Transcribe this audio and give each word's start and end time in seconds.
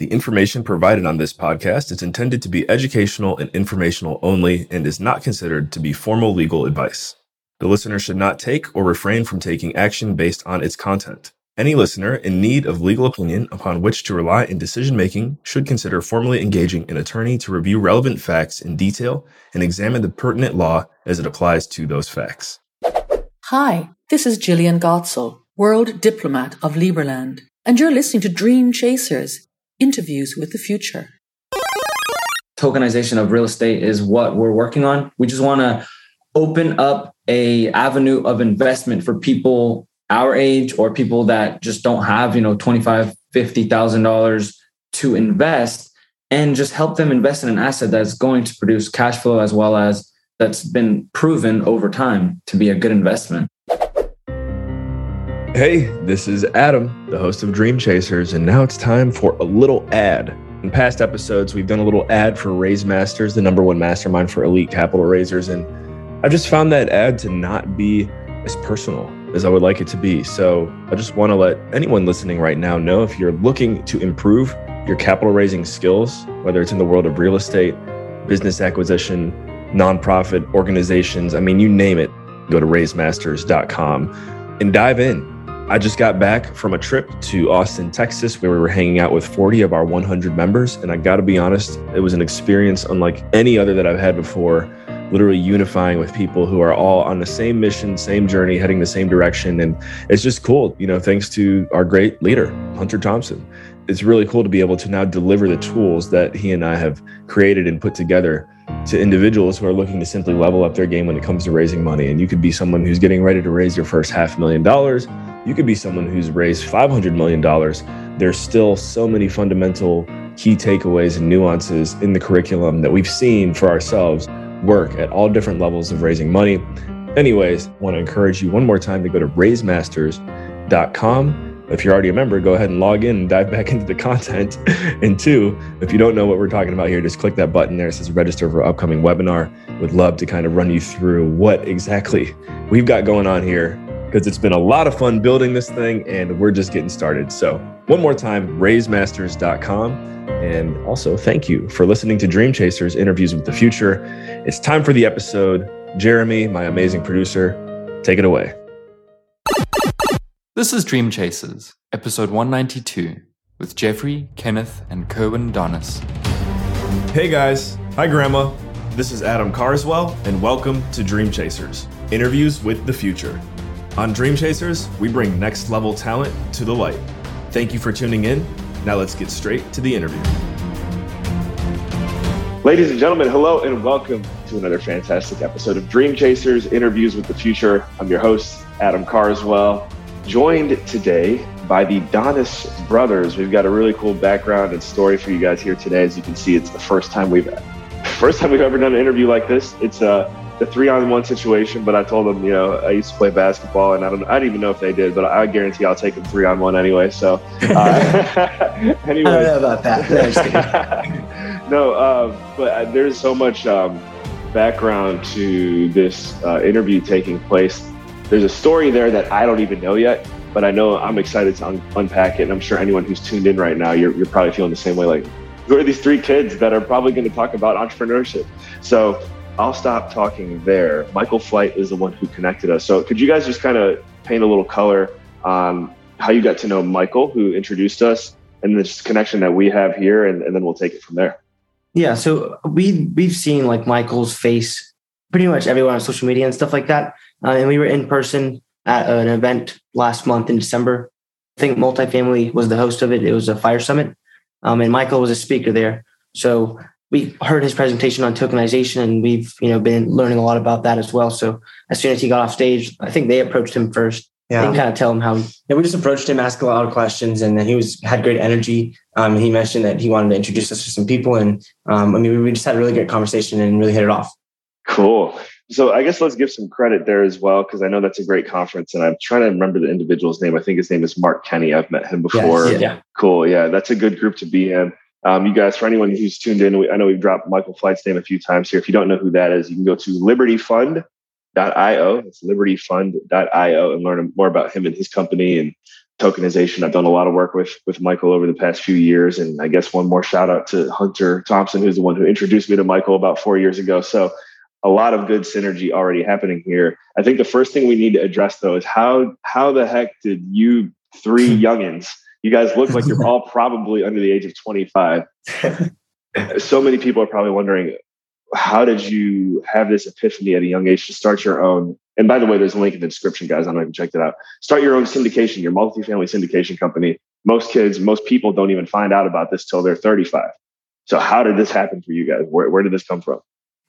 The 0.00 0.08
information 0.08 0.64
provided 0.64 1.06
on 1.06 1.18
this 1.18 1.32
podcast 1.32 1.92
is 1.92 2.02
intended 2.02 2.42
to 2.42 2.48
be 2.48 2.68
educational 2.68 3.38
and 3.38 3.48
informational 3.50 4.18
only 4.22 4.66
and 4.68 4.88
is 4.88 4.98
not 4.98 5.22
considered 5.22 5.70
to 5.70 5.78
be 5.78 5.92
formal 5.92 6.34
legal 6.34 6.66
advice. 6.66 7.14
The 7.60 7.68
listener 7.68 8.00
should 8.00 8.16
not 8.16 8.40
take 8.40 8.74
or 8.74 8.82
refrain 8.82 9.22
from 9.22 9.38
taking 9.38 9.76
action 9.76 10.16
based 10.16 10.44
on 10.46 10.64
its 10.64 10.74
content. 10.74 11.30
Any 11.56 11.76
listener 11.76 12.16
in 12.16 12.40
need 12.40 12.66
of 12.66 12.80
legal 12.80 13.06
opinion 13.06 13.46
upon 13.52 13.82
which 13.82 14.02
to 14.04 14.14
rely 14.14 14.46
in 14.46 14.58
decision 14.58 14.96
making 14.96 15.38
should 15.44 15.64
consider 15.64 16.02
formally 16.02 16.42
engaging 16.42 16.90
an 16.90 16.96
attorney 16.96 17.38
to 17.38 17.52
review 17.52 17.78
relevant 17.78 18.20
facts 18.20 18.60
in 18.60 18.74
detail 18.74 19.24
and 19.52 19.62
examine 19.62 20.02
the 20.02 20.08
pertinent 20.08 20.56
law 20.56 20.86
as 21.06 21.20
it 21.20 21.26
applies 21.26 21.68
to 21.68 21.86
those 21.86 22.08
facts. 22.08 22.58
Hi, 23.44 23.90
this 24.10 24.26
is 24.26 24.40
Jillian 24.40 24.80
Godsil, 24.80 25.42
World 25.56 26.00
Diplomat 26.00 26.56
of 26.64 26.74
Liberland, 26.74 27.42
and 27.64 27.78
you're 27.78 27.92
listening 27.92 28.22
to 28.22 28.28
Dream 28.28 28.72
Chasers 28.72 29.46
interviews 29.84 30.34
with 30.36 30.50
the 30.50 30.58
future. 30.58 31.04
Tokenization 32.58 33.18
of 33.18 33.30
real 33.30 33.44
estate 33.44 33.82
is 33.82 34.02
what 34.02 34.36
we're 34.36 34.58
working 34.64 34.84
on. 34.84 35.12
We 35.18 35.26
just 35.26 35.42
want 35.42 35.60
to 35.60 35.86
open 36.34 36.80
up 36.80 37.14
a 37.28 37.70
avenue 37.72 38.22
of 38.22 38.40
investment 38.40 39.04
for 39.04 39.18
people 39.18 39.86
our 40.10 40.34
age 40.34 40.78
or 40.78 40.92
people 40.92 41.24
that 41.24 41.62
just 41.62 41.82
don't 41.82 42.04
have, 42.04 42.34
you 42.36 42.42
know, 42.42 42.54
25, 42.54 43.14
$50,000 43.34 44.54
to 44.94 45.14
invest 45.14 45.90
and 46.30 46.54
just 46.54 46.72
help 46.72 46.96
them 46.96 47.10
invest 47.10 47.42
in 47.42 47.48
an 47.48 47.58
asset 47.58 47.90
that's 47.90 48.14
going 48.14 48.44
to 48.44 48.56
produce 48.56 48.88
cash 48.88 49.18
flow 49.18 49.38
as 49.40 49.52
well 49.52 49.76
as 49.76 50.10
that's 50.38 50.64
been 50.64 51.08
proven 51.12 51.62
over 51.62 51.88
time 51.88 52.40
to 52.46 52.56
be 52.56 52.68
a 52.68 52.74
good 52.74 52.90
investment. 52.90 53.48
Hey, 55.54 55.84
this 56.00 56.26
is 56.26 56.44
Adam, 56.46 57.08
the 57.08 57.16
host 57.16 57.44
of 57.44 57.52
Dream 57.52 57.78
Chasers, 57.78 58.32
and 58.32 58.44
now 58.44 58.64
it's 58.64 58.76
time 58.76 59.12
for 59.12 59.36
a 59.36 59.44
little 59.44 59.88
ad. 59.92 60.30
In 60.64 60.70
past 60.72 61.00
episodes, 61.00 61.54
we've 61.54 61.68
done 61.68 61.78
a 61.78 61.84
little 61.84 62.10
ad 62.10 62.36
for 62.36 62.52
Raise 62.52 62.84
Masters, 62.84 63.36
the 63.36 63.40
number 63.40 63.62
one 63.62 63.78
mastermind 63.78 64.32
for 64.32 64.42
elite 64.42 64.72
capital 64.72 65.06
raisers, 65.06 65.48
and 65.48 65.64
I've 66.26 66.32
just 66.32 66.48
found 66.48 66.72
that 66.72 66.88
ad 66.88 67.18
to 67.18 67.28
not 67.28 67.76
be 67.76 68.10
as 68.44 68.56
personal 68.64 69.08
as 69.32 69.44
I 69.44 69.48
would 69.48 69.62
like 69.62 69.80
it 69.80 69.86
to 69.88 69.96
be. 69.96 70.24
So 70.24 70.66
I 70.90 70.96
just 70.96 71.14
want 71.14 71.30
to 71.30 71.36
let 71.36 71.56
anyone 71.72 72.04
listening 72.04 72.40
right 72.40 72.58
now 72.58 72.76
know 72.76 73.04
if 73.04 73.16
you're 73.16 73.30
looking 73.30 73.84
to 73.84 74.00
improve 74.00 74.56
your 74.88 74.96
capital 74.96 75.32
raising 75.32 75.64
skills, 75.64 76.24
whether 76.42 76.62
it's 76.62 76.72
in 76.72 76.78
the 76.78 76.84
world 76.84 77.06
of 77.06 77.20
real 77.20 77.36
estate, 77.36 77.76
business 78.26 78.60
acquisition, 78.60 79.30
nonprofit 79.72 80.52
organizations, 80.52 81.32
I 81.32 81.38
mean, 81.38 81.60
you 81.60 81.68
name 81.68 81.98
it, 81.98 82.10
go 82.50 82.58
to 82.58 82.66
raisemasters.com 82.66 84.58
and 84.60 84.72
dive 84.72 84.98
in 84.98 85.33
I 85.66 85.78
just 85.78 85.96
got 85.96 86.18
back 86.18 86.54
from 86.54 86.74
a 86.74 86.78
trip 86.78 87.10
to 87.22 87.50
Austin, 87.50 87.90
Texas, 87.90 88.42
where 88.42 88.50
we 88.50 88.58
were 88.58 88.68
hanging 88.68 88.98
out 88.98 89.12
with 89.12 89.26
40 89.26 89.62
of 89.62 89.72
our 89.72 89.82
100 89.82 90.36
members. 90.36 90.76
And 90.76 90.92
I 90.92 90.98
got 90.98 91.16
to 91.16 91.22
be 91.22 91.38
honest, 91.38 91.78
it 91.94 92.00
was 92.00 92.12
an 92.12 92.20
experience 92.20 92.84
unlike 92.84 93.24
any 93.32 93.56
other 93.56 93.72
that 93.72 93.86
I've 93.86 93.98
had 93.98 94.14
before, 94.14 94.70
literally 95.10 95.38
unifying 95.38 95.98
with 95.98 96.12
people 96.12 96.44
who 96.44 96.60
are 96.60 96.74
all 96.74 97.00
on 97.00 97.18
the 97.18 97.24
same 97.24 97.60
mission, 97.60 97.96
same 97.96 98.28
journey, 98.28 98.58
heading 98.58 98.78
the 98.78 98.84
same 98.84 99.08
direction. 99.08 99.58
And 99.58 99.74
it's 100.10 100.22
just 100.22 100.42
cool, 100.42 100.76
you 100.78 100.86
know, 100.86 101.00
thanks 101.00 101.30
to 101.30 101.66
our 101.72 101.82
great 101.82 102.22
leader, 102.22 102.50
Hunter 102.74 102.98
Thompson. 102.98 103.44
It's 103.88 104.02
really 104.02 104.26
cool 104.26 104.42
to 104.42 104.50
be 104.50 104.60
able 104.60 104.76
to 104.76 104.90
now 104.90 105.06
deliver 105.06 105.48
the 105.48 105.56
tools 105.56 106.10
that 106.10 106.36
he 106.36 106.52
and 106.52 106.62
I 106.62 106.76
have 106.76 107.02
created 107.26 107.66
and 107.66 107.80
put 107.80 107.94
together 107.94 108.46
to 108.88 109.00
individuals 109.00 109.56
who 109.56 109.66
are 109.66 109.72
looking 109.72 109.98
to 109.98 110.04
simply 110.04 110.34
level 110.34 110.62
up 110.62 110.74
their 110.74 110.86
game 110.86 111.06
when 111.06 111.16
it 111.16 111.22
comes 111.22 111.44
to 111.44 111.52
raising 111.52 111.82
money. 111.82 112.08
And 112.08 112.20
you 112.20 112.26
could 112.26 112.42
be 112.42 112.52
someone 112.52 112.84
who's 112.84 112.98
getting 112.98 113.22
ready 113.22 113.40
to 113.40 113.48
raise 113.48 113.78
your 113.78 113.86
first 113.86 114.10
half 114.10 114.38
million 114.38 114.62
dollars 114.62 115.08
you 115.44 115.54
could 115.54 115.66
be 115.66 115.74
someone 115.74 116.08
who's 116.08 116.30
raised 116.30 116.64
$500 116.64 117.14
million. 117.14 117.42
There's 118.18 118.38
still 118.38 118.76
so 118.76 119.06
many 119.06 119.28
fundamental 119.28 120.04
key 120.36 120.56
takeaways 120.56 121.18
and 121.18 121.28
nuances 121.28 121.92
in 121.94 122.12
the 122.12 122.20
curriculum 122.20 122.82
that 122.82 122.90
we've 122.90 123.08
seen 123.08 123.54
for 123.54 123.68
ourselves 123.68 124.28
work 124.62 124.94
at 124.94 125.10
all 125.10 125.28
different 125.28 125.60
levels 125.60 125.92
of 125.92 126.02
raising 126.02 126.32
money. 126.32 126.60
Anyways, 127.16 127.68
I 127.68 127.70
want 127.80 127.94
to 127.94 127.98
encourage 127.98 128.42
you 128.42 128.50
one 128.50 128.66
more 128.66 128.78
time 128.78 129.02
to 129.02 129.08
go 129.08 129.20
to 129.20 129.28
raisemasters.com. 129.28 131.50
If 131.70 131.82
you're 131.84 131.94
already 131.94 132.10
a 132.10 132.12
member, 132.12 132.40
go 132.40 132.52
ahead 132.54 132.68
and 132.70 132.80
log 132.80 133.04
in 133.04 133.16
and 133.16 133.28
dive 133.28 133.50
back 133.50 133.68
into 133.70 133.86
the 133.86 133.94
content. 133.94 134.58
and 135.02 135.18
two, 135.18 135.58
if 135.80 135.92
you 135.92 135.98
don't 135.98 136.14
know 136.14 136.26
what 136.26 136.38
we're 136.38 136.48
talking 136.48 136.72
about 136.72 136.88
here, 136.88 137.00
just 137.00 137.18
click 137.18 137.34
that 137.36 137.52
button 137.52 137.76
there. 137.76 137.88
It 137.88 137.92
says 137.92 138.10
register 138.10 138.50
for 138.50 138.64
upcoming 138.64 139.02
webinar. 139.02 139.52
Would 139.80 139.92
love 139.92 140.16
to 140.18 140.26
kind 140.26 140.46
of 140.46 140.56
run 140.56 140.70
you 140.70 140.80
through 140.80 141.28
what 141.30 141.68
exactly 141.68 142.34
we've 142.70 142.86
got 142.86 143.04
going 143.04 143.26
on 143.26 143.42
here 143.42 143.83
because 144.14 144.28
it's 144.28 144.38
been 144.38 144.52
a 144.52 144.58
lot 144.58 144.86
of 144.86 144.96
fun 144.96 145.18
building 145.18 145.54
this 145.54 145.68
thing 145.68 146.08
and 146.08 146.38
we're 146.38 146.52
just 146.52 146.72
getting 146.72 146.88
started. 146.88 147.32
So, 147.32 147.58
one 147.88 148.00
more 148.00 148.14
time, 148.14 148.60
raisemasters.com. 148.60 149.90
And 150.28 150.76
also, 150.86 151.16
thank 151.16 151.48
you 151.48 151.68
for 151.68 151.84
listening 151.84 152.18
to 152.18 152.28
Dream 152.28 152.52
Chasers 152.52 152.94
Interviews 152.94 153.34
with 153.34 153.44
the 153.44 153.52
Future. 153.52 154.04
It's 154.46 154.60
time 154.60 154.84
for 154.84 154.92
the 154.92 155.04
episode. 155.04 155.68
Jeremy, 155.98 156.46
my 156.46 156.62
amazing 156.62 157.02
producer, 157.02 158.00
take 158.04 158.20
it 158.20 158.24
away. 158.24 158.54
This 160.54 160.72
is 160.72 160.84
Dream 160.84 161.10
Chasers, 161.10 161.74
episode 161.92 162.30
192, 162.30 163.16
with 163.58 163.74
Jeffrey, 163.74 164.28
Kenneth, 164.36 164.82
and 164.90 165.08
Kerwin 165.08 165.52
Donis. 165.52 165.98
Hey 167.10 167.28
guys. 167.28 167.76
Hi, 167.96 168.06
Grandma. 168.06 168.54
This 168.90 169.10
is 169.10 169.24
Adam 169.24 169.50
Carswell, 169.50 170.16
and 170.24 170.40
welcome 170.40 170.88
to 170.92 171.02
Dream 171.02 171.32
Chasers 171.32 171.88
Interviews 172.12 172.62
with 172.62 172.86
the 172.86 172.92
Future. 172.92 173.40
On 173.96 174.12
Dream 174.12 174.34
Chasers, 174.34 174.88
we 174.98 175.08
bring 175.08 175.38
next 175.38 175.70
level 175.70 175.94
talent 175.94 176.34
to 176.54 176.64
the 176.64 176.74
light. 176.74 176.98
Thank 177.52 177.72
you 177.72 177.78
for 177.78 177.92
tuning 177.92 178.24
in. 178.24 178.44
Now 178.84 178.96
let's 178.96 179.14
get 179.14 179.30
straight 179.30 179.72
to 179.72 179.80
the 179.80 179.94
interview. 179.94 180.20
Ladies 182.64 182.90
and 182.90 182.98
gentlemen, 182.98 183.28
hello 183.28 183.60
and 183.60 183.84
welcome 183.84 184.24
to 184.48 184.58
another 184.58 184.80
fantastic 184.80 185.42
episode 185.42 185.76
of 185.76 185.88
Dream 185.88 186.16
Chasers 186.16 186.66
Interviews 186.66 187.14
with 187.14 187.26
the 187.26 187.34
Future. 187.34 187.86
I'm 188.00 188.08
your 188.08 188.18
host, 188.18 188.66
Adam 188.80 189.04
Carswell, 189.04 189.88
joined 190.26 190.84
today 190.88 191.46
by 191.68 191.84
the 191.84 192.00
Donis 192.00 192.88
brothers. 192.88 193.36
We've 193.36 193.52
got 193.52 193.64
a 193.64 193.70
really 193.70 193.92
cool 193.92 194.12
background 194.12 194.72
and 194.72 194.82
story 194.82 195.16
for 195.16 195.30
you 195.30 195.38
guys 195.38 195.62
here 195.62 195.76
today. 195.76 196.02
As 196.02 196.16
you 196.16 196.22
can 196.24 196.34
see, 196.34 196.56
it's 196.56 196.70
the 196.70 196.80
first 196.80 197.12
time 197.12 197.30
we've 197.30 197.48
first 198.18 198.40
time 198.40 198.50
we've 198.50 198.60
ever 198.60 198.76
done 198.76 198.94
an 198.94 199.00
interview 199.00 199.28
like 199.28 199.46
this. 199.46 199.76
It's 199.80 200.02
a 200.02 200.10
uh, 200.10 200.43
the 200.58 200.66
three 200.66 200.88
on 200.88 201.10
one 201.10 201.24
situation, 201.24 201.82
but 201.84 201.96
I 201.96 202.04
told 202.04 202.26
them, 202.26 202.44
you 202.44 202.52
know, 202.52 202.74
I 202.76 202.92
used 202.92 203.10
to 203.10 203.16
play 203.16 203.30
basketball, 203.30 203.94
and 203.94 204.04
I 204.04 204.10
don't, 204.10 204.24
I 204.24 204.38
didn't 204.38 204.50
even 204.50 204.60
know 204.60 204.70
if 204.70 204.78
they 204.78 204.92
did, 204.92 205.14
but 205.14 205.24
I 205.24 205.46
guarantee 205.46 205.84
I'll 205.84 205.96
take 205.96 206.14
them 206.14 206.24
three 206.24 206.44
on 206.44 206.60
one 206.60 206.76
anyway. 206.76 207.10
So, 207.10 207.40
uh, 207.62 208.94
anyway, 209.06 209.30
I 209.30 209.42
don't 209.42 209.44
know 209.44 209.58
about 209.58 209.82
that. 209.82 211.70
no, 211.70 211.92
uh, 211.94 212.56
but 212.56 212.92
there's 212.92 213.18
so 213.18 213.34
much 213.34 213.66
um, 213.66 214.00
background 214.52 215.24
to 215.24 215.88
this 215.88 216.40
uh, 216.44 216.62
interview 216.62 217.00
taking 217.00 217.40
place. 217.40 217.90
There's 218.30 218.44
a 218.44 218.48
story 218.48 218.90
there 218.90 219.10
that 219.10 219.30
I 219.32 219.44
don't 219.44 219.60
even 219.60 219.80
know 219.80 219.96
yet, 219.96 220.26
but 220.54 220.64
I 220.64 220.70
know 220.70 220.98
I'm 220.98 221.18
excited 221.18 221.56
to 221.56 221.66
un- 221.66 221.82
unpack 221.96 222.38
it. 222.38 222.44
And 222.44 222.52
I'm 222.52 222.60
sure 222.60 222.78
anyone 222.78 223.04
who's 223.04 223.20
tuned 223.20 223.48
in 223.48 223.56
right 223.56 223.76
now, 223.76 223.90
you're, 223.90 224.12
you're 224.12 224.26
probably 224.26 224.52
feeling 224.52 224.70
the 224.70 224.76
same 224.76 224.94
way. 224.94 225.06
Like, 225.06 225.26
who 225.66 225.76
are 225.76 225.82
these 225.82 226.00
three 226.00 226.20
kids 226.20 226.58
that 226.58 226.72
are 226.72 226.80
probably 226.80 227.12
going 227.12 227.28
to 227.28 227.34
talk 227.34 227.54
about 227.54 227.76
entrepreneurship? 227.76 228.46
So 228.80 229.20
I'll 229.56 229.74
stop 229.74 230.12
talking 230.12 230.62
there. 230.64 231.06
Michael 231.14 231.38
Flight 231.38 231.76
is 231.76 231.90
the 231.90 231.96
one 231.96 232.12
who 232.12 232.26
connected 232.28 232.70
us. 232.70 232.84
So 232.84 233.04
could 233.04 233.20
you 233.20 233.28
guys 233.28 233.46
just 233.46 233.60
kind 233.60 233.76
of 233.76 234.02
paint 234.24 234.42
a 234.42 234.46
little 234.46 234.64
color 234.64 235.10
on 235.44 235.94
how 236.18 236.32
you 236.32 236.42
got 236.42 236.58
to 236.58 236.68
know 236.68 236.82
Michael, 236.82 237.30
who 237.30 237.54
introduced 237.54 238.02
us, 238.02 238.34
and 238.64 238.78
this 238.78 239.00
connection 239.00 239.40
that 239.40 239.52
we 239.52 239.70
have 239.70 239.94
here, 239.94 240.26
and, 240.26 240.42
and 240.42 240.56
then 240.56 240.64
we'll 240.64 240.74
take 240.74 240.94
it 240.94 241.02
from 241.02 241.14
there. 241.14 241.38
Yeah, 241.92 242.14
so 242.14 242.58
we 242.64 243.12
we've 243.14 243.36
seen 243.36 243.66
like 243.66 243.86
Michael's 243.86 244.36
face 244.36 244.92
pretty 245.30 245.46
much 245.46 245.68
everywhere 245.68 245.94
on 245.94 246.00
social 246.00 246.26
media 246.26 246.46
and 246.46 246.54
stuff 246.54 246.72
like 246.72 246.88
that, 246.88 247.14
uh, 247.44 247.50
and 247.50 247.68
we 247.68 247.78
were 247.78 247.86
in 247.86 248.08
person 248.08 248.60
at 248.86 249.08
an 249.08 249.28
event 249.28 249.78
last 249.94 250.26
month 250.26 250.50
in 250.50 250.56
December. 250.56 251.10
I 251.56 251.60
think 251.60 251.78
multifamily 251.78 252.52
was 252.52 252.68
the 252.68 252.76
host 252.76 253.02
of 253.02 253.12
it. 253.12 253.22
It 253.22 253.32
was 253.32 253.48
a 253.48 253.54
fire 253.54 253.78
summit, 253.78 254.16
um, 254.64 254.80
and 254.80 254.90
Michael 254.90 255.20
was 255.20 255.30
a 255.30 255.36
speaker 255.36 255.70
there. 255.70 256.04
So 256.34 256.80
we 257.10 257.36
heard 257.42 257.62
his 257.62 257.74
presentation 257.74 258.24
on 258.24 258.34
tokenization 258.34 259.02
and 259.02 259.22
we've 259.22 259.54
you 259.60 259.68
know 259.68 259.80
been 259.80 260.08
learning 260.10 260.38
a 260.38 260.42
lot 260.42 260.56
about 260.56 260.82
that 260.82 260.98
as 260.98 261.12
well. 261.12 261.30
So 261.30 261.60
as 261.90 262.00
soon 262.00 262.12
as 262.12 262.20
he 262.20 262.28
got 262.28 262.40
off 262.40 262.52
stage 262.52 262.96
i 263.00 263.10
think 263.10 263.28
they 263.28 263.40
approached 263.40 263.74
him 263.74 263.92
first. 263.92 264.30
Yeah. 264.50 264.62
and 264.62 264.76
kind 264.76 264.90
of 264.90 264.94
tell 264.94 265.10
him 265.10 265.22
how 265.22 265.36
yeah 265.36 265.74
we 265.74 265.82
just 265.82 265.94
approached 265.94 266.28
him 266.28 266.38
asked 266.38 266.60
a 266.60 266.66
lot 266.66 266.84
of 266.84 266.92
questions 266.92 267.40
and 267.40 267.58
then 267.58 267.66
he 267.66 267.74
was 267.74 267.98
had 268.02 268.22
great 268.22 268.38
energy. 268.38 268.94
Um, 269.16 269.36
he 269.36 269.50
mentioned 269.50 269.86
that 269.86 270.00
he 270.00 270.10
wanted 270.10 270.28
to 270.28 270.36
introduce 270.36 270.70
us 270.70 270.84
to 270.84 270.90
some 270.90 271.06
people 271.06 271.34
and 271.34 271.66
um, 271.90 272.14
i 272.14 272.18
mean 272.18 272.42
we 272.42 272.52
just 272.52 272.64
had 272.64 272.76
a 272.76 272.78
really 272.78 272.92
great 272.92 273.08
conversation 273.08 273.58
and 273.58 273.78
really 273.80 273.94
hit 273.94 274.02
it 274.02 274.10
off. 274.10 274.30
Cool. 274.86 275.40
So 275.70 275.92
i 275.94 276.02
guess 276.02 276.20
let's 276.20 276.34
give 276.34 276.52
some 276.52 276.68
credit 276.68 277.06
there 277.06 277.22
as 277.22 277.38
well 277.38 277.62
because 277.62 277.80
i 277.82 277.88
know 277.88 278.02
that's 278.02 278.18
a 278.18 278.26
great 278.26 278.46
conference 278.46 278.92
and 278.94 279.02
i'm 279.02 279.16
trying 279.22 279.40
to 279.40 279.48
remember 279.48 279.80
the 279.80 279.90
individual's 279.90 280.42
name. 280.42 280.58
I 280.58 280.62
think 280.62 280.76
his 280.76 280.90
name 280.90 281.04
is 281.04 281.16
mark 281.16 281.46
kenney. 281.46 281.72
I've 281.72 281.90
met 281.90 282.06
him 282.06 282.20
before. 282.20 282.66
Yes, 282.68 282.80
yeah. 282.82 283.00
cool. 283.18 283.46
Yeah 283.46 283.68
that's 283.68 283.90
a 283.90 283.96
good 283.96 284.20
group 284.20 284.36
to 284.36 284.46
be 284.46 284.72
in 284.72 284.92
um, 285.24 285.46
you 285.46 285.54
guys, 285.54 285.76
for 285.76 285.86
anyone 285.86 286.10
who's 286.10 286.38
tuned 286.38 286.60
in, 286.60 286.78
we, 286.78 286.90
I 286.90 286.96
know 286.96 287.06
we've 287.06 287.20
dropped 287.20 287.48
Michael 287.48 287.74
Flight's 287.74 288.04
name 288.06 288.16
a 288.16 288.22
few 288.22 288.38
times 288.38 288.70
here. 288.70 288.78
If 288.78 288.88
you 288.88 288.92
don't 288.92 289.08
know 289.08 289.16
who 289.16 289.30
that 289.30 289.52
is, 289.52 289.70
you 289.70 289.76
can 289.76 289.84
go 289.84 289.96
to 289.96 290.10
libertyfund.io. 290.10 292.16
It's 292.18 292.42
libertyfund.io 292.42 293.92
and 293.92 294.02
learn 294.02 294.32
more 294.36 294.48
about 294.48 294.72
him 294.72 294.84
and 294.84 294.94
his 294.94 295.08
company 295.08 295.58
and 295.58 295.74
tokenization. 296.18 296.82
I've 296.82 296.92
done 296.92 297.06
a 297.06 297.10
lot 297.10 297.26
of 297.26 297.32
work 297.32 297.54
with 297.54 297.74
with 297.86 298.00
Michael 298.00 298.32
over 298.32 298.46
the 298.46 298.54
past 298.54 298.82
few 298.82 298.94
years, 298.94 299.38
and 299.38 299.60
I 299.60 299.68
guess 299.68 299.92
one 299.92 300.06
more 300.06 300.22
shout 300.22 300.50
out 300.50 300.66
to 300.68 300.90
Hunter 300.90 301.42
Thompson, 301.42 301.82
who's 301.82 301.96
the 301.96 302.02
one 302.02 302.16
who 302.16 302.26
introduced 302.26 302.68
me 302.68 302.76
to 302.76 302.84
Michael 302.84 303.16
about 303.16 303.38
four 303.38 303.56
years 303.56 303.78
ago. 303.78 304.02
So 304.02 304.30
a 304.82 304.90
lot 304.90 305.14
of 305.14 305.26
good 305.26 305.42
synergy 305.42 305.90
already 305.90 306.22
happening 306.22 306.62
here. 306.66 306.98
I 307.16 307.22
think 307.22 307.38
the 307.38 307.44
first 307.44 307.72
thing 307.72 307.88
we 307.88 307.96
need 307.96 308.12
to 308.12 308.20
address 308.20 308.58
though 308.58 308.76
is 308.76 308.84
how 308.84 309.34
how 309.42 309.72
the 309.72 309.86
heck 309.86 310.20
did 310.22 310.44
you 310.50 310.92
three 311.16 311.48
youngins? 311.48 312.08
You 312.44 312.50
guys 312.50 312.76
look 312.76 312.90
like 312.90 313.06
you're 313.06 313.24
all 313.26 313.40
probably 313.40 314.04
under 314.04 314.20
the 314.20 314.30
age 314.30 314.44
of 314.44 314.52
25. 314.54 315.22
so 316.58 316.82
many 316.82 316.98
people 316.98 317.22
are 317.22 317.26
probably 317.26 317.50
wondering 317.50 317.96
how 318.54 318.84
did 318.84 319.02
you 319.02 319.64
have 319.66 319.88
this 319.88 320.06
epiphany 320.06 320.54
at 320.54 320.60
a 320.60 320.66
young 320.66 320.86
age 320.86 321.06
to 321.06 321.14
start 321.14 321.42
your 321.42 321.64
own? 321.64 321.98
And 322.18 322.28
by 322.28 322.38
the 322.38 322.44
way, 322.44 322.58
there's 322.58 322.74
a 322.74 322.78
link 322.78 322.94
in 322.94 323.00
the 323.00 323.08
description, 323.08 323.46
guys. 323.46 323.66
I 323.66 323.70
don't 323.70 323.76
know 323.76 323.80
if 323.80 323.86
you 323.88 323.92
checked 323.94 324.14
it 324.14 324.20
out. 324.20 324.34
Start 324.60 324.82
your 324.82 324.94
own 324.94 325.04
syndication, 325.04 325.62
your 325.62 325.72
multifamily 325.72 326.28
syndication 326.28 326.78
company. 326.78 327.18
Most 327.46 327.72
kids, 327.72 327.98
most 327.98 328.26
people 328.26 328.52
don't 328.52 328.70
even 328.70 328.84
find 328.84 329.14
out 329.14 329.26
about 329.26 329.50
this 329.50 329.64
till 329.64 329.82
they're 329.82 329.96
35. 329.96 330.50
So, 331.06 331.18
how 331.18 331.42
did 331.42 331.56
this 331.56 331.70
happen 331.70 332.02
for 332.02 332.12
you 332.12 332.26
guys? 332.26 332.42
Where, 332.50 332.68
where 332.68 332.82
did 332.82 332.92
this 332.92 333.04
come 333.04 333.22
from? 333.22 333.40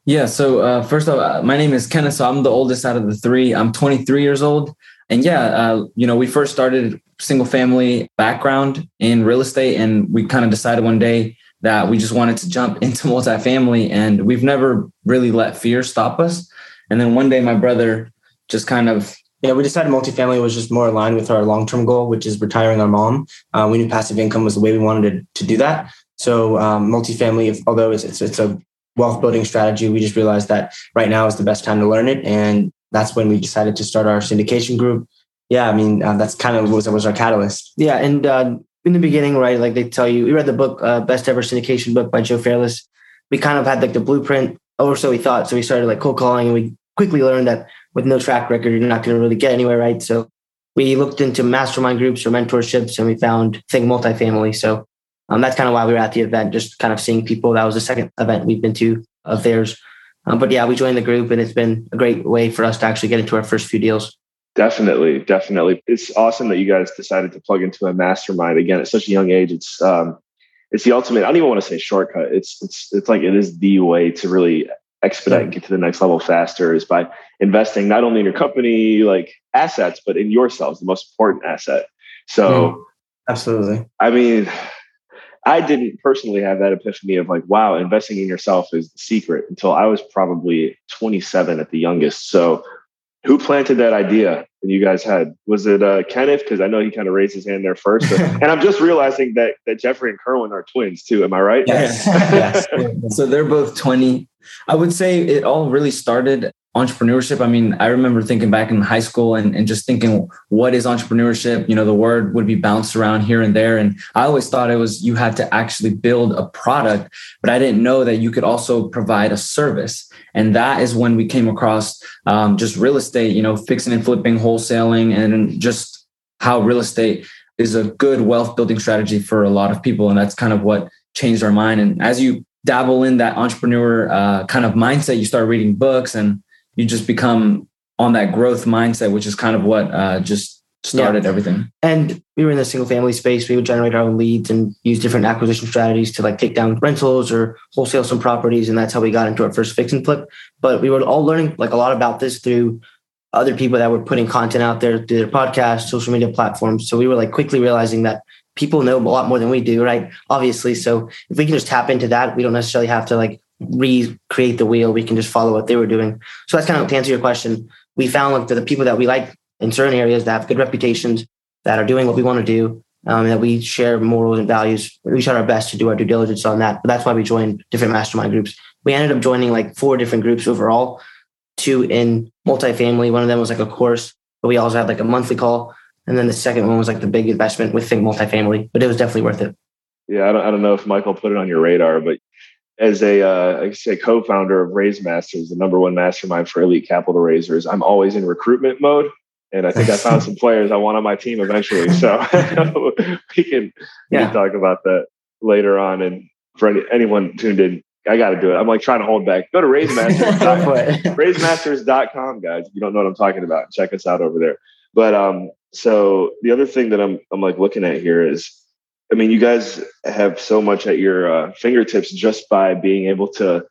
Yeah. 0.05 0.27
So, 0.27 0.59
uh, 0.59 0.81
first 0.81 1.09
of 1.09 1.19
all, 1.19 1.43
my 1.43 1.57
name 1.57 1.73
is 1.73 1.87
Kenneth. 1.87 2.13
So, 2.13 2.29
I'm 2.29 2.43
the 2.43 2.49
oldest 2.49 2.85
out 2.85 2.95
of 2.95 3.05
the 3.05 3.15
three. 3.15 3.53
I'm 3.53 3.73
23 3.73 4.23
years 4.23 4.41
old. 4.41 4.73
And 5.09 5.23
yeah, 5.23 5.43
uh, 5.43 5.85
you 5.95 6.07
know, 6.07 6.15
we 6.15 6.27
first 6.27 6.51
started 6.51 6.99
single 7.19 7.45
family 7.45 8.09
background 8.17 8.87
in 8.99 9.23
real 9.23 9.41
estate, 9.41 9.77
and 9.77 10.11
we 10.11 10.25
kind 10.25 10.43
of 10.43 10.51
decided 10.51 10.83
one 10.83 10.99
day 10.99 11.37
that 11.61 11.89
we 11.89 11.97
just 11.97 12.13
wanted 12.13 12.37
to 12.37 12.49
jump 12.49 12.77
into 12.81 13.07
multifamily 13.07 13.89
and 13.89 14.25
we've 14.25 14.43
never 14.43 14.89
really 15.05 15.31
let 15.31 15.57
fear 15.57 15.83
stop 15.83 16.19
us. 16.19 16.49
And 16.89 17.01
then 17.01 17.15
one 17.15 17.29
day 17.29 17.41
my 17.41 17.55
brother 17.55 18.11
just 18.47 18.67
kind 18.67 18.87
of 18.87 19.15
yeah, 19.41 19.53
we 19.53 19.63
decided 19.63 19.91
multifamily 19.91 20.41
was 20.41 20.55
just 20.55 20.71
more 20.71 20.87
aligned 20.87 21.15
with 21.15 21.29
our 21.29 21.43
long-term 21.43 21.85
goal, 21.85 22.07
which 22.07 22.25
is 22.25 22.41
retiring 22.41 22.81
our 22.81 22.87
mom. 22.87 23.27
Uh, 23.53 23.67
we 23.71 23.77
knew 23.77 23.87
passive 23.87 24.17
income 24.17 24.43
was 24.43 24.55
the 24.55 24.61
way 24.61 24.71
we 24.71 24.79
wanted 24.79 25.11
to, 25.35 25.43
to 25.43 25.47
do 25.47 25.57
that. 25.57 25.93
So 26.15 26.57
um, 26.57 26.89
multifamily, 26.89 27.49
if, 27.49 27.59
although 27.67 27.91
it's, 27.91 28.03
it's, 28.03 28.21
it's 28.21 28.39
a 28.39 28.57
wealth 28.95 29.21
building 29.21 29.45
strategy, 29.45 29.89
we 29.89 29.99
just 29.99 30.15
realized 30.15 30.47
that 30.47 30.73
right 30.95 31.09
now 31.09 31.27
is 31.27 31.35
the 31.35 31.43
best 31.43 31.63
time 31.63 31.79
to 31.79 31.87
learn 31.87 32.07
it, 32.07 32.23
and 32.25 32.71
that's 32.95 33.15
when 33.15 33.27
we 33.29 33.39
decided 33.39 33.75
to 33.75 33.83
start 33.83 34.07
our 34.07 34.19
syndication 34.19 34.77
group. 34.77 35.07
Yeah, 35.49 35.69
I 35.69 35.73
mean 35.73 36.01
uh, 36.01 36.17
that's 36.17 36.35
kind 36.35 36.55
of 36.57 36.71
was 36.71 36.87
was 36.89 37.05
our 37.05 37.13
catalyst. 37.13 37.73
Yeah, 37.77 37.97
and 37.97 38.25
uh, 38.25 38.57
in 38.85 38.93
the 38.93 38.99
beginning, 38.99 39.37
right? 39.37 39.59
Like 39.59 39.73
they 39.73 39.89
tell 39.89 40.07
you, 40.07 40.25
we 40.25 40.31
read 40.31 40.45
the 40.45 40.53
book, 40.53 40.79
uh, 40.81 41.01
Best 41.01 41.27
Ever 41.27 41.41
Syndication 41.41 41.93
book 41.93 42.11
by 42.11 42.21
Joe 42.21 42.37
Fairless. 42.37 42.87
We 43.31 43.37
kind 43.37 43.57
of 43.57 43.65
had 43.65 43.81
like 43.81 43.93
the 43.93 43.99
blueprint, 43.99 44.57
or 44.79 44.95
so 44.95 45.09
we 45.09 45.17
thought. 45.17 45.49
So 45.49 45.55
we 45.55 45.61
started 45.61 45.87
like 45.87 45.99
cold 45.99 46.17
calling, 46.17 46.47
and 46.47 46.53
we 46.53 46.73
quickly 46.95 47.21
learned 47.21 47.47
that 47.47 47.67
with 47.93 48.05
no 48.05 48.19
track 48.19 48.49
record, 48.49 48.69
you're 48.69 48.79
not 48.79 49.03
going 49.03 49.17
to 49.17 49.21
really 49.21 49.35
get 49.35 49.51
anywhere, 49.51 49.77
right? 49.77 50.01
So 50.01 50.29
we 50.75 50.95
looked 50.95 51.21
into 51.21 51.43
mastermind 51.43 51.99
groups 51.99 52.25
or 52.25 52.31
mentorships, 52.31 52.97
and 52.97 53.07
we 53.07 53.15
found 53.15 53.63
Think 53.69 53.85
Multifamily. 53.85 54.55
So 54.55 54.85
um, 55.29 55.41
that's 55.41 55.55
kind 55.55 55.67
of 55.67 55.73
why 55.73 55.85
we 55.85 55.93
were 55.93 55.99
at 55.99 56.13
the 56.13 56.21
event, 56.21 56.53
just 56.53 56.79
kind 56.79 56.93
of 56.93 56.99
seeing 56.99 57.25
people. 57.25 57.53
That 57.53 57.63
was 57.63 57.75
the 57.75 57.81
second 57.81 58.11
event 58.19 58.45
we've 58.45 58.61
been 58.61 58.73
to 58.75 59.03
of 59.23 59.43
theirs. 59.43 59.77
Um, 60.27 60.39
but 60.39 60.51
yeah, 60.51 60.65
we 60.65 60.75
joined 60.75 60.97
the 60.97 61.01
group, 61.01 61.31
and 61.31 61.39
it's 61.39 61.53
been 61.53 61.87
a 61.91 61.97
great 61.97 62.25
way 62.25 62.49
for 62.49 62.65
us 62.65 62.77
to 62.79 62.85
actually 62.85 63.09
get 63.09 63.19
into 63.19 63.35
our 63.35 63.43
first 63.43 63.67
few 63.67 63.79
deals. 63.79 64.17
Definitely, 64.55 65.19
definitely. 65.19 65.83
It's 65.85 66.15
awesome 66.15 66.47
that 66.47 66.57
you 66.57 66.65
guys 66.65 66.89
decided 66.95 67.33
to 67.33 67.41
plug 67.41 67.61
into 67.61 67.85
a 67.85 67.93
mastermind 67.93 68.57
again 68.57 68.79
at 68.79 68.87
such 68.87 69.07
a 69.07 69.11
young 69.11 69.29
age. 69.29 69.51
It's 69.51 69.81
um, 69.81 70.17
it's 70.71 70.83
the 70.83 70.93
ultimate. 70.93 71.23
I 71.23 71.27
don't 71.27 71.37
even 71.37 71.49
want 71.49 71.61
to 71.61 71.67
say 71.67 71.77
shortcut. 71.77 72.31
It's 72.31 72.57
it's 72.61 72.89
it's 72.91 73.09
like 73.09 73.21
it 73.21 73.35
is 73.35 73.59
the 73.59 73.79
way 73.79 74.11
to 74.11 74.29
really 74.29 74.69
expedite 75.03 75.43
and 75.43 75.51
get 75.51 75.63
to 75.63 75.69
the 75.69 75.77
next 75.77 76.01
level 76.01 76.19
faster 76.19 76.73
is 76.73 76.83
by 76.83 77.07
investing 77.39 77.87
not 77.87 78.03
only 78.03 78.19
in 78.19 78.25
your 78.25 78.33
company 78.33 78.99
like 79.03 79.33
assets, 79.53 80.01
but 80.05 80.17
in 80.17 80.31
yourselves, 80.31 80.79
the 80.79 80.85
most 80.85 81.13
important 81.13 81.45
asset. 81.45 81.85
So, 82.27 82.85
absolutely. 83.29 83.85
I 83.99 84.09
mean, 84.09 84.49
I 85.45 85.61
didn't 85.61 85.99
personally 86.01 86.41
have 86.41 86.59
that 86.59 86.73
epiphany 86.73 87.17
of 87.17 87.29
like, 87.29 87.43
wow, 87.47 87.75
investing 87.75 88.17
in 88.17 88.27
yourself 88.27 88.67
is 88.73 88.91
the 88.91 88.97
secret 88.97 89.45
until 89.49 89.73
I 89.73 89.85
was 89.85 90.01
probably 90.01 90.77
27 90.97 91.59
at 91.59 91.69
the 91.69 91.77
youngest. 91.77 92.29
So 92.29 92.63
who 93.25 93.37
planted 93.37 93.75
that 93.75 93.93
idea 93.93 94.45
that 94.61 94.69
you 94.69 94.83
guys 94.83 95.03
had? 95.03 95.35
Was 95.45 95.65
it 95.65 95.83
uh, 95.83 96.03
Kenneth? 96.09 96.41
Because 96.41 96.61
I 96.61 96.67
know 96.67 96.79
he 96.79 96.89
kind 96.89 97.07
of 97.07 97.13
raised 97.13 97.35
his 97.35 97.47
hand 97.47 97.63
there 97.63 97.75
first. 97.75 98.11
and 98.11 98.45
I'm 98.45 98.61
just 98.61 98.79
realizing 98.79 99.33
that 99.35 99.55
that 99.65 99.79
Jeffrey 99.79 100.09
and 100.09 100.19
Kerwin 100.19 100.51
are 100.51 100.63
twins 100.63 101.03
too. 101.03 101.23
Am 101.23 101.33
I 101.33 101.41
right? 101.41 101.63
Yes. 101.67 102.05
yes. 102.07 102.65
so 103.15 103.25
they're 103.25 103.45
both 103.45 103.75
20. 103.75 104.27
I 104.67 104.75
would 104.75 104.93
say 104.93 105.21
it 105.21 105.43
all 105.43 105.69
really 105.69 105.91
started 105.91 106.51
entrepreneurship. 106.75 107.39
I 107.39 107.47
mean, 107.47 107.73
I 107.79 107.87
remember 107.87 108.21
thinking 108.21 108.51
back 108.51 108.69
in 108.69 108.81
high 108.81 108.99
school 108.99 109.35
and, 109.35 109.55
and 109.55 109.65
just 109.65 109.85
thinking, 109.85 110.29
what 110.49 110.73
is 110.73 110.85
entrepreneurship? 110.85 111.69
You 111.69 111.75
know, 111.75 111.85
the 111.85 111.93
word 111.93 112.35
would 112.35 112.45
be 112.45 112.55
bounced 112.55 112.97
around 112.97 113.21
here 113.21 113.41
and 113.41 113.55
there. 113.55 113.77
And 113.77 113.97
I 114.13 114.25
always 114.25 114.49
thought 114.49 114.69
it 114.69 114.75
was 114.75 115.01
you 115.01 115.15
had 115.15 115.37
to 115.37 115.53
actually 115.53 115.93
build 115.93 116.33
a 116.33 116.47
product, 116.47 117.13
but 117.41 117.49
I 117.49 117.59
didn't 117.59 117.81
know 117.81 118.03
that 118.03 118.17
you 118.17 118.29
could 118.29 118.43
also 118.43 118.89
provide 118.89 119.31
a 119.31 119.37
service. 119.37 120.09
And 120.33 120.53
that 120.53 120.81
is 120.81 120.93
when 120.93 121.15
we 121.15 121.25
came 121.27 121.47
across 121.47 122.01
um, 122.25 122.57
just 122.57 122.75
real 122.75 122.97
estate, 122.97 123.33
you 123.33 123.41
know, 123.41 123.55
fixing 123.55 123.93
and 123.93 124.03
flipping, 124.03 124.37
wholesaling, 124.37 125.15
and 125.15 125.61
just 125.61 126.05
how 126.41 126.59
real 126.59 126.79
estate 126.79 127.25
is 127.57 127.73
a 127.73 127.85
good 127.85 128.19
wealth 128.19 128.57
building 128.57 128.79
strategy 128.79 129.19
for 129.19 129.45
a 129.45 129.49
lot 129.49 129.71
of 129.71 129.81
people. 129.81 130.09
And 130.09 130.19
that's 130.19 130.35
kind 130.35 130.51
of 130.51 130.61
what 130.61 130.89
changed 131.13 131.41
our 131.41 131.53
mind. 131.53 131.79
And 131.79 132.01
as 132.01 132.19
you 132.19 132.45
dabble 132.65 133.03
in 133.03 133.17
that 133.17 133.37
entrepreneur 133.37 134.09
uh, 134.11 134.45
kind 134.47 134.65
of 134.65 134.73
mindset, 134.73 135.17
you 135.17 135.25
start 135.25 135.47
reading 135.47 135.75
books 135.75 136.15
and 136.15 136.43
you 136.75 136.85
just 136.85 137.07
become 137.07 137.67
on 137.97 138.13
that 138.13 138.33
growth 138.33 138.65
mindset, 138.65 139.11
which 139.11 139.25
is 139.25 139.35
kind 139.35 139.55
of 139.55 139.63
what 139.63 139.91
uh, 139.91 140.19
just 140.19 140.63
started 140.83 141.23
yeah. 141.23 141.29
everything. 141.29 141.71
And 141.81 142.21
we 142.37 142.45
were 142.45 142.51
in 142.51 142.57
the 142.57 142.65
single 142.65 142.87
family 142.87 143.13
space. 143.13 143.49
We 143.49 143.55
would 143.55 143.65
generate 143.65 143.95
our 143.95 144.01
own 144.01 144.17
leads 144.17 144.49
and 144.49 144.75
use 144.83 144.99
different 144.99 145.25
acquisition 145.25 145.67
strategies 145.67 146.11
to 146.13 146.21
like 146.21 146.37
take 146.37 146.55
down 146.55 146.77
rentals 146.79 147.31
or 147.31 147.57
wholesale 147.73 148.03
some 148.03 148.19
properties. 148.19 148.69
And 148.69 148.77
that's 148.77 148.93
how 148.93 149.01
we 149.01 149.11
got 149.11 149.27
into 149.27 149.43
our 149.43 149.53
first 149.53 149.75
fix 149.75 149.91
and 149.91 150.05
flip. 150.05 150.29
But 150.59 150.81
we 150.81 150.89
were 150.89 151.01
all 151.01 151.25
learning 151.25 151.55
like 151.57 151.71
a 151.71 151.77
lot 151.77 151.95
about 151.95 152.19
this 152.19 152.39
through 152.39 152.81
other 153.33 153.55
people 153.55 153.77
that 153.79 153.91
were 153.91 154.01
putting 154.01 154.27
content 154.27 154.63
out 154.63 154.79
there 154.79 154.97
through 154.99 155.17
their 155.17 155.27
podcasts, 155.27 155.89
social 155.89 156.13
media 156.13 156.29
platforms. 156.29 156.89
So 156.89 156.97
we 156.97 157.07
were 157.07 157.15
like 157.15 157.31
quickly 157.31 157.59
realizing 157.59 158.03
that 158.03 158.21
people 158.55 158.81
know 158.83 158.97
a 158.97 158.99
lot 158.99 159.27
more 159.27 159.39
than 159.39 159.49
we 159.49 159.61
do, 159.61 159.83
right? 159.83 160.09
Obviously. 160.29 160.75
So 160.75 161.09
if 161.29 161.37
we 161.37 161.45
can 161.45 161.53
just 161.53 161.67
tap 161.67 161.89
into 161.89 162.07
that, 162.07 162.35
we 162.35 162.43
don't 162.43 162.53
necessarily 162.53 162.87
have 162.87 163.05
to 163.07 163.17
like 163.17 163.41
recreate 163.59 164.57
the 164.57 164.65
wheel. 164.65 164.91
We 164.91 165.03
can 165.03 165.15
just 165.15 165.31
follow 165.31 165.53
what 165.53 165.67
they 165.67 165.75
were 165.75 165.87
doing. 165.87 166.21
So 166.47 166.57
that's 166.57 166.67
kind 166.67 166.81
of 166.81 166.87
to 166.87 166.95
answer 166.95 167.11
your 167.11 167.19
question. 167.19 167.69
We 167.95 168.07
found 168.07 168.33
like 168.33 168.47
the, 168.47 168.61
people 168.61 168.85
that 168.85 168.97
we 168.97 169.07
like 169.07 169.35
in 169.59 169.71
certain 169.71 169.97
areas 169.97 170.25
that 170.25 170.31
have 170.31 170.47
good 170.47 170.57
reputations, 170.57 171.25
that 171.63 171.79
are 171.79 171.85
doing 171.85 172.07
what 172.07 172.15
we 172.15 172.23
want 172.23 172.39
to 172.39 172.45
do, 172.45 172.83
um, 173.07 173.27
that 173.29 173.39
we 173.39 173.61
share 173.61 173.99
morals 173.99 174.39
and 174.39 174.47
values. 174.47 174.99
We 175.03 175.21
try 175.21 175.35
our 175.35 175.45
best 175.45 175.71
to 175.71 175.77
do 175.77 175.89
our 175.89 175.95
due 175.95 176.05
diligence 176.05 176.45
on 176.45 176.59
that. 176.59 176.81
But 176.83 176.89
that's 176.89 177.05
why 177.05 177.13
we 177.13 177.23
joined 177.23 177.63
different 177.71 177.93
mastermind 177.93 178.31
groups. 178.31 178.57
We 178.83 178.93
ended 178.93 179.15
up 179.15 179.23
joining 179.23 179.51
like 179.51 179.75
four 179.75 179.97
different 179.97 180.23
groups 180.23 180.47
overall, 180.47 181.01
two 181.57 181.83
in 181.83 182.31
multifamily. 182.47 183.11
One 183.11 183.21
of 183.21 183.27
them 183.27 183.39
was 183.39 183.49
like 183.49 183.59
a 183.59 183.65
course, 183.65 184.13
but 184.41 184.49
we 184.49 184.57
also 184.57 184.77
had 184.77 184.87
like 184.87 184.99
a 184.99 185.05
monthly 185.05 185.35
call. 185.35 185.73
And 186.07 186.17
then 186.17 186.27
the 186.27 186.33
second 186.33 186.67
one 186.67 186.77
was 186.77 186.87
like 186.87 186.99
the 186.99 187.07
big 187.07 187.27
investment 187.27 187.73
with 187.73 187.89
Think 187.89 188.03
Multifamily, 188.03 188.69
but 188.71 188.83
it 188.83 188.87
was 188.87 188.97
definitely 188.97 189.23
worth 189.23 189.41
it. 189.41 189.55
Yeah, 190.07 190.29
I 190.29 190.31
don't, 190.31 190.45
I 190.45 190.51
don't 190.51 190.61
know 190.61 190.75
if 190.75 190.85
Michael 190.85 191.15
put 191.15 191.31
it 191.31 191.37
on 191.37 191.47
your 191.47 191.59
radar, 191.59 191.99
but 191.99 192.19
as 192.77 193.01
a, 193.01 193.21
uh, 193.21 193.61
I 193.61 193.71
say 193.71 193.95
co-founder 193.95 194.61
of 194.61 194.71
Raise 194.71 195.01
Masters, 195.01 195.49
the 195.49 195.55
number 195.55 195.79
one 195.79 195.95
mastermind 195.95 196.49
for 196.49 196.61
elite 196.61 196.87
capital 196.87 197.21
raisers, 197.21 197.65
I'm 197.65 197.83
always 197.83 198.15
in 198.15 198.25
recruitment 198.25 198.81
mode. 198.81 199.09
And 199.53 199.65
I 199.65 199.71
think 199.71 199.89
I 199.89 199.97
found 199.97 200.23
some 200.23 200.35
players 200.35 200.71
I 200.71 200.75
want 200.77 200.97
on 200.97 201.03
my 201.03 201.15
team 201.15 201.39
eventually. 201.39 201.89
So 201.89 202.19
we 203.37 203.43
can, 203.43 203.71
we 204.11 204.17
can 204.17 204.33
talk 204.33 204.53
about 204.53 204.83
that 204.83 205.05
later 205.41 205.79
on. 205.79 206.01
And 206.01 206.29
for 206.57 206.67
any, 206.67 206.81
anyone 206.91 207.37
tuned 207.37 207.59
in, 207.59 207.81
I 208.07 208.17
got 208.17 208.31
to 208.31 208.41
do 208.41 208.51
it. 208.51 208.55
I'm 208.55 208.67
like 208.67 208.81
trying 208.81 208.99
to 208.99 209.05
hold 209.05 209.25
back. 209.25 209.51
Go 209.51 209.61
to 209.61 209.67
raisemasters, 209.67 211.01
raisemasters.com, 211.15 212.41
guys. 212.41 212.67
If 212.67 212.75
you 212.75 212.81
don't 212.81 212.93
know 212.93 212.99
what 212.99 213.07
I'm 213.07 213.15
talking 213.15 213.43
about, 213.43 213.71
check 213.71 213.93
us 213.93 214.05
out 214.05 214.21
over 214.21 214.37
there. 214.37 214.57
But 214.93 215.15
um, 215.15 215.49
so 215.73 216.31
the 216.41 216.51
other 216.51 216.67
thing 216.67 216.89
that 216.89 217.01
I'm 217.01 217.19
I'm 217.31 217.41
like 217.41 217.57
looking 217.57 217.83
at 217.83 218.01
here 218.01 218.27
is 218.27 218.51
I 219.11 219.15
mean, 219.15 219.31
you 219.31 219.39
guys 219.39 219.83
have 220.03 220.39
so 220.39 220.61
much 220.61 220.87
at 220.87 220.97
your 220.97 221.31
uh, 221.31 221.51
fingertips 221.53 222.11
just 222.11 222.49
by 222.49 222.73
being 222.73 223.07
able 223.07 223.27
to 223.33 223.65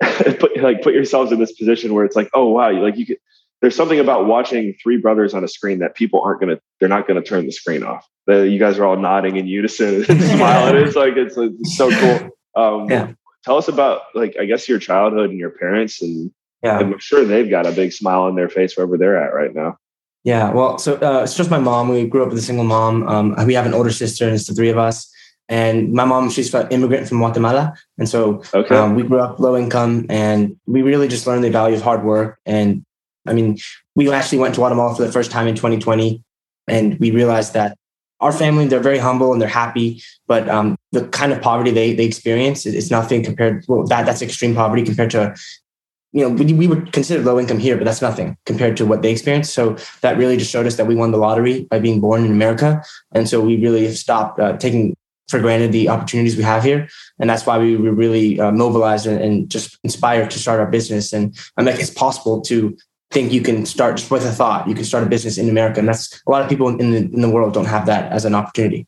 put 0.02 0.56
like 0.60 0.82
put 0.82 0.94
yourselves 0.94 1.30
in 1.32 1.38
this 1.38 1.52
position 1.52 1.94
where 1.94 2.04
it's 2.04 2.16
like, 2.16 2.30
oh 2.34 2.48
wow, 2.48 2.72
like 2.72 2.96
you 2.96 3.06
could. 3.06 3.18
There's 3.60 3.76
something 3.76 4.00
about 4.00 4.24
watching 4.24 4.74
three 4.82 4.96
brothers 4.96 5.34
on 5.34 5.44
a 5.44 5.48
screen 5.48 5.80
that 5.80 5.94
people 5.94 6.22
aren't 6.22 6.40
gonna. 6.40 6.60
They're 6.78 6.88
not 6.88 7.06
gonna 7.06 7.22
turn 7.22 7.44
the 7.44 7.52
screen 7.52 7.82
off. 7.82 8.06
The, 8.26 8.48
you 8.48 8.58
guys 8.58 8.78
are 8.78 8.86
all 8.86 8.96
nodding 8.96 9.36
in 9.36 9.46
unison 9.46 10.04
and 10.08 10.22
smiling. 10.22 10.82
It's 10.82 10.96
like 10.96 11.16
it's, 11.16 11.36
it's 11.36 11.76
so 11.76 11.90
cool. 11.90 12.30
Um, 12.56 12.90
yeah. 12.90 13.12
Tell 13.44 13.58
us 13.58 13.68
about 13.68 14.02
like 14.14 14.36
I 14.40 14.46
guess 14.46 14.68
your 14.68 14.78
childhood 14.78 15.30
and 15.30 15.38
your 15.38 15.50
parents, 15.50 16.00
and 16.00 16.32
yeah, 16.62 16.78
I'm 16.78 16.98
sure 16.98 17.24
they've 17.24 17.50
got 17.50 17.66
a 17.66 17.72
big 17.72 17.92
smile 17.92 18.22
on 18.22 18.34
their 18.34 18.48
face 18.48 18.76
wherever 18.76 18.96
they're 18.96 19.22
at 19.22 19.34
right 19.34 19.54
now. 19.54 19.76
Yeah, 20.24 20.50
well, 20.52 20.78
so 20.78 20.96
uh, 20.96 21.22
it's 21.22 21.34
just 21.34 21.50
my 21.50 21.58
mom. 21.58 21.88
We 21.88 22.06
grew 22.06 22.22
up 22.22 22.28
with 22.28 22.38
a 22.38 22.42
single 22.42 22.64
mom. 22.64 23.08
Um, 23.08 23.46
we 23.46 23.54
have 23.54 23.66
an 23.66 23.74
older 23.74 23.90
sister, 23.90 24.24
and 24.26 24.34
it's 24.34 24.46
the 24.46 24.54
three 24.54 24.68
of 24.68 24.76
us. 24.76 25.10
And 25.48 25.92
my 25.92 26.04
mom, 26.04 26.30
she's 26.30 26.52
an 26.54 26.68
immigrant 26.70 27.08
from 27.08 27.18
Guatemala, 27.18 27.74
and 27.98 28.08
so 28.08 28.42
okay. 28.54 28.76
um, 28.76 28.94
we 28.94 29.02
grew 29.02 29.18
up 29.18 29.40
low 29.40 29.56
income, 29.56 30.06
and 30.08 30.56
we 30.66 30.82
really 30.82 31.08
just 31.08 31.26
learned 31.26 31.42
the 31.42 31.50
value 31.50 31.76
of 31.76 31.82
hard 31.82 32.04
work 32.04 32.38
and 32.46 32.84
I 33.26 33.32
mean, 33.32 33.58
we 33.94 34.10
actually 34.12 34.38
went 34.38 34.54
to 34.54 34.60
Guatemala 34.60 34.94
for 34.94 35.04
the 35.04 35.12
first 35.12 35.30
time 35.30 35.46
in 35.46 35.54
2020, 35.54 36.22
and 36.68 36.98
we 36.98 37.10
realized 37.10 37.54
that 37.54 37.76
our 38.20 38.32
family 38.32 38.66
they're 38.66 38.80
very 38.80 38.98
humble 38.98 39.32
and 39.32 39.40
they're 39.40 39.48
happy, 39.48 40.02
but 40.26 40.48
um, 40.48 40.76
the 40.92 41.08
kind 41.08 41.32
of 41.32 41.40
poverty 41.40 41.70
they 41.70 41.94
they 41.94 42.04
experience 42.04 42.66
is 42.66 42.90
nothing 42.90 43.22
compared. 43.22 43.64
Well, 43.66 43.84
that 43.86 44.04
that's 44.04 44.20
extreme 44.20 44.54
poverty 44.54 44.82
compared 44.82 45.10
to 45.12 45.34
you 46.12 46.28
know, 46.28 46.34
we, 46.34 46.52
we 46.52 46.66
would 46.66 46.92
consider 46.92 47.22
low 47.22 47.38
income 47.38 47.58
here, 47.58 47.76
but 47.76 47.84
that's 47.84 48.02
nothing 48.02 48.36
compared 48.44 48.76
to 48.78 48.86
what 48.86 49.02
they 49.02 49.12
experienced. 49.12 49.54
So 49.54 49.76
that 50.00 50.18
really 50.18 50.36
just 50.36 50.50
showed 50.50 50.66
us 50.66 50.76
that 50.76 50.86
we 50.86 50.96
won 50.96 51.12
the 51.12 51.18
lottery 51.18 51.64
by 51.70 51.78
being 51.78 52.00
born 52.00 52.24
in 52.24 52.32
America. 52.32 52.82
And 53.12 53.28
so 53.28 53.40
we 53.40 53.56
really 53.56 53.92
stopped 53.94 54.40
uh, 54.40 54.56
taking 54.56 54.96
for 55.28 55.38
granted 55.38 55.70
the 55.70 55.88
opportunities 55.88 56.36
we 56.36 56.42
have 56.42 56.64
here. 56.64 56.88
And 57.20 57.30
that's 57.30 57.46
why 57.46 57.58
we 57.58 57.76
were 57.76 57.92
really 57.92 58.40
uh, 58.40 58.50
mobilized 58.50 59.06
and, 59.06 59.20
and, 59.20 59.48
just 59.48 59.78
inspired 59.84 60.30
to 60.32 60.40
start 60.40 60.58
our 60.58 60.66
business. 60.66 61.12
And 61.12 61.38
I'm 61.56 61.64
like, 61.64 61.78
it's 61.78 61.90
possible 61.90 62.40
to 62.42 62.76
think 63.12 63.32
you 63.32 63.40
can 63.40 63.64
start 63.64 63.96
just 63.96 64.10
with 64.10 64.24
a 64.24 64.32
thought, 64.32 64.68
you 64.68 64.74
can 64.74 64.84
start 64.84 65.04
a 65.04 65.08
business 65.08 65.38
in 65.38 65.48
America. 65.48 65.78
And 65.78 65.88
that's 65.88 66.20
a 66.26 66.30
lot 66.30 66.42
of 66.42 66.48
people 66.48 66.68
in 66.68 66.90
the, 66.90 66.98
in 66.98 67.20
the 67.20 67.30
world 67.30 67.54
don't 67.54 67.66
have 67.66 67.86
that 67.86 68.10
as 68.10 68.24
an 68.24 68.34
opportunity. 68.34 68.86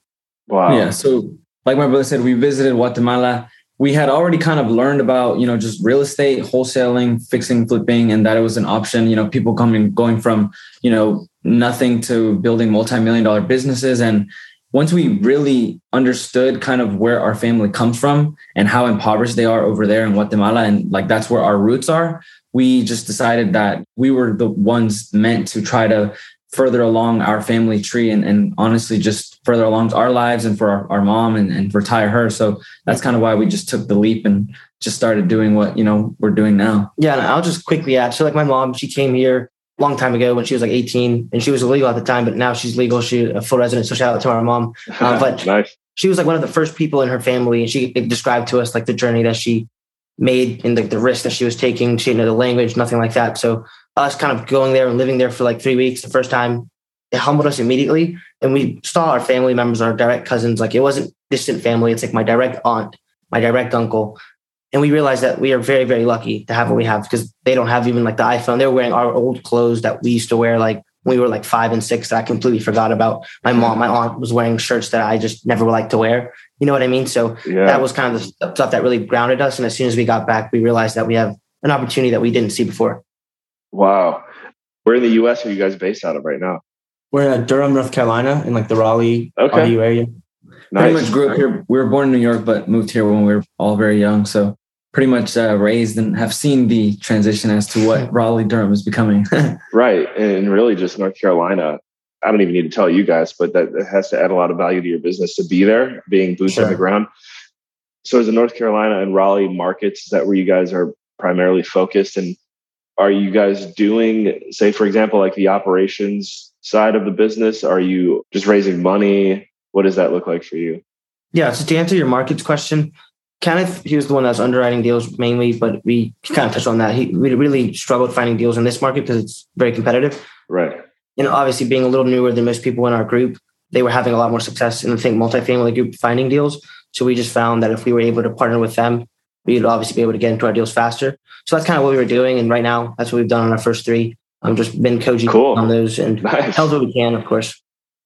Wow. 0.49 0.77
Yeah. 0.77 0.91
So 0.91 1.33
like 1.65 1.77
my 1.77 1.87
brother 1.87 2.05
said, 2.05 2.23
we 2.23 2.35
visited 2.35 2.75
Guatemala 2.75 3.49
we 3.83 3.93
had 3.93 4.09
already 4.09 4.39
kind 4.39 4.61
of 4.61 4.71
learned 4.71 5.01
about 5.01 5.41
you 5.41 5.47
know 5.49 5.57
just 5.57 5.85
real 5.85 6.01
estate 6.01 6.45
wholesaling 6.45 7.21
fixing 7.29 7.67
flipping 7.67 8.13
and 8.13 8.25
that 8.25 8.37
it 8.37 8.41
was 8.41 8.57
an 8.57 8.65
option 8.65 9.11
you 9.11 9.17
know 9.17 9.27
people 9.29 9.55
coming 9.55 9.93
going 9.93 10.21
from 10.21 10.53
you 10.83 10.91
know 10.91 11.27
nothing 11.43 12.01
to 12.01 12.39
building 12.39 12.71
multi-million 12.71 13.25
dollar 13.25 13.41
businesses. 13.41 14.01
And 14.01 14.31
once 14.71 14.93
we 14.93 15.19
really 15.19 15.81
understood 15.93 16.61
kind 16.61 16.81
of 16.81 16.95
where 16.95 17.19
our 17.21 17.35
family 17.35 17.71
comes 17.71 17.99
from 17.99 18.37
and 18.55 18.69
how 18.69 18.87
impoverished 18.87 19.35
they 19.35 19.47
are 19.47 19.65
over 19.65 19.85
there 19.85 20.07
in 20.07 20.13
Guatemala 20.13 20.63
and 20.63 20.89
like 20.93 21.09
that's 21.09 21.29
where 21.29 21.43
our 21.43 21.59
roots 21.59 21.89
are 21.89 22.23
we 22.53 22.85
just 22.85 23.07
decided 23.07 23.53
that 23.55 23.83
we 23.97 24.11
were 24.11 24.33
the 24.33 24.49
ones 24.49 25.13
meant 25.13 25.49
to 25.49 25.63
try 25.63 25.89
to 25.89 26.15
further 26.53 26.83
along 26.83 27.23
our 27.23 27.41
family 27.41 27.81
tree 27.81 28.11
and, 28.11 28.25
and 28.25 28.55
honestly 28.59 28.99
just 28.99 29.41
further 29.45 29.65
along 29.65 29.93
our 29.95 30.11
lives 30.11 30.45
and 30.45 30.59
for 30.59 30.71
our, 30.71 30.93
our 30.93 31.03
mom 31.03 31.35
and, 31.35 31.51
and 31.51 31.75
retire 31.75 32.11
her. 32.11 32.29
So 32.29 32.61
that's 32.85 33.01
kind 33.01 33.17
of 33.17 33.23
why 33.23 33.35
we 33.35 33.47
just 33.47 33.69
took 33.69 33.89
the 33.89 33.95
leap 33.95 34.27
and 34.27 34.55
just 34.81 34.95
started 34.97 35.29
doing 35.29 35.55
what, 35.55 35.79
you 35.79 35.85
know, 35.85 36.15
we're 36.19 36.31
doing 36.31 36.57
now. 36.57 36.93
Yeah. 36.99 37.15
And 37.15 37.23
I'll 37.23 37.43
just 37.43 37.65
quickly 37.65 37.97
add. 37.97 38.13
So 38.13 38.25
like 38.25 38.35
my 38.35 38.45
mom, 38.45 38.75
she 38.75 38.87
came 38.87 39.15
here 39.15 39.51
a 39.79 39.83
long 39.83 39.97
time 39.97 40.15
ago 40.15 40.35
when 40.35 40.45
she 40.45 40.55
was 40.55 40.61
like 40.61 40.71
18 40.71 41.31
and 41.33 41.43
she 41.43 41.51
was 41.51 41.63
illegal 41.63 41.89
at 41.89 41.95
the 41.95 42.05
time, 42.05 42.27
but 42.27 42.37
now 42.37 42.53
she's 42.53 42.77
legal. 42.77 43.01
She's 43.01 43.31
a 43.31 43.41
full 43.41 43.59
resident. 43.59 43.87
So 43.87 43.95
shout 43.95 44.15
out 44.15 44.23
to 44.23 44.31
our 44.31 44.43
mom. 44.43 44.75
Uh, 45.01 45.19
but 45.19 45.45
nice. 45.47 45.75
she 45.95 46.07
was 46.07 46.19
like 46.19 46.27
one 46.27 46.37
of 46.37 46.43
the 46.43 46.49
first 46.49 46.77
people 46.77 47.01
in 47.01 47.09
her 47.09 47.21
family 47.21 47.63
and 47.63 47.71
she 47.71 47.93
described 47.93 48.49
to 48.49 48.61
us 48.61 48.75
like 48.75 48.85
the 48.85 48.95
journey 48.95 49.23
that 49.23 49.37
she 49.37 49.69
made 50.19 50.65
and 50.65 50.77
like 50.77 50.91
the 50.91 50.99
risk 50.99 51.23
that 51.23 51.33
she 51.33 51.47
was 51.47 51.57
taking. 51.57 51.97
She 51.97 52.11
didn't 52.11 52.19
know 52.19 52.27
the 52.27 52.33
language, 52.33 52.77
nothing 52.77 52.99
like 52.99 53.15
that. 53.15 53.39
So 53.39 53.65
us 53.97 54.17
kind 54.17 54.39
of 54.39 54.47
going 54.47 54.73
there 54.73 54.89
and 54.89 54.99
living 54.99 55.19
there 55.19 55.31
for 55.31 55.45
like 55.45 55.61
three 55.61 55.77
weeks 55.77 56.03
the 56.03 56.09
first 56.09 56.31
time 56.31 56.71
it 57.13 57.19
humbled 57.19 57.47
us 57.47 57.59
immediately. 57.59 58.17
And 58.41 58.53
we 58.53 58.81
saw 58.83 59.11
our 59.11 59.21
family 59.21 59.55
members 59.55 59.81
our 59.81 59.95
direct 59.95 60.27
cousins 60.27 60.59
like 60.61 60.75
it 60.75 60.81
wasn't 60.81 61.15
distant 61.31 61.63
family 61.63 61.93
it's 61.93 62.03
like 62.03 62.15
my 62.15 62.23
direct 62.23 62.61
aunt 62.65 62.97
my 63.31 63.41
direct 63.41 63.75
uncle. 63.75 64.19
And 64.73 64.81
we 64.81 64.91
realized 64.91 65.23
that 65.23 65.39
we 65.39 65.53
are 65.53 65.59
very 65.59 65.85
very 65.85 66.07
lucky 66.07 66.45
to 66.47 66.55
have 66.55 66.69
what 66.69 66.77
we 66.77 66.85
have 66.85 67.03
because 67.03 67.33
they 67.45 67.55
don't 67.55 67.69
have 67.69 67.87
even 67.87 68.03
like 68.03 68.17
the 68.17 68.25
iphone. 68.25 68.59
They're 68.59 68.71
wearing 68.71 68.93
our 68.93 69.13
old 69.13 69.43
clothes 69.43 69.83
that 69.83 70.03
we 70.03 70.11
used 70.11 70.31
to 70.31 70.37
wear 70.37 70.59
like 70.59 70.83
when 71.03 71.17
we 71.17 71.21
were 71.21 71.29
like 71.29 71.45
five 71.45 71.73
and 71.73 71.83
six 71.83 72.09
that 72.09 72.17
i 72.17 72.23
completely 72.23 72.61
forgot 72.61 72.93
about. 72.93 73.27
My 73.45 73.53
mom 73.53 73.79
my 73.79 73.89
aunt 73.89 74.19
was 74.19 74.33
wearing 74.33 74.57
shirts 74.57 74.89
that 74.91 75.03
i 75.03 75.19
just 75.19 75.47
never 75.47 75.67
liked 75.67 75.91
to 75.91 75.99
wear. 75.99 76.33
You 76.59 76.67
know 76.67 76.73
what 76.73 76.83
i 76.83 76.87
mean? 76.87 77.07
So 77.07 77.37
yeah. 77.47 77.67
that 77.67 77.83
was 77.83 77.93
kind 77.93 78.15
of 78.15 78.23
the 78.23 78.55
stuff 78.55 78.71
that 78.71 78.83
really 78.83 79.05
grounded 79.05 79.43
us. 79.43 79.59
And 79.59 79.67
as 79.67 79.77
soon 79.77 79.87
as 79.87 79.97
we 79.97 80.07
got 80.07 80.27
back 80.27 80.51
we 80.51 80.61
realized 80.61 80.95
that 80.95 81.07
we 81.07 81.15
have 81.15 81.37
an 81.63 81.71
opportunity 81.71 82.11
that 82.11 82.23
we 82.23 82.31
didn't 82.31 82.51
see 82.51 82.65
before 82.65 83.05
Wow. 83.73 84.25
Where 84.85 84.97
in 84.97 85.03
the 85.03 85.11
US 85.23 85.45
are 85.45 85.51
you 85.51 85.59
guys 85.59 85.77
based 85.77 86.05
out 86.05 86.17
of 86.17 86.25
right 86.25 86.41
now? 86.41 86.61
We're 87.11 87.31
in 87.33 87.47
Durham, 87.47 87.75
North 87.75 87.93
Carolina, 87.93 88.43
in 88.47 88.55
like 88.55 88.69
the 88.69 88.77
Raleigh 88.77 89.33
okay. 89.39 89.75
RU 89.75 89.83
area. 89.83 90.07
Nice. 90.71 90.93
Pretty 90.93 90.95
much 90.95 91.13
grew 91.13 91.29
up 91.29 91.37
here. 91.37 91.65
We 91.69 91.79
were 91.79 91.89
born 91.89 92.07
in 92.07 92.13
New 92.13 92.19
York, 92.19 92.45
but 92.45 92.69
moved 92.69 92.91
here 92.91 93.05
when 93.05 93.27
we 93.27 93.35
were 93.35 93.45
all 93.59 93.77
very 93.77 94.01
young. 94.01 94.25
So 94.25 94.57
pretty 94.93 95.07
much 95.07 95.37
uh, 95.37 95.57
raised 95.57 95.99
and 95.99 96.17
have 96.17 96.35
seen 96.35 96.69
the 96.69 96.97
transition 96.97 97.51
as 97.51 97.67
to 97.69 97.87
what 97.87 98.13
Raleigh 98.13 98.45
Durham 98.45 98.73
is 98.73 98.83
becoming. 98.83 99.27
right. 99.73 100.09
And 100.17 100.51
really 100.51 100.75
just 100.75 100.99
North 100.99 101.19
Carolina. 101.19 101.79
I 102.23 102.31
don't 102.31 102.41
even 102.41 102.55
need 102.55 102.63
to 102.63 102.69
tell 102.69 102.89
you 102.89 103.05
guys, 103.05 103.35
but 103.39 103.53
that, 103.53 103.69
has 103.91 104.09
to 104.11 104.23
add 104.23 104.31
a 104.31 104.35
lot 104.35 104.51
of 104.51 104.57
value 104.57 104.81
to 104.81 104.89
your 104.89 105.01
business 105.01 105.35
to 105.37 105.45
be 105.45 105.65
there, 105.65 106.03
being 106.09 106.37
boots 106.37 106.55
sure. 106.55 106.65
on 106.65 106.71
the 106.71 106.77
ground. 106.77 107.07
So 108.05 108.21
is 108.21 108.27
the 108.27 108.33
North 108.33 108.55
Carolina 108.55 109.01
and 109.01 109.15
Raleigh 109.15 109.49
markets, 109.49 110.05
is 110.05 110.09
that 110.11 110.27
where 110.27 110.35
you 110.35 110.45
guys 110.45 110.73
are 110.73 110.93
primarily 111.19 111.63
focused? 111.63 112.17
And 112.17 112.37
are 112.99 113.11
you 113.11 113.31
guys 113.31 113.67
doing 113.75 114.41
say 114.51 114.73
for 114.73 114.87
example 114.87 115.19
like 115.19 115.35
the 115.35 115.49
operations 115.49 116.53
side 116.61 116.95
of 116.95 117.05
the 117.05 117.11
business? 117.11 117.65
Are 117.65 117.81
you 117.81 118.25
just 118.33 118.47
raising 118.47 118.83
money? 118.83 119.51
What 119.73 119.83
does 119.83 119.97
that 119.97 120.13
look 120.13 120.27
like 120.27 120.45
for 120.45 120.57
you? 120.57 120.83
Yeah 121.33 121.53
so 121.53 121.65
to 121.65 121.77
answer 121.77 121.97
your 121.97 122.07
markets 122.07 122.43
question 122.43 122.93
kenneth 123.41 123.83
he 123.83 123.97
was 123.97 124.07
the 124.07 124.15
one 124.15 124.23
that's 124.23 124.39
underwriting 124.39 124.83
deals 124.83 125.19
mainly 125.19 125.53
but 125.59 125.85
we 125.85 126.15
kind 126.25 126.47
of 126.47 126.53
touched 126.53 126.67
on 126.67 126.79
that. 126.79 126.95
He 126.95 127.07
we 127.07 127.35
really 127.35 127.75
struggled 127.75 128.15
finding 128.15 128.37
deals 128.37 128.57
in 128.57 128.65
this 128.65 128.81
market 128.81 129.03
because 129.03 129.23
it's 129.25 129.49
very 129.57 129.73
competitive. 129.73 130.25
Right. 130.49 130.77
And 131.19 131.27
obviously 131.27 131.69
being 131.69 131.85
a 131.85 131.89
little 131.89 132.07
newer 132.07 132.33
than 132.33 132.45
most 132.45 132.63
people 132.63 132.87
in 132.87 132.93
our 132.93 133.05
group 133.05 133.39
they 133.73 133.83
were 133.83 133.91
having 133.91 134.13
a 134.13 134.19
lot 134.19 134.31
more 134.31 134.41
success 134.41 134.85
in 134.85 134.91
the 134.91 134.99
think 134.99 135.17
multifamily 135.17 135.75
group 135.75 135.95
finding 135.95 136.29
deals. 136.29 136.65
So 136.93 137.07
we 137.07 137.15
just 137.15 137.33
found 137.33 137.63
that 137.63 137.71
if 137.71 137.87
we 137.87 137.93
were 137.95 138.01
able 138.01 138.23
to 138.23 138.31
partner 138.31 138.59
with 138.59 138.75
them 138.77 139.07
we'd 139.45 139.65
obviously 139.65 139.97
be 139.97 140.03
able 140.03 140.13
to 140.13 140.19
get 140.19 140.33
into 140.33 140.47
our 140.47 140.53
deals 140.53 140.73
faster. 140.73 141.19
So 141.47 141.57
that's 141.57 141.67
kind 141.67 141.79
of 141.79 141.85
what 141.85 141.91
we 141.91 141.97
were 141.97 142.05
doing. 142.05 142.39
And 142.39 142.49
right 142.49 142.63
now, 142.63 142.95
that's 142.97 143.13
what 143.13 143.19
we've 143.19 143.29
done 143.29 143.45
on 143.45 143.53
our 143.53 143.59
first 143.59 143.85
three. 143.85 144.17
I'm 144.43 144.57
just 144.57 144.81
been 144.81 145.01
coaching 145.01 145.29
cool. 145.29 145.55
on 145.55 145.69
those 145.69 145.99
and 145.99 146.23
nice. 146.23 146.57
help 146.57 146.73
what 146.73 146.81
we 146.81 146.93
can, 146.93 147.15
of 147.15 147.25
course. 147.25 147.61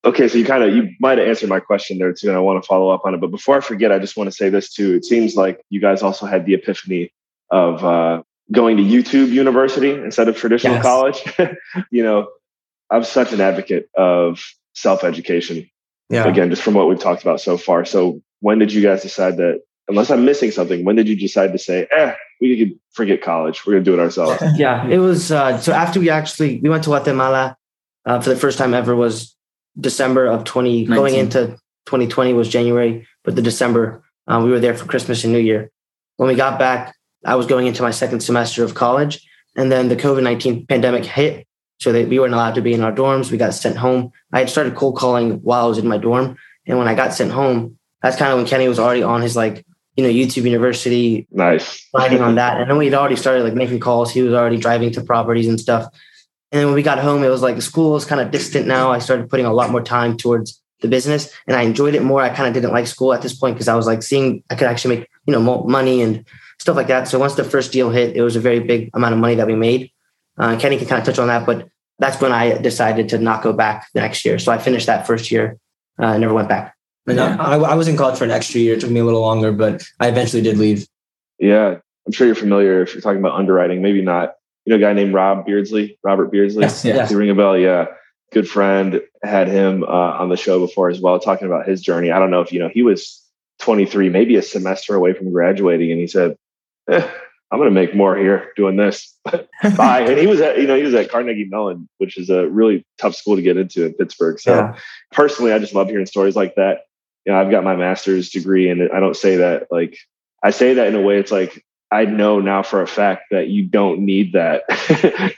Okay, 0.04 0.28
so 0.28 0.38
you 0.38 0.44
kind 0.44 0.62
of 0.62 0.74
you 0.74 0.90
might 1.00 1.18
have 1.18 1.26
answered 1.26 1.48
my 1.48 1.58
question 1.58 1.98
there 1.98 2.12
too, 2.12 2.28
and 2.28 2.36
I 2.36 2.40
want 2.40 2.62
to 2.62 2.66
follow 2.66 2.90
up 2.90 3.02
on 3.04 3.14
it. 3.14 3.20
But 3.20 3.30
before 3.30 3.56
I 3.56 3.60
forget, 3.60 3.90
I 3.90 3.98
just 3.98 4.16
want 4.16 4.28
to 4.28 4.36
say 4.36 4.48
this 4.48 4.72
too. 4.72 4.94
It 4.94 5.04
seems 5.04 5.34
like 5.34 5.60
you 5.68 5.80
guys 5.80 6.02
also 6.02 6.26
had 6.26 6.46
the 6.46 6.54
epiphany 6.54 7.10
of 7.50 7.84
uh, 7.84 8.22
going 8.52 8.76
to 8.76 8.82
YouTube 8.84 9.30
University 9.30 9.90
instead 9.90 10.28
of 10.28 10.36
traditional 10.36 10.74
yes. 10.74 10.82
college. 10.82 11.24
you 11.90 12.04
know, 12.04 12.28
I'm 12.90 13.02
such 13.02 13.32
an 13.32 13.40
advocate 13.40 13.88
of 13.96 14.40
self 14.74 15.02
education. 15.02 15.68
Yeah. 16.08 16.28
Again, 16.28 16.50
just 16.50 16.62
from 16.62 16.74
what 16.74 16.88
we've 16.88 17.00
talked 17.00 17.22
about 17.22 17.40
so 17.40 17.56
far. 17.56 17.84
So, 17.84 18.20
when 18.38 18.60
did 18.60 18.72
you 18.72 18.82
guys 18.82 19.02
decide 19.02 19.38
that 19.38 19.62
unless 19.88 20.10
I'm 20.10 20.24
missing 20.24 20.50
something, 20.50 20.84
when 20.84 20.96
did 20.96 21.08
you 21.08 21.16
decide 21.16 21.52
to 21.52 21.58
say, 21.58 21.86
eh, 21.96 22.14
we 22.40 22.58
could 22.58 22.78
forget 22.92 23.22
college. 23.22 23.64
We're 23.64 23.74
going 23.74 23.84
to 23.84 23.90
do 23.90 23.94
it 23.98 24.02
ourselves. 24.02 24.42
yeah, 24.56 24.86
it 24.86 24.98
was. 24.98 25.32
Uh, 25.32 25.58
so 25.58 25.72
after 25.72 26.00
we 26.00 26.10
actually, 26.10 26.60
we 26.60 26.68
went 26.68 26.84
to 26.84 26.90
Guatemala 26.90 27.56
uh, 28.04 28.20
for 28.20 28.30
the 28.30 28.36
first 28.36 28.58
time 28.58 28.74
ever 28.74 28.94
was 28.94 29.34
December 29.78 30.26
of 30.26 30.44
20, 30.44 30.86
19. 30.86 30.94
going 30.94 31.14
into 31.14 31.58
2020 31.86 32.32
was 32.32 32.48
January, 32.48 33.06
but 33.24 33.36
the 33.36 33.42
December, 33.42 34.02
uh, 34.26 34.40
we 34.42 34.50
were 34.50 34.60
there 34.60 34.74
for 34.74 34.86
Christmas 34.86 35.24
and 35.24 35.32
New 35.32 35.38
Year. 35.38 35.70
When 36.16 36.28
we 36.28 36.34
got 36.34 36.58
back, 36.58 36.94
I 37.24 37.34
was 37.34 37.46
going 37.46 37.66
into 37.66 37.82
my 37.82 37.90
second 37.90 38.20
semester 38.20 38.64
of 38.64 38.74
college 38.74 39.26
and 39.56 39.72
then 39.72 39.88
the 39.88 39.96
COVID-19 39.96 40.68
pandemic 40.68 41.04
hit. 41.04 41.46
So 41.78 41.92
that 41.92 42.08
we 42.08 42.18
weren't 42.18 42.32
allowed 42.32 42.54
to 42.54 42.62
be 42.62 42.72
in 42.72 42.82
our 42.82 42.90
dorms. 42.90 43.30
We 43.30 43.36
got 43.36 43.52
sent 43.52 43.76
home. 43.76 44.10
I 44.32 44.38
had 44.38 44.48
started 44.48 44.74
cold 44.76 44.96
calling 44.96 45.42
while 45.42 45.66
I 45.66 45.68
was 45.68 45.76
in 45.76 45.86
my 45.86 45.98
dorm. 45.98 46.38
And 46.64 46.78
when 46.78 46.88
I 46.88 46.94
got 46.94 47.12
sent 47.12 47.32
home, 47.32 47.78
that's 48.00 48.16
kind 48.16 48.32
of 48.32 48.38
when 48.38 48.46
Kenny 48.46 48.66
was 48.66 48.78
already 48.78 49.02
on 49.02 49.20
his 49.20 49.36
like 49.36 49.66
you 49.96 50.04
know, 50.04 50.10
YouTube 50.10 50.44
University. 50.44 51.26
Nice. 51.30 51.88
Writing 51.94 52.20
on 52.20 52.34
that. 52.36 52.60
And 52.60 52.70
then 52.70 52.76
we'd 52.76 52.94
already 52.94 53.16
started 53.16 53.44
like 53.44 53.54
making 53.54 53.80
calls. 53.80 54.12
He 54.12 54.22
was 54.22 54.34
already 54.34 54.58
driving 54.58 54.92
to 54.92 55.00
properties 55.00 55.48
and 55.48 55.58
stuff. 55.58 55.84
And 56.52 56.60
then 56.60 56.66
when 56.66 56.74
we 56.74 56.82
got 56.82 56.98
home, 56.98 57.24
it 57.24 57.28
was 57.28 57.42
like 57.42 57.60
school 57.60 57.92
was 57.92 58.04
kind 58.04 58.20
of 58.20 58.30
distant 58.30 58.66
now. 58.66 58.92
I 58.92 58.98
started 58.98 59.28
putting 59.28 59.46
a 59.46 59.52
lot 59.52 59.70
more 59.70 59.82
time 59.82 60.16
towards 60.16 60.62
the 60.80 60.88
business 60.88 61.32
and 61.46 61.56
I 61.56 61.62
enjoyed 61.62 61.94
it 61.94 62.02
more. 62.02 62.20
I 62.20 62.28
kind 62.28 62.46
of 62.46 62.54
didn't 62.54 62.72
like 62.72 62.86
school 62.86 63.12
at 63.14 63.22
this 63.22 63.34
point 63.34 63.56
because 63.56 63.68
I 63.68 63.74
was 63.74 63.86
like 63.86 64.02
seeing 64.02 64.42
I 64.50 64.54
could 64.54 64.68
actually 64.68 64.98
make, 64.98 65.08
you 65.26 65.32
know, 65.32 65.40
more 65.40 65.66
money 65.66 66.02
and 66.02 66.24
stuff 66.58 66.76
like 66.76 66.88
that. 66.88 67.08
So 67.08 67.18
once 67.18 67.34
the 67.34 67.44
first 67.44 67.72
deal 67.72 67.90
hit, 67.90 68.16
it 68.16 68.22
was 68.22 68.36
a 68.36 68.40
very 68.40 68.60
big 68.60 68.90
amount 68.94 69.14
of 69.14 69.20
money 69.20 69.34
that 69.36 69.46
we 69.46 69.54
made. 69.54 69.90
Uh, 70.38 70.58
Kenny 70.58 70.76
can 70.76 70.86
kind 70.86 71.00
of 71.00 71.06
touch 71.06 71.18
on 71.18 71.28
that, 71.28 71.46
but 71.46 71.68
that's 71.98 72.20
when 72.20 72.32
I 72.32 72.58
decided 72.58 73.08
to 73.10 73.18
not 73.18 73.42
go 73.42 73.54
back 73.54 73.88
the 73.94 74.00
next 74.00 74.24
year. 74.24 74.38
So 74.38 74.52
I 74.52 74.58
finished 74.58 74.86
that 74.86 75.06
first 75.06 75.30
year. 75.30 75.58
I 75.98 76.14
uh, 76.14 76.18
never 76.18 76.34
went 76.34 76.48
back. 76.48 76.75
And 77.06 77.18
yeah. 77.18 77.36
I, 77.38 77.56
I 77.56 77.74
was 77.74 77.88
in 77.88 77.96
college 77.96 78.18
for 78.18 78.24
an 78.24 78.30
extra 78.30 78.60
year. 78.60 78.74
It 78.74 78.80
took 78.80 78.90
me 78.90 79.00
a 79.00 79.04
little 79.04 79.20
longer, 79.20 79.52
but 79.52 79.84
I 80.00 80.08
eventually 80.08 80.42
did 80.42 80.58
leave. 80.58 80.86
Yeah, 81.38 81.76
I'm 82.06 82.12
sure 82.12 82.26
you're 82.26 82.36
familiar 82.36 82.82
if 82.82 82.94
you're 82.94 83.02
talking 83.02 83.20
about 83.20 83.38
underwriting. 83.38 83.82
Maybe 83.82 84.02
not. 84.02 84.34
You 84.64 84.70
know, 84.70 84.76
a 84.76 84.80
guy 84.80 84.92
named 84.94 85.14
Rob 85.14 85.46
Beardsley, 85.46 85.98
Robert 86.02 86.32
Beardsley. 86.32 86.62
Yes, 86.62 86.84
yes. 86.84 87.12
ring 87.12 87.30
a 87.30 87.34
bell? 87.34 87.56
Yeah, 87.56 87.86
good 88.32 88.48
friend. 88.48 89.00
Had 89.22 89.46
him 89.46 89.84
uh, 89.84 89.86
on 89.86 90.28
the 90.28 90.36
show 90.36 90.58
before 90.58 90.88
as 90.88 91.00
well, 91.00 91.20
talking 91.20 91.46
about 91.46 91.68
his 91.68 91.80
journey. 91.80 92.10
I 92.10 92.18
don't 92.18 92.30
know 92.30 92.40
if 92.40 92.52
you 92.52 92.58
know 92.58 92.68
he 92.68 92.82
was 92.82 93.22
23, 93.60 94.08
maybe 94.08 94.34
a 94.34 94.42
semester 94.42 94.96
away 94.96 95.12
from 95.12 95.32
graduating, 95.32 95.92
and 95.92 96.00
he 96.00 96.08
said, 96.08 96.36
eh, 96.90 97.08
"I'm 97.52 97.58
going 97.60 97.70
to 97.70 97.74
make 97.74 97.94
more 97.94 98.16
here 98.16 98.52
doing 98.56 98.76
this." 98.76 99.16
Bye. 99.76 100.00
and 100.00 100.18
he 100.18 100.26
was 100.26 100.40
at 100.40 100.58
you 100.58 100.66
know 100.66 100.76
he 100.76 100.82
was 100.82 100.94
at 100.94 101.10
Carnegie 101.10 101.44
Mellon, 101.44 101.88
which 101.98 102.18
is 102.18 102.28
a 102.28 102.48
really 102.48 102.84
tough 102.98 103.14
school 103.14 103.36
to 103.36 103.42
get 103.42 103.56
into 103.56 103.84
in 103.84 103.94
Pittsburgh. 103.94 104.40
So 104.40 104.52
yeah. 104.52 104.76
personally, 105.12 105.52
I 105.52 105.60
just 105.60 105.74
love 105.74 105.88
hearing 105.88 106.06
stories 106.06 106.34
like 106.34 106.56
that 106.56 106.80
you 107.26 107.32
know, 107.32 107.40
I've 107.40 107.50
got 107.50 107.64
my 107.64 107.76
master's 107.76 108.30
degree 108.30 108.70
and 108.70 108.90
I 108.92 109.00
don't 109.00 109.16
say 109.16 109.36
that 109.36 109.66
like, 109.70 109.98
I 110.42 110.50
say 110.50 110.74
that 110.74 110.86
in 110.86 110.94
a 110.94 111.02
way 111.02 111.18
it's 111.18 111.32
like, 111.32 111.64
I 111.90 112.04
know 112.04 112.40
now 112.40 112.62
for 112.62 112.82
a 112.82 112.86
fact 112.86 113.24
that 113.30 113.48
you 113.48 113.64
don't 113.64 114.00
need 114.00 114.32
that 114.32 114.62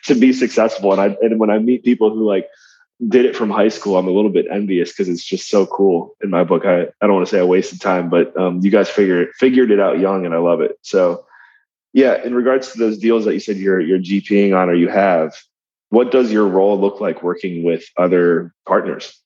to 0.04 0.14
be 0.14 0.32
successful. 0.32 0.92
And 0.92 1.00
I 1.00 1.16
and 1.20 1.38
when 1.38 1.50
I 1.50 1.58
meet 1.58 1.84
people 1.84 2.10
who 2.10 2.26
like 2.26 2.48
did 3.06 3.24
it 3.26 3.36
from 3.36 3.50
high 3.50 3.68
school, 3.68 3.96
I'm 3.96 4.08
a 4.08 4.12
little 4.12 4.30
bit 4.30 4.46
envious 4.50 4.90
because 4.90 5.08
it's 5.08 5.24
just 5.24 5.48
so 5.48 5.66
cool. 5.66 6.16
In 6.22 6.30
my 6.30 6.44
book, 6.44 6.64
I, 6.64 6.82
I 7.00 7.06
don't 7.06 7.14
want 7.14 7.26
to 7.26 7.30
say 7.30 7.40
I 7.40 7.44
wasted 7.44 7.80
time, 7.80 8.08
but 8.08 8.36
um, 8.38 8.60
you 8.62 8.70
guys 8.70 8.88
figured 8.88 9.28
figured 9.38 9.70
it 9.70 9.78
out 9.78 10.00
young, 10.00 10.24
and 10.24 10.34
I 10.34 10.38
love 10.38 10.60
it. 10.60 10.78
So, 10.82 11.24
yeah. 11.92 12.22
In 12.24 12.34
regards 12.34 12.72
to 12.72 12.78
those 12.78 12.98
deals 12.98 13.24
that 13.26 13.34
you 13.34 13.40
said 13.40 13.56
you're 13.56 13.80
you're 13.80 13.98
GPing 13.98 14.56
on 14.56 14.70
or 14.70 14.74
you 14.74 14.88
have, 14.88 15.34
what 15.90 16.10
does 16.10 16.32
your 16.32 16.48
role 16.48 16.80
look 16.80 17.00
like 17.00 17.22
working 17.22 17.62
with 17.62 17.84
other 17.96 18.54
partners? 18.66 19.20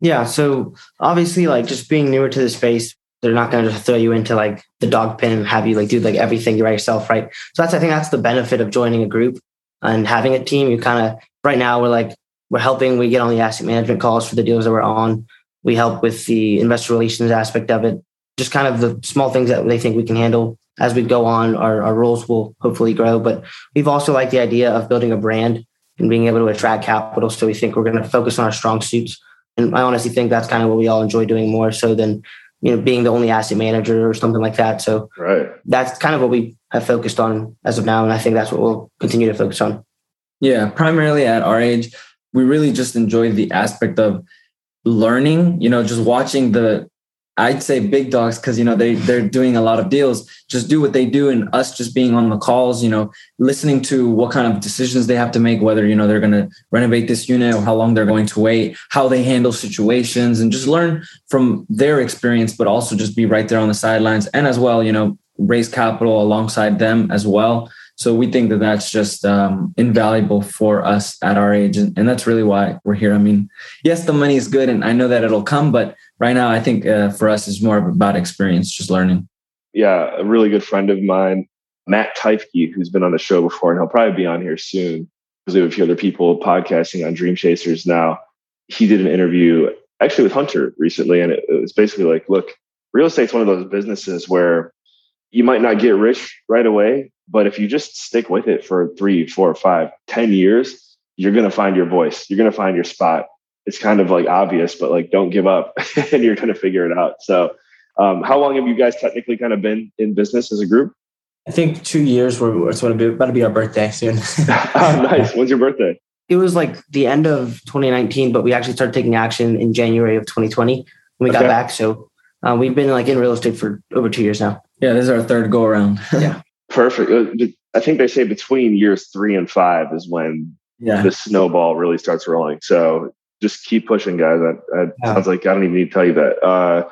Yeah. 0.00 0.24
So 0.24 0.74
obviously, 1.00 1.46
like 1.46 1.66
just 1.66 1.88
being 1.88 2.10
newer 2.10 2.28
to 2.28 2.40
the 2.40 2.50
space, 2.50 2.94
they're 3.20 3.32
not 3.32 3.50
going 3.50 3.64
to 3.64 3.74
throw 3.74 3.96
you 3.96 4.12
into 4.12 4.34
like 4.34 4.62
the 4.80 4.86
dog 4.86 5.18
pen 5.18 5.32
and 5.32 5.46
have 5.46 5.66
you 5.66 5.74
like 5.74 5.88
do 5.88 6.00
like 6.00 6.14
everything 6.14 6.60
by 6.62 6.70
yourself, 6.70 7.10
right? 7.10 7.28
So 7.54 7.62
that's 7.62 7.74
I 7.74 7.78
think 7.78 7.90
that's 7.90 8.10
the 8.10 8.18
benefit 8.18 8.60
of 8.60 8.70
joining 8.70 9.02
a 9.02 9.08
group 9.08 9.38
and 9.82 10.06
having 10.06 10.34
a 10.34 10.44
team. 10.44 10.70
You 10.70 10.78
kind 10.78 11.06
of 11.06 11.20
right 11.42 11.58
now 11.58 11.82
we're 11.82 11.88
like 11.88 12.14
we're 12.50 12.60
helping. 12.60 12.98
We 12.98 13.10
get 13.10 13.20
on 13.20 13.30
the 13.30 13.40
asset 13.40 13.66
management 13.66 14.00
calls 14.00 14.28
for 14.28 14.36
the 14.36 14.42
deals 14.42 14.64
that 14.64 14.70
we're 14.70 14.80
on. 14.80 15.26
We 15.62 15.74
help 15.74 16.02
with 16.02 16.26
the 16.26 16.60
investor 16.60 16.92
relations 16.92 17.30
aspect 17.30 17.70
of 17.70 17.84
it. 17.84 18.02
Just 18.38 18.52
kind 18.52 18.68
of 18.68 18.80
the 18.80 19.06
small 19.06 19.30
things 19.30 19.48
that 19.48 19.66
they 19.66 19.78
think 19.78 19.96
we 19.96 20.04
can 20.04 20.16
handle 20.16 20.56
as 20.78 20.94
we 20.94 21.02
go 21.02 21.26
on. 21.26 21.56
Our, 21.56 21.82
our 21.82 21.94
roles 21.94 22.28
will 22.28 22.54
hopefully 22.60 22.94
grow, 22.94 23.18
but 23.18 23.44
we've 23.74 23.88
also 23.88 24.12
liked 24.12 24.30
the 24.30 24.38
idea 24.38 24.70
of 24.70 24.88
building 24.88 25.12
a 25.12 25.16
brand 25.16 25.66
and 25.98 26.08
being 26.08 26.26
able 26.28 26.38
to 26.38 26.46
attract 26.46 26.84
capital. 26.84 27.28
So 27.28 27.46
we 27.46 27.54
think 27.54 27.74
we're 27.74 27.82
going 27.82 28.00
to 28.00 28.08
focus 28.08 28.38
on 28.38 28.44
our 28.44 28.52
strong 28.52 28.80
suits. 28.80 29.20
And 29.58 29.76
I 29.76 29.82
honestly 29.82 30.10
think 30.10 30.30
that's 30.30 30.48
kind 30.48 30.62
of 30.62 30.68
what 30.68 30.78
we 30.78 30.88
all 30.88 31.02
enjoy 31.02 31.26
doing 31.26 31.50
more 31.50 31.72
so 31.72 31.94
than 31.94 32.22
you 32.60 32.74
know 32.74 32.80
being 32.80 33.04
the 33.04 33.10
only 33.10 33.30
asset 33.30 33.58
manager 33.58 34.08
or 34.08 34.14
something 34.14 34.40
like 34.40 34.56
that. 34.56 34.80
So 34.80 35.10
right. 35.18 35.50
that's 35.66 35.98
kind 35.98 36.14
of 36.14 36.20
what 36.20 36.30
we 36.30 36.56
have 36.70 36.86
focused 36.86 37.20
on 37.20 37.56
as 37.64 37.78
of 37.78 37.84
now, 37.84 38.04
and 38.04 38.12
I 38.12 38.18
think 38.18 38.34
that's 38.34 38.52
what 38.52 38.60
we'll 38.60 38.90
continue 39.00 39.28
to 39.28 39.34
focus 39.34 39.60
on. 39.60 39.84
Yeah, 40.40 40.70
primarily 40.70 41.26
at 41.26 41.42
our 41.42 41.60
age, 41.60 41.94
we 42.32 42.44
really 42.44 42.72
just 42.72 42.94
enjoy 42.94 43.32
the 43.32 43.50
aspect 43.50 43.98
of 43.98 44.24
learning. 44.84 45.60
You 45.60 45.68
know, 45.68 45.82
just 45.82 46.02
watching 46.02 46.52
the 46.52 46.88
I'd 47.38 47.62
say 47.62 47.78
big 47.78 48.10
dogs 48.10 48.38
because 48.38 48.58
you 48.58 48.64
know 48.64 48.74
they 48.74 48.94
they're 48.94 49.26
doing 49.26 49.56
a 49.56 49.62
lot 49.62 49.78
of 49.78 49.88
deals. 49.88 50.28
Just 50.48 50.68
do 50.68 50.80
what 50.80 50.92
they 50.92 51.06
do, 51.06 51.30
and 51.30 51.48
us 51.54 51.76
just 51.76 51.94
being 51.94 52.14
on 52.14 52.28
the 52.28 52.36
calls. 52.36 52.82
You 52.82 52.90
know, 52.90 53.12
listening 53.38 53.80
to 53.82 54.10
what 54.10 54.32
kind 54.32 54.52
of 54.52 54.60
decisions 54.60 55.06
they 55.06 55.14
have 55.14 55.30
to 55.32 55.40
make, 55.40 55.62
whether 55.62 55.86
you 55.86 55.94
know 55.94 56.06
they're 56.06 56.20
going 56.20 56.32
to 56.32 56.50
renovate 56.72 57.06
this 57.06 57.28
unit 57.28 57.54
or 57.54 57.62
how 57.62 57.74
long 57.74 57.94
they're 57.94 58.06
going 58.06 58.26
to 58.26 58.40
wait, 58.40 58.76
how 58.90 59.08
they 59.08 59.22
handle 59.22 59.52
situations, 59.52 60.40
and 60.40 60.50
just 60.50 60.66
learn 60.66 61.04
from 61.28 61.64
their 61.70 62.00
experience. 62.00 62.54
But 62.54 62.66
also 62.66 62.96
just 62.96 63.16
be 63.16 63.24
right 63.24 63.48
there 63.48 63.60
on 63.60 63.68
the 63.68 63.74
sidelines, 63.74 64.26
and 64.28 64.46
as 64.46 64.58
well, 64.58 64.82
you 64.82 64.92
know, 64.92 65.16
raise 65.38 65.68
capital 65.68 66.20
alongside 66.20 66.78
them 66.78 67.10
as 67.10 67.26
well. 67.26 67.70
So 67.98 68.14
we 68.14 68.30
think 68.30 68.50
that 68.50 68.60
that's 68.60 68.92
just 68.92 69.24
um, 69.24 69.74
invaluable 69.76 70.40
for 70.40 70.84
us 70.84 71.16
at 71.20 71.36
our 71.36 71.52
age, 71.52 71.76
and, 71.76 71.98
and 71.98 72.08
that's 72.08 72.28
really 72.28 72.44
why 72.44 72.78
we're 72.84 72.94
here. 72.94 73.12
I 73.12 73.18
mean, 73.18 73.50
yes, 73.82 74.04
the 74.04 74.12
money 74.12 74.36
is 74.36 74.46
good, 74.46 74.68
and 74.68 74.84
I 74.84 74.92
know 74.92 75.08
that 75.08 75.24
it'll 75.24 75.42
come, 75.42 75.72
but 75.72 75.96
right 76.18 76.34
now, 76.34 76.50
I 76.50 76.60
think 76.60 76.86
uh, 76.86 77.10
for 77.10 77.28
us, 77.28 77.48
it's 77.48 77.62
more 77.62 77.78
about 77.78 78.16
experience, 78.16 78.70
just 78.70 78.90
learning. 78.90 79.28
Yeah, 79.72 80.16
a 80.16 80.24
really 80.24 80.48
good 80.48 80.64
friend 80.64 80.90
of 80.90 81.02
mine, 81.02 81.48
Matt 81.86 82.16
Teifke, 82.16 82.72
who's 82.72 82.90
been 82.90 83.02
on 83.02 83.12
the 83.12 83.18
show 83.18 83.42
before, 83.42 83.70
and 83.70 83.80
he'll 83.80 83.88
probably 83.88 84.16
be 84.16 84.26
on 84.26 84.42
here 84.42 84.56
soon 84.56 85.10
because 85.44 85.54
we 85.54 85.60
have 85.60 85.70
a 85.70 85.74
few 85.74 85.84
other 85.84 85.96
people 85.96 86.40
podcasting 86.40 87.06
on 87.06 87.14
Dream 87.14 87.36
Chasers 87.36 87.86
now. 87.86 88.18
He 88.68 88.86
did 88.86 89.00
an 89.00 89.06
interview 89.06 89.70
actually 90.00 90.24
with 90.24 90.32
Hunter 90.32 90.74
recently, 90.78 91.20
and 91.20 91.32
it, 91.32 91.44
it 91.48 91.60
was 91.60 91.72
basically 91.72 92.04
like, 92.04 92.28
look, 92.28 92.50
real 92.92 93.06
estate's 93.06 93.32
one 93.32 93.42
of 93.42 93.48
those 93.48 93.70
businesses 93.70 94.28
where 94.28 94.72
you 95.30 95.44
might 95.44 95.62
not 95.62 95.78
get 95.78 95.90
rich 95.90 96.40
right 96.48 96.66
away, 96.66 97.12
but 97.28 97.46
if 97.46 97.58
you 97.58 97.66
just 97.66 97.96
stick 97.96 98.30
with 98.30 98.46
it 98.46 98.64
for 98.64 98.88
three, 98.98 99.26
four, 99.26 99.54
five, 99.54 99.90
ten 100.06 100.32
years, 100.32 100.96
you're 101.16 101.32
going 101.32 101.44
to 101.44 101.50
find 101.50 101.76
your 101.76 101.86
voice. 101.86 102.28
You're 102.28 102.38
going 102.38 102.50
to 102.50 102.56
find 102.56 102.74
your 102.74 102.84
spot 102.84 103.26
it's 103.68 103.78
kind 103.78 104.00
of 104.00 104.10
like 104.10 104.26
obvious, 104.26 104.74
but 104.74 104.90
like 104.90 105.10
don't 105.10 105.28
give 105.28 105.46
up 105.46 105.74
and 106.12 106.24
you're 106.24 106.34
going 106.34 106.48
to 106.48 106.54
figure 106.54 106.90
it 106.90 106.96
out. 106.96 107.20
So, 107.20 107.54
um, 107.98 108.22
how 108.22 108.38
long 108.38 108.56
have 108.56 108.66
you 108.66 108.74
guys 108.74 108.96
technically 108.96 109.36
kind 109.36 109.52
of 109.52 109.60
been 109.60 109.92
in 109.98 110.14
business 110.14 110.50
as 110.50 110.60
a 110.60 110.66
group? 110.66 110.94
I 111.46 111.50
think 111.50 111.82
two 111.84 112.02
years. 112.02 112.40
We're 112.40 112.70
it's 112.70 112.80
going 112.80 112.96
to 112.96 112.98
be 112.98 113.14
about 113.14 113.26
to 113.26 113.32
be 113.32 113.44
our 113.44 113.50
birthday 113.50 113.90
soon. 113.90 114.16
oh, 114.48 115.00
nice. 115.10 115.34
When's 115.34 115.50
your 115.50 115.58
birthday? 115.58 116.00
It 116.30 116.36
was 116.36 116.54
like 116.54 116.86
the 116.88 117.06
end 117.06 117.26
of 117.26 117.60
2019, 117.66 118.32
but 118.32 118.42
we 118.42 118.54
actually 118.54 118.74
started 118.74 118.94
taking 118.94 119.14
action 119.14 119.60
in 119.60 119.74
January 119.74 120.16
of 120.16 120.24
2020 120.24 120.86
when 121.18 121.30
we 121.30 121.30
okay. 121.30 121.40
got 121.40 121.46
back. 121.46 121.70
So 121.70 122.10
um, 122.42 122.58
we've 122.58 122.74
been 122.74 122.90
like 122.90 123.08
in 123.08 123.18
real 123.18 123.32
estate 123.32 123.56
for 123.56 123.82
over 123.92 124.08
two 124.08 124.22
years 124.22 124.40
now. 124.40 124.62
Yeah, 124.80 124.94
this 124.94 125.04
is 125.04 125.10
our 125.10 125.22
third 125.22 125.50
go 125.50 125.64
around. 125.64 126.00
yeah, 126.12 126.40
perfect. 126.70 127.10
Uh, 127.10 127.46
I 127.74 127.80
think 127.80 127.98
they 127.98 128.08
say 128.08 128.24
between 128.24 128.76
years 128.76 129.08
three 129.08 129.34
and 129.34 129.50
five 129.50 129.92
is 129.92 130.08
when 130.08 130.56
yeah. 130.78 131.02
the 131.02 131.12
snowball 131.12 131.76
really 131.76 131.98
starts 131.98 132.26
rolling. 132.26 132.60
So 132.62 133.12
just 133.40 133.64
keep 133.64 133.86
pushing, 133.86 134.16
guys. 134.16 134.40
That, 134.40 134.60
that 134.72 134.94
yeah. 135.02 135.14
sounds 135.14 135.26
like 135.26 135.46
I 135.46 135.54
don't 135.54 135.64
even 135.64 135.76
need 135.76 135.86
to 135.86 135.90
tell 135.90 136.04
you 136.04 136.14
that. 136.14 136.44
Uh, 136.44 136.88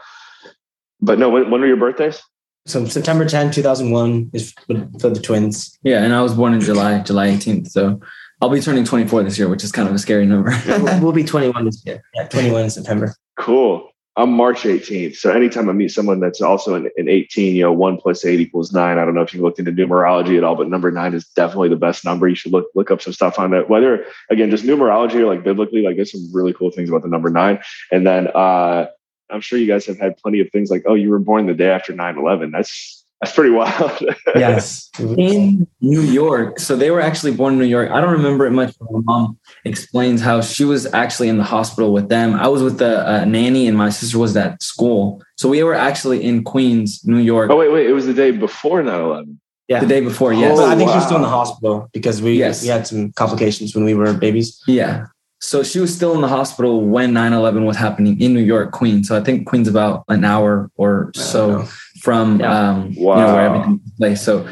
but 1.01 1.19
no, 1.19 1.29
when, 1.29 1.51
when 1.51 1.63
are 1.63 1.67
your 1.67 1.77
birthdays? 1.77 2.21
So 2.67 2.85
September 2.87 3.29
10, 3.29 3.53
2001 3.53 4.31
is 4.33 4.53
for 5.01 5.11
the 5.11 5.21
twins. 5.23 5.79
Yeah. 5.83 6.03
And 6.03 6.13
I 6.13 6.23
was 6.23 6.35
born 6.35 6.53
in 6.53 6.61
July, 6.61 7.01
July 7.01 7.29
18th. 7.29 7.69
So 7.69 8.01
I'll 8.41 8.49
be 8.49 8.61
turning 8.61 8.85
24 8.85 9.23
this 9.23 9.39
year, 9.39 9.49
which 9.49 9.63
is 9.63 9.71
kind 9.71 9.89
of 9.89 9.95
a 9.95 9.99
scary 9.99 10.27
number. 10.27 10.53
we'll, 10.67 11.01
we'll 11.01 11.13
be 11.13 11.25
21 11.25 11.65
this 11.65 11.83
year. 11.87 12.03
Yeah. 12.15 12.27
21 12.29 12.65
in 12.65 12.71
September. 12.71 13.15
Cool. 13.39 13.89
I'm 14.19 14.33
March 14.33 14.63
18th. 14.63 15.17
So 15.17 15.31
anytime 15.31 15.69
I 15.69 15.73
meet 15.73 15.91
someone 15.91 16.21
that's 16.21 16.41
also 16.41 16.75
in, 16.75 16.91
in 16.97 17.07
18, 17.07 17.55
you 17.55 17.63
know, 17.63 17.73
one 17.73 17.99
plus 17.99 18.25
eight 18.25 18.41
equals 18.41 18.73
nine. 18.73 18.99
I 18.99 19.05
don't 19.05 19.15
know 19.15 19.21
if 19.21 19.35
you 19.35 19.43
looked 19.43 19.59
into 19.59 19.73
numerology 19.73 20.39
at 20.39 20.45
all, 20.45 20.57
but 20.57 20.71
number 20.71 20.91
nine 20.91 21.13
is 21.13 21.27
definitely 21.29 21.69
the 21.69 21.77
best 21.77 22.03
number. 22.03 22.27
You 22.27 22.35
should 22.35 22.53
look 22.53 22.67
look 22.75 22.91
up 22.91 23.03
some 23.03 23.13
stuff 23.13 23.39
on 23.39 23.51
that. 23.51 23.69
Whether 23.69 24.07
again, 24.31 24.51
just 24.51 24.65
numerology 24.65 25.17
or 25.17 25.27
like 25.27 25.45
biblically, 25.45 25.83
like 25.83 25.97
there's 25.97 26.13
some 26.13 26.31
really 26.33 26.55
cool 26.55 26.71
things 26.71 26.89
about 26.89 27.03
the 27.03 27.09
number 27.09 27.29
nine. 27.29 27.59
And 27.93 28.07
then 28.07 28.29
uh 28.29 28.87
I'm 29.29 29.41
sure 29.41 29.59
you 29.59 29.67
guys 29.67 29.85
have 29.87 29.99
had 29.99 30.17
plenty 30.17 30.41
of 30.41 30.51
things 30.51 30.71
like, 30.71 30.85
oh, 30.87 30.95
you 30.95 31.11
were 31.11 31.19
born 31.19 31.47
the 31.47 31.55
day 31.55 31.69
after 31.69 31.93
9-11. 31.93 32.53
That's 32.53 33.05
that's 33.27 33.35
pretty 33.35 33.51
wild. 33.51 33.99
yes. 34.37 34.89
In 35.01 35.67
New 35.81 36.01
York. 36.01 36.61
So 36.61 36.77
they 36.77 36.91
were 36.91 37.01
actually 37.01 37.35
born 37.35 37.55
in 37.55 37.59
New 37.59 37.67
York. 37.67 37.91
I 37.91 38.01
don't 38.01 38.13
remember 38.13 38.47
it 38.47 38.53
much, 38.53 38.79
but 38.79 38.91
my 38.93 39.01
mom 39.01 39.39
explains 39.65 40.21
how 40.21 40.41
she 40.41 40.65
was 40.65 40.87
actually 40.95 41.29
in 41.29 41.37
the 41.37 41.45
hospital 41.45 41.93
with 41.93 42.09
them. 42.09 42.35
I 42.35 42.47
was 42.47 42.63
with 42.63 42.79
the 42.79 43.09
uh, 43.09 43.25
nanny 43.25 43.67
and 43.67 43.77
my 43.77 43.91
sister 43.91 44.19
was 44.19 44.37
at 44.37 44.63
school. 44.63 45.23
So 45.37 45.49
we 45.49 45.63
were 45.65 45.75
actually 45.75 46.23
in 46.23 46.45
Queens, 46.45 47.05
New 47.05 47.19
York. 47.19 47.51
Oh, 47.51 47.57
wait, 47.57 47.73
wait. 47.73 47.87
It 47.87 47.93
was 47.93 48.07
the 48.07 48.15
day 48.15 48.31
before 48.31 48.83
9 48.83 49.01
11. 49.01 49.41
Yeah. 49.69 49.81
The 49.81 49.87
day 49.87 50.01
before, 50.01 50.33
yes. 50.33 50.57
Oh, 50.57 50.65
I 50.65 50.77
think 50.77 50.87
wow. 50.87 50.95
she 50.95 50.99
was 50.99 51.05
still 51.07 51.17
in 51.17 51.23
the 51.23 51.29
hospital 51.29 51.91
because 51.93 52.23
we, 52.23 52.39
yes. 52.39 52.63
we 52.63 52.69
had 52.69 52.87
some 52.87 53.11
complications 53.13 53.75
when 53.75 53.85
we 53.85 53.95
were 53.95 54.15
babies. 54.15 54.63
Yeah. 54.69 55.07
So 55.41 55.63
she 55.63 55.81
was 55.81 55.95
still 55.95 56.15
in 56.15 56.21
the 56.21 56.29
hospital 56.29 56.81
when 56.87 57.13
9 57.13 57.33
11 57.33 57.65
was 57.65 57.77
happening 57.77 58.21
in 58.21 58.33
New 58.33 58.41
York, 58.41 58.73
Queens. 58.73 59.09
So 59.09 59.17
I 59.17 59.23
think 59.23 59.47
Queens 59.47 59.67
about 59.67 60.05
an 60.09 60.25
hour 60.25 60.71
or 60.77 61.11
so 61.15 61.67
from 62.01 62.41
yeah. 62.41 62.71
um, 62.71 62.95
wow. 62.97 63.17
you 63.17 63.27
know, 63.27 63.35
where 63.35 63.47
everything 63.47 63.81
took 63.85 63.97
place. 63.97 64.23
So 64.23 64.49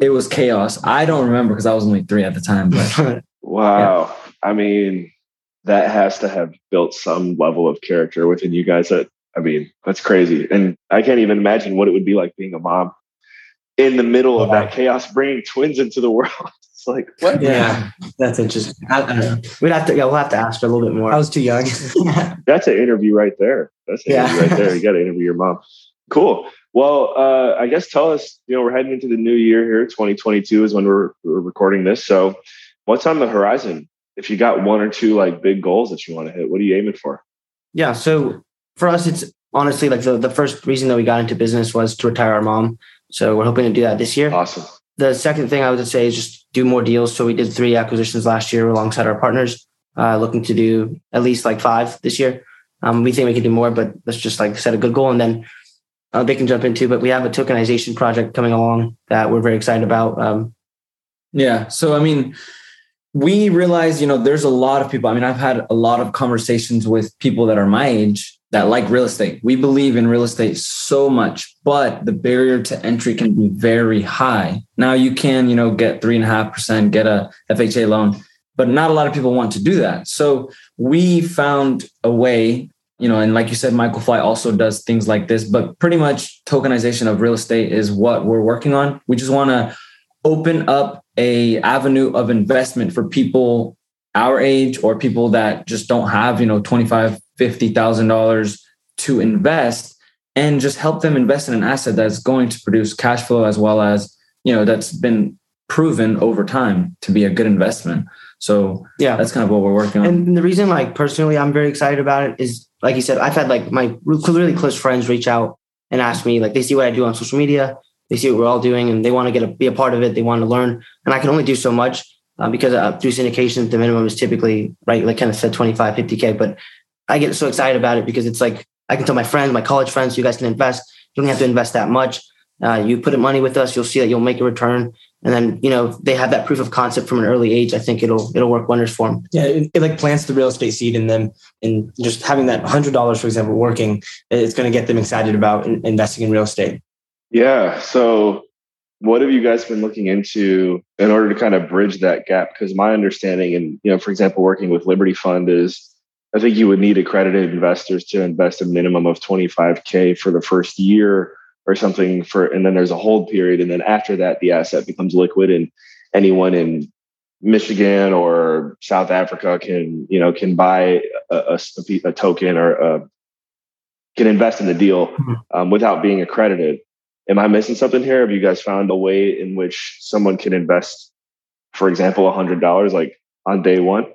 it 0.00 0.10
was 0.10 0.28
chaos. 0.28 0.82
I 0.84 1.04
don't 1.04 1.26
remember 1.26 1.54
because 1.54 1.66
I 1.66 1.74
was 1.74 1.84
only 1.84 2.02
three 2.02 2.24
at 2.24 2.34
the 2.34 2.40
time. 2.40 2.70
But 2.70 3.24
wow. 3.42 4.06
Yeah. 4.06 4.32
I 4.42 4.52
mean, 4.52 5.12
that 5.64 5.90
has 5.90 6.18
to 6.20 6.28
have 6.28 6.54
built 6.70 6.94
some 6.94 7.36
level 7.36 7.68
of 7.68 7.80
character 7.80 8.26
within 8.26 8.52
you 8.52 8.64
guys. 8.64 8.88
That 8.88 9.08
I 9.36 9.40
mean, 9.40 9.70
that's 9.84 10.00
crazy. 10.00 10.48
And 10.50 10.76
I 10.90 11.02
can't 11.02 11.20
even 11.20 11.38
imagine 11.38 11.76
what 11.76 11.88
it 11.88 11.92
would 11.92 12.04
be 12.04 12.14
like 12.14 12.34
being 12.36 12.54
a 12.54 12.58
mom 12.58 12.92
in 13.76 13.96
the 13.96 14.02
middle 14.02 14.38
wow. 14.38 14.44
of 14.44 14.50
that 14.50 14.72
chaos, 14.72 15.10
bringing 15.12 15.42
twins 15.42 15.78
into 15.78 16.00
the 16.00 16.10
world. 16.18 16.32
It's 16.72 16.86
like 16.86 17.08
what? 17.20 17.42
Yeah, 17.42 17.90
that's 18.18 18.38
interesting. 18.38 18.86
I, 18.88 19.02
I, 19.02 19.06
don't 19.06 19.18
know. 19.18 19.50
We'd 19.60 19.72
have 19.72 19.86
to. 19.86 19.96
Yeah, 19.96 20.04
we'll 20.04 20.14
have 20.14 20.30
to 20.30 20.36
ask 20.36 20.60
her 20.60 20.68
a 20.68 20.70
little 20.70 20.88
bit 20.88 20.96
more. 20.96 21.12
I 21.12 21.18
was 21.18 21.28
too 21.28 21.40
young. 21.40 21.64
that's 22.46 22.68
an 22.68 22.78
interview 22.78 23.14
right 23.14 23.32
there. 23.38 23.72
That's 23.88 24.06
an 24.06 24.12
yeah. 24.12 24.24
interview 24.24 24.48
right 24.48 24.56
there. 24.56 24.76
You 24.76 24.82
got 24.82 24.92
to 24.92 25.00
interview 25.00 25.24
your 25.24 25.34
mom. 25.34 25.58
Cool. 26.10 26.48
Well, 26.72 27.14
uh, 27.16 27.54
I 27.58 27.66
guess 27.66 27.88
tell 27.88 28.12
us. 28.12 28.38
You 28.46 28.56
know, 28.56 28.62
we're 28.62 28.76
heading 28.76 28.92
into 28.92 29.08
the 29.08 29.16
new 29.16 29.34
year 29.34 29.64
here. 29.64 29.84
2022 29.86 30.64
is 30.64 30.74
when 30.74 30.86
we're, 30.86 31.10
we're 31.24 31.40
recording 31.40 31.84
this. 31.84 32.04
So, 32.04 32.38
what's 32.84 33.06
on 33.06 33.18
the 33.18 33.28
horizon? 33.28 33.88
If 34.16 34.30
you 34.30 34.36
got 34.36 34.64
one 34.64 34.80
or 34.80 34.88
two 34.88 35.14
like 35.14 35.42
big 35.42 35.62
goals 35.62 35.90
that 35.90 36.06
you 36.06 36.14
want 36.14 36.28
to 36.28 36.34
hit, 36.34 36.50
what 36.50 36.60
are 36.60 36.64
you 36.64 36.76
aiming 36.76 36.94
for? 36.94 37.22
Yeah. 37.72 37.92
So 37.92 38.42
for 38.76 38.88
us, 38.88 39.06
it's 39.06 39.24
honestly 39.52 39.88
like 39.88 40.02
the, 40.02 40.18
the 40.18 40.30
first 40.30 40.66
reason 40.66 40.88
that 40.88 40.96
we 40.96 41.04
got 41.04 41.20
into 41.20 41.34
business 41.34 41.74
was 41.74 41.96
to 41.98 42.08
retire 42.08 42.32
our 42.32 42.42
mom. 42.42 42.78
So 43.10 43.36
we're 43.36 43.44
hoping 43.44 43.64
to 43.64 43.72
do 43.72 43.82
that 43.82 43.98
this 43.98 44.16
year. 44.16 44.32
Awesome. 44.32 44.64
The 44.96 45.14
second 45.14 45.48
thing 45.48 45.62
I 45.62 45.70
would 45.70 45.86
say 45.86 46.06
is 46.06 46.16
just 46.16 46.46
do 46.52 46.64
more 46.64 46.82
deals. 46.82 47.14
So 47.14 47.26
we 47.26 47.34
did 47.34 47.52
three 47.52 47.76
acquisitions 47.76 48.26
last 48.26 48.52
year 48.52 48.68
alongside 48.68 49.06
our 49.06 49.20
partners, 49.20 49.66
uh, 49.96 50.18
looking 50.18 50.42
to 50.44 50.54
do 50.54 51.00
at 51.12 51.22
least 51.22 51.44
like 51.44 51.60
five 51.60 52.00
this 52.02 52.18
year. 52.18 52.44
Um, 52.82 53.02
we 53.02 53.12
think 53.12 53.26
we 53.26 53.34
can 53.34 53.42
do 53.42 53.50
more, 53.50 53.70
but 53.70 53.94
let's 54.06 54.18
just 54.18 54.40
like 54.40 54.56
set 54.56 54.74
a 54.74 54.78
good 54.78 54.94
goal 54.94 55.10
and 55.10 55.20
then 55.20 55.46
uh, 56.12 56.24
they 56.24 56.36
can 56.36 56.46
jump 56.46 56.64
into. 56.64 56.88
But 56.88 57.00
we 57.00 57.08
have 57.10 57.24
a 57.24 57.30
tokenization 57.30 57.94
project 57.94 58.34
coming 58.34 58.52
along 58.52 58.96
that 59.08 59.30
we're 59.30 59.40
very 59.40 59.56
excited 59.56 59.84
about. 59.84 60.20
Um, 60.20 60.54
yeah. 61.32 61.68
So, 61.68 61.94
I 61.94 62.00
mean, 62.00 62.34
we 63.14 63.48
realize, 63.48 64.00
you 64.00 64.06
know, 64.06 64.18
there's 64.18 64.44
a 64.44 64.48
lot 64.48 64.82
of 64.82 64.90
people. 64.90 65.10
I 65.10 65.14
mean, 65.14 65.24
I've 65.24 65.36
had 65.36 65.66
a 65.70 65.74
lot 65.74 66.00
of 66.00 66.12
conversations 66.12 66.86
with 66.86 67.18
people 67.18 67.46
that 67.46 67.58
are 67.58 67.66
my 67.66 67.86
age 67.86 68.38
that 68.50 68.68
like 68.68 68.88
real 68.88 69.04
estate. 69.04 69.40
We 69.42 69.56
believe 69.56 69.96
in 69.96 70.06
real 70.06 70.22
estate 70.22 70.56
so 70.56 71.10
much, 71.10 71.54
but 71.64 72.06
the 72.06 72.12
barrier 72.12 72.62
to 72.62 72.86
entry 72.86 73.14
can 73.14 73.34
be 73.34 73.48
very 73.48 74.02
high. 74.02 74.62
Now 74.76 74.94
you 74.94 75.14
can, 75.14 75.50
you 75.50 75.56
know, 75.56 75.70
get 75.70 76.00
three 76.00 76.16
and 76.16 76.24
a 76.24 76.28
half 76.28 76.52
percent, 76.52 76.92
get 76.92 77.06
a 77.06 77.30
FHA 77.50 77.88
loan, 77.88 78.16
but 78.56 78.68
not 78.68 78.90
a 78.90 78.94
lot 78.94 79.06
of 79.06 79.12
people 79.12 79.34
want 79.34 79.52
to 79.52 79.62
do 79.62 79.76
that. 79.76 80.08
So 80.08 80.50
we 80.78 81.20
found 81.20 81.88
a 82.02 82.10
way, 82.10 82.70
you 82.98 83.08
know, 83.08 83.20
and 83.20 83.34
like 83.34 83.48
you 83.48 83.54
said, 83.54 83.72
Michael 83.72 84.00
Fly 84.00 84.18
also 84.18 84.50
does 84.54 84.82
things 84.82 85.06
like 85.06 85.28
this, 85.28 85.44
but 85.44 85.78
pretty 85.78 85.96
much 85.96 86.44
tokenization 86.44 87.06
of 87.06 87.20
real 87.20 87.32
estate 87.32 87.72
is 87.72 87.92
what 87.92 88.24
we're 88.24 88.42
working 88.42 88.74
on. 88.74 89.00
We 89.06 89.16
just 89.16 89.30
want 89.30 89.50
to 89.50 89.76
open 90.24 90.68
up 90.68 91.04
a 91.16 91.58
avenue 91.60 92.12
of 92.12 92.28
investment 92.28 92.92
for 92.92 93.08
people 93.08 93.76
our 94.14 94.40
age 94.40 94.82
or 94.82 94.98
people 94.98 95.28
that 95.28 95.66
just 95.66 95.88
don't 95.88 96.08
have, 96.08 96.40
you 96.40 96.46
know, 96.46 96.60
25 96.60 97.20
$50,000 97.38 98.60
to 98.98 99.20
invest 99.20 99.96
and 100.34 100.60
just 100.60 100.78
help 100.78 101.02
them 101.02 101.16
invest 101.16 101.48
in 101.48 101.54
an 101.54 101.62
asset 101.62 101.96
that's 101.96 102.18
going 102.18 102.48
to 102.48 102.60
produce 102.60 102.94
cash 102.94 103.22
flow 103.22 103.44
as 103.44 103.58
well 103.58 103.80
as, 103.80 104.16
you 104.44 104.54
know, 104.54 104.64
that's 104.64 104.92
been 104.92 105.38
proven 105.68 106.16
over 106.18 106.44
time 106.44 106.96
to 107.02 107.12
be 107.12 107.24
a 107.24 107.30
good 107.30 107.46
investment. 107.46 108.06
So 108.38 108.86
yeah, 108.98 109.16
that's 109.16 109.32
kind 109.32 109.44
of 109.44 109.50
what 109.50 109.60
we're 109.60 109.74
working 109.74 110.00
on. 110.00 110.06
And 110.06 110.36
the 110.36 110.42
reason 110.42 110.68
like 110.68 110.94
personally 110.94 111.36
I'm 111.36 111.52
very 111.52 111.68
excited 111.68 111.98
about 111.98 112.30
it 112.30 112.36
is 112.38 112.67
like 112.82 112.96
you 112.96 113.02
said, 113.02 113.18
I've 113.18 113.34
had 113.34 113.48
like 113.48 113.70
my 113.70 113.96
really 114.06 114.54
close 114.54 114.78
friends 114.78 115.08
reach 115.08 115.26
out 115.28 115.58
and 115.90 116.00
ask 116.00 116.24
me 116.26 116.40
like 116.40 116.54
they 116.54 116.62
see 116.62 116.74
what 116.74 116.86
I 116.86 116.90
do 116.90 117.04
on 117.04 117.14
social 117.14 117.38
media, 117.38 117.78
they 118.10 118.16
see 118.16 118.30
what 118.30 118.40
we're 118.40 118.46
all 118.46 118.60
doing 118.60 118.88
and 118.88 119.04
they 119.04 119.10
want 119.10 119.26
to 119.26 119.32
get 119.32 119.42
a, 119.42 119.46
be 119.46 119.66
a 119.66 119.72
part 119.72 119.94
of 119.94 120.02
it. 120.02 120.14
They 120.14 120.22
want 120.22 120.42
to 120.42 120.46
learn 120.46 120.84
and 121.04 121.14
I 121.14 121.18
can 121.18 121.30
only 121.30 121.44
do 121.44 121.56
so 121.56 121.72
much 121.72 122.04
uh, 122.38 122.48
because 122.48 122.72
uh, 122.72 122.96
through 122.98 123.10
syndication, 123.10 123.70
the 123.70 123.78
minimum 123.78 124.06
is 124.06 124.14
typically 124.14 124.76
right. 124.86 125.04
Like 125.04 125.18
kind 125.18 125.30
of 125.30 125.36
said 125.36 125.52
25, 125.52 125.96
50 125.96 126.16
K, 126.16 126.32
but 126.32 126.58
I 127.08 127.18
get 127.18 127.34
so 127.34 127.48
excited 127.48 127.78
about 127.78 127.98
it 127.98 128.06
because 128.06 128.26
it's 128.26 128.40
like 128.40 128.66
I 128.88 128.96
can 128.96 129.04
tell 129.04 129.14
my 129.14 129.24
friends, 129.24 129.52
my 129.52 129.60
college 129.60 129.90
friends, 129.90 130.16
you 130.16 130.24
guys 130.24 130.36
can 130.36 130.46
invest. 130.46 130.90
You 131.14 131.22
don't 131.22 131.28
have 131.28 131.38
to 131.38 131.44
invest 131.44 131.72
that 131.72 131.88
much. 131.88 132.22
Uh, 132.62 132.82
you 132.84 133.00
put 133.00 133.14
in 133.14 133.20
money 133.20 133.40
with 133.40 133.56
us, 133.56 133.74
you'll 133.74 133.84
see 133.84 134.00
that 134.00 134.08
you'll 134.08 134.20
make 134.20 134.40
a 134.40 134.44
return. 134.44 134.92
And 135.24 135.34
then 135.34 135.58
you 135.62 135.70
know 135.70 135.88
they 136.02 136.14
have 136.14 136.30
that 136.30 136.46
proof 136.46 136.60
of 136.60 136.70
concept 136.70 137.08
from 137.08 137.18
an 137.18 137.24
early 137.24 137.52
age. 137.52 137.74
I 137.74 137.80
think 137.80 138.02
it'll 138.02 138.30
it'll 138.36 138.50
work 138.50 138.68
wonders 138.68 138.94
for 138.94 139.08
them. 139.08 139.24
Yeah, 139.32 139.44
it, 139.44 139.70
it 139.74 139.82
like 139.82 139.98
plants 139.98 140.26
the 140.26 140.32
real 140.32 140.48
estate 140.48 140.70
seed 140.70 140.94
in 140.94 141.08
them, 141.08 141.32
and 141.60 141.92
just 142.00 142.22
having 142.22 142.46
that 142.46 142.64
hundred 142.64 142.92
dollars, 142.92 143.20
for 143.20 143.26
example, 143.26 143.54
working, 143.54 144.02
it's 144.30 144.54
going 144.54 144.70
to 144.70 144.78
get 144.78 144.86
them 144.86 144.96
excited 144.96 145.34
about 145.34 145.66
in, 145.66 145.84
investing 145.84 146.24
in 146.24 146.30
real 146.30 146.44
estate. 146.44 146.80
Yeah. 147.30 147.80
So, 147.80 148.44
what 149.00 149.20
have 149.20 149.32
you 149.32 149.42
guys 149.42 149.64
been 149.64 149.80
looking 149.80 150.06
into 150.06 150.84
in 150.98 151.10
order 151.10 151.32
to 151.34 151.38
kind 151.38 151.54
of 151.54 151.68
bridge 151.68 151.98
that 151.98 152.26
gap? 152.26 152.50
Because 152.50 152.76
my 152.76 152.92
understanding, 152.92 153.56
and 153.56 153.80
you 153.82 153.90
know, 153.90 153.98
for 153.98 154.12
example, 154.12 154.44
working 154.44 154.70
with 154.70 154.86
Liberty 154.86 155.14
Fund 155.14 155.48
is 155.48 155.84
I 156.34 156.38
think 156.38 156.56
you 156.56 156.68
would 156.68 156.78
need 156.78 156.98
accredited 156.98 157.50
investors 157.52 158.04
to 158.06 158.22
invest 158.22 158.60
a 158.60 158.66
minimum 158.66 159.06
of 159.06 159.18
25K 159.20 160.18
for 160.18 160.30
the 160.30 160.42
first 160.42 160.78
year 160.78 161.32
or 161.68 161.76
something 161.76 162.24
for, 162.24 162.46
and 162.46 162.64
then 162.64 162.74
there's 162.74 162.90
a 162.90 162.96
hold 162.96 163.28
period. 163.28 163.60
And 163.60 163.70
then 163.70 163.82
after 163.82 164.16
that, 164.16 164.40
the 164.40 164.52
asset 164.52 164.86
becomes 164.86 165.14
liquid 165.14 165.50
and 165.50 165.70
anyone 166.14 166.54
in 166.54 166.90
Michigan 167.42 168.14
or 168.14 168.78
South 168.80 169.10
Africa 169.10 169.58
can, 169.60 170.06
you 170.08 170.18
know, 170.18 170.32
can 170.32 170.56
buy 170.56 171.02
a, 171.30 171.36
a, 171.36 171.58
a 172.04 172.12
token 172.12 172.56
or 172.56 172.72
a, 172.72 173.10
can 174.16 174.26
invest 174.26 174.62
in 174.62 174.66
the 174.66 174.72
deal 174.72 175.08
mm-hmm. 175.08 175.34
um, 175.52 175.70
without 175.70 176.02
being 176.02 176.22
accredited. 176.22 176.80
Am 177.28 177.38
I 177.38 177.46
missing 177.48 177.74
something 177.74 178.02
here? 178.02 178.22
Have 178.22 178.30
you 178.30 178.40
guys 178.40 178.62
found 178.62 178.90
a 178.90 178.96
way 178.96 179.38
in 179.38 179.54
which 179.54 179.98
someone 180.00 180.38
can 180.38 180.54
invest, 180.54 181.12
for 181.74 181.90
example, 181.90 182.24
$100 182.24 182.92
like 182.92 183.20
on 183.44 183.60
day 183.60 183.78
one? 183.78 184.06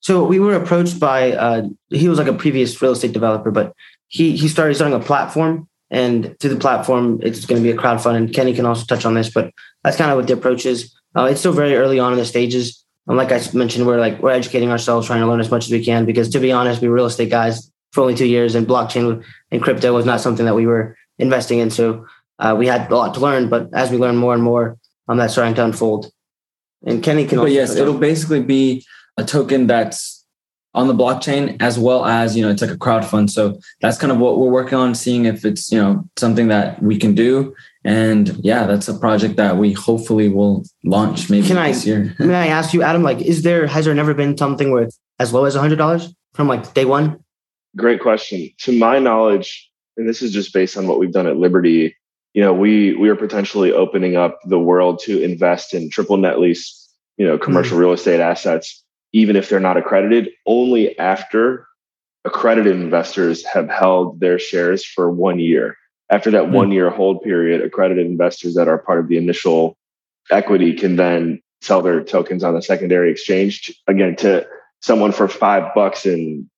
So 0.00 0.22
we 0.24 0.38
were 0.38 0.54
approached 0.54 1.00
by 1.00 1.32
uh, 1.32 1.62
he 1.88 2.10
was 2.10 2.18
like 2.18 2.28
a 2.28 2.34
previous 2.34 2.80
real 2.82 2.92
estate 2.92 3.12
developer, 3.12 3.50
but 3.50 3.74
he 4.08 4.36
he 4.36 4.48
started 4.48 4.74
starting 4.74 4.94
a 4.94 5.02
platform, 5.02 5.68
and 5.90 6.38
through 6.38 6.50
the 6.50 6.60
platform, 6.60 7.20
it's 7.22 7.44
going 7.44 7.62
to 7.62 7.66
be 7.66 7.76
a 7.76 7.80
crowdfund. 7.80 8.16
And 8.16 8.32
Kenny 8.32 8.54
can 8.54 8.66
also 8.66 8.84
touch 8.84 9.04
on 9.04 9.14
this, 9.14 9.30
but 9.30 9.52
that's 9.82 9.96
kind 9.96 10.10
of 10.10 10.16
what 10.16 10.26
the 10.26 10.34
approach 10.34 10.64
is. 10.64 10.94
Uh, 11.16 11.24
it's 11.24 11.40
still 11.40 11.52
very 11.52 11.76
early 11.76 11.98
on 11.98 12.12
in 12.12 12.18
the 12.18 12.24
stages. 12.24 12.84
And 13.08 13.16
like 13.16 13.32
I 13.32 13.40
mentioned, 13.54 13.86
we're 13.86 13.98
like 13.98 14.22
we're 14.22 14.30
educating 14.30 14.70
ourselves, 14.70 15.06
trying 15.06 15.20
to 15.20 15.26
learn 15.26 15.40
as 15.40 15.50
much 15.50 15.64
as 15.64 15.72
we 15.72 15.84
can. 15.84 16.06
Because 16.06 16.28
to 16.30 16.38
be 16.38 16.52
honest, 16.52 16.80
we 16.80 16.88
were 16.88 16.94
real 16.94 17.06
estate 17.06 17.30
guys 17.30 17.70
for 17.92 18.02
only 18.02 18.14
two 18.14 18.26
years, 18.26 18.54
and 18.54 18.68
blockchain 18.68 19.24
and 19.50 19.62
crypto 19.62 19.92
was 19.92 20.04
not 20.04 20.20
something 20.20 20.46
that 20.46 20.54
we 20.54 20.66
were 20.66 20.96
investing 21.18 21.58
in. 21.58 21.70
So 21.70 22.06
uh, 22.38 22.54
we 22.56 22.68
had 22.68 22.90
a 22.90 22.94
lot 22.94 23.14
to 23.14 23.20
learn. 23.20 23.48
But 23.48 23.70
as 23.72 23.90
we 23.90 23.98
learn 23.98 24.16
more 24.16 24.34
and 24.34 24.42
more, 24.42 24.78
um, 25.08 25.18
that's 25.18 25.32
starting 25.32 25.54
to 25.54 25.64
unfold. 25.64 26.12
And 26.86 27.02
Kenny 27.02 27.26
can. 27.26 27.38
But 27.38 27.50
yes, 27.50 27.74
it'll 27.74 27.98
basically 27.98 28.42
be 28.42 28.84
a 29.16 29.24
token 29.24 29.66
that's 29.66 30.19
on 30.74 30.86
the 30.86 30.94
blockchain 30.94 31.56
as 31.60 31.78
well 31.78 32.04
as 32.04 32.36
you 32.36 32.42
know 32.42 32.50
it's 32.50 32.62
like 32.62 32.70
a 32.70 32.76
crowd 32.76 33.04
fund 33.04 33.30
so 33.30 33.58
that's 33.80 33.98
kind 33.98 34.12
of 34.12 34.18
what 34.18 34.38
we're 34.38 34.50
working 34.50 34.78
on 34.78 34.94
seeing 34.94 35.24
if 35.24 35.44
it's 35.44 35.72
you 35.72 35.78
know 35.78 36.08
something 36.16 36.48
that 36.48 36.82
we 36.82 36.98
can 36.98 37.14
do. 37.14 37.54
And 37.82 38.36
yeah 38.44 38.66
that's 38.66 38.88
a 38.88 38.98
project 38.98 39.36
that 39.36 39.56
we 39.56 39.72
hopefully 39.72 40.28
will 40.28 40.64
launch 40.84 41.30
maybe 41.30 41.46
can 41.46 41.56
this 41.56 41.86
I, 41.86 41.88
year. 41.88 42.14
may 42.18 42.34
i 42.34 42.46
ask 42.48 42.74
you 42.74 42.82
adam 42.82 43.02
like 43.02 43.22
is 43.22 43.40
there 43.40 43.66
has 43.66 43.86
there 43.86 43.94
never 43.94 44.12
been 44.12 44.36
something 44.36 44.70
where 44.70 44.82
it's 44.82 44.98
as 45.18 45.32
low 45.32 45.46
as 45.46 45.56
a 45.56 45.60
hundred 45.60 45.76
dollars 45.76 46.12
from 46.34 46.46
like 46.46 46.74
day 46.74 46.84
one? 46.84 47.24
Great 47.76 48.00
question. 48.00 48.50
To 48.64 48.78
my 48.78 48.98
knowledge 48.98 49.70
and 49.96 50.08
this 50.08 50.22
is 50.22 50.32
just 50.32 50.52
based 50.52 50.76
on 50.76 50.86
what 50.86 50.98
we've 50.98 51.12
done 51.12 51.26
at 51.26 51.36
liberty 51.36 51.96
you 52.34 52.42
know 52.42 52.52
we 52.52 52.94
we 52.94 53.08
are 53.08 53.16
potentially 53.16 53.72
opening 53.72 54.16
up 54.16 54.38
the 54.44 54.58
world 54.58 54.98
to 55.00 55.22
invest 55.22 55.74
in 55.74 55.90
triple 55.90 56.16
net 56.16 56.38
lease 56.38 56.88
you 57.16 57.26
know 57.26 57.38
commercial 57.38 57.72
mm-hmm. 57.72 57.86
real 57.86 57.92
estate 57.92 58.20
assets 58.20 58.79
even 59.12 59.36
if 59.36 59.48
they're 59.48 59.60
not 59.60 59.76
accredited, 59.76 60.30
only 60.46 60.98
after 60.98 61.66
accredited 62.24 62.76
investors 62.76 63.44
have 63.46 63.68
held 63.68 64.20
their 64.20 64.38
shares 64.38 64.84
for 64.84 65.10
one 65.10 65.38
year. 65.38 65.76
After 66.10 66.30
that 66.32 66.44
mm-hmm. 66.44 66.54
one 66.54 66.72
year 66.72 66.90
hold 66.90 67.22
period, 67.22 67.62
accredited 67.62 68.06
investors 68.06 68.54
that 68.54 68.68
are 68.68 68.78
part 68.78 69.00
of 69.00 69.08
the 69.08 69.16
initial 69.16 69.76
equity 70.30 70.74
can 70.74 70.96
then 70.96 71.40
sell 71.62 71.82
their 71.82 72.02
tokens 72.02 72.42
on 72.42 72.54
the 72.54 72.62
secondary 72.62 73.10
exchange 73.10 73.72
again 73.86 74.16
to 74.16 74.46
someone 74.80 75.12
for 75.12 75.28
five 75.28 75.74
bucks 75.74 76.06
in 76.06 76.48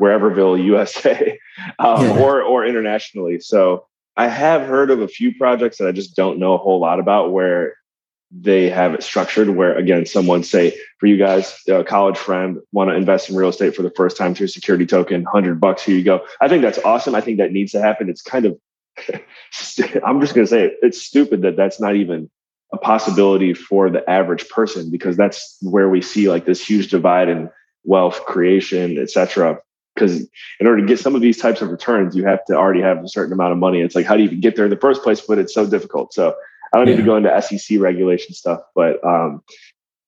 whereverville, 0.00 0.62
USA, 0.64 1.38
um, 1.78 2.04
yeah. 2.04 2.18
or 2.18 2.42
or 2.42 2.64
internationally. 2.64 3.40
So 3.40 3.86
I 4.16 4.28
have 4.28 4.62
heard 4.62 4.90
of 4.90 5.00
a 5.00 5.08
few 5.08 5.34
projects 5.34 5.78
that 5.78 5.88
I 5.88 5.92
just 5.92 6.16
don't 6.16 6.38
know 6.38 6.54
a 6.54 6.58
whole 6.58 6.80
lot 6.80 7.00
about 7.00 7.32
where 7.32 7.74
they 8.34 8.70
have 8.70 8.94
it 8.94 9.02
structured 9.02 9.50
where 9.50 9.76
again 9.76 10.06
someone 10.06 10.42
say 10.42 10.74
for 10.98 11.06
you 11.06 11.18
guys 11.18 11.54
a 11.68 11.84
college 11.84 12.16
friend 12.16 12.58
want 12.72 12.88
to 12.88 12.96
invest 12.96 13.28
in 13.28 13.36
real 13.36 13.50
estate 13.50 13.76
for 13.76 13.82
the 13.82 13.92
first 13.94 14.16
time 14.16 14.34
through 14.34 14.46
a 14.46 14.48
security 14.48 14.86
token 14.86 15.22
100 15.24 15.60
bucks 15.60 15.82
here 15.82 15.96
you 15.96 16.04
go. 16.04 16.24
I 16.40 16.48
think 16.48 16.62
that's 16.62 16.78
awesome. 16.78 17.14
I 17.14 17.20
think 17.20 17.38
that 17.38 17.52
needs 17.52 17.72
to 17.72 17.80
happen. 17.80 18.08
It's 18.08 18.22
kind 18.22 18.46
of 18.46 18.58
i'm 20.04 20.20
just 20.20 20.34
going 20.34 20.46
to 20.46 20.46
say 20.46 20.64
it, 20.66 20.74
it's 20.82 21.00
stupid 21.00 21.40
that 21.40 21.56
that's 21.56 21.80
not 21.80 21.96
even 21.96 22.30
a 22.74 22.76
possibility 22.76 23.54
for 23.54 23.88
the 23.88 24.08
average 24.08 24.46
person 24.50 24.90
because 24.90 25.16
that's 25.16 25.56
where 25.62 25.88
we 25.88 26.02
see 26.02 26.28
like 26.28 26.44
this 26.44 26.62
huge 26.62 26.90
divide 26.90 27.30
in 27.30 27.48
wealth 27.84 28.22
creation 28.26 28.98
etc 28.98 29.58
because 29.94 30.20
in 30.60 30.66
order 30.66 30.80
to 30.80 30.86
get 30.86 30.98
some 30.98 31.14
of 31.14 31.20
these 31.20 31.38
types 31.38 31.62
of 31.62 31.70
returns 31.70 32.14
you 32.14 32.24
have 32.24 32.44
to 32.44 32.54
already 32.54 32.80
have 32.80 33.02
a 33.02 33.08
certain 33.08 33.32
amount 33.32 33.52
of 33.52 33.58
money. 33.58 33.80
It's 33.80 33.94
like 33.94 34.06
how 34.06 34.16
do 34.16 34.22
you 34.22 34.28
even 34.28 34.40
get 34.40 34.56
there 34.56 34.66
in 34.66 34.70
the 34.70 34.76
first 34.76 35.02
place? 35.02 35.20
But 35.20 35.38
it's 35.38 35.54
so 35.54 35.68
difficult. 35.68 36.12
So 36.12 36.34
I 36.72 36.78
don't 36.78 36.88
yeah. 36.88 36.94
need 36.94 37.00
to 37.00 37.06
go 37.06 37.16
into 37.16 37.42
SEC 37.42 37.78
regulation 37.80 38.34
stuff, 38.34 38.60
but 38.74 39.04
um, 39.04 39.42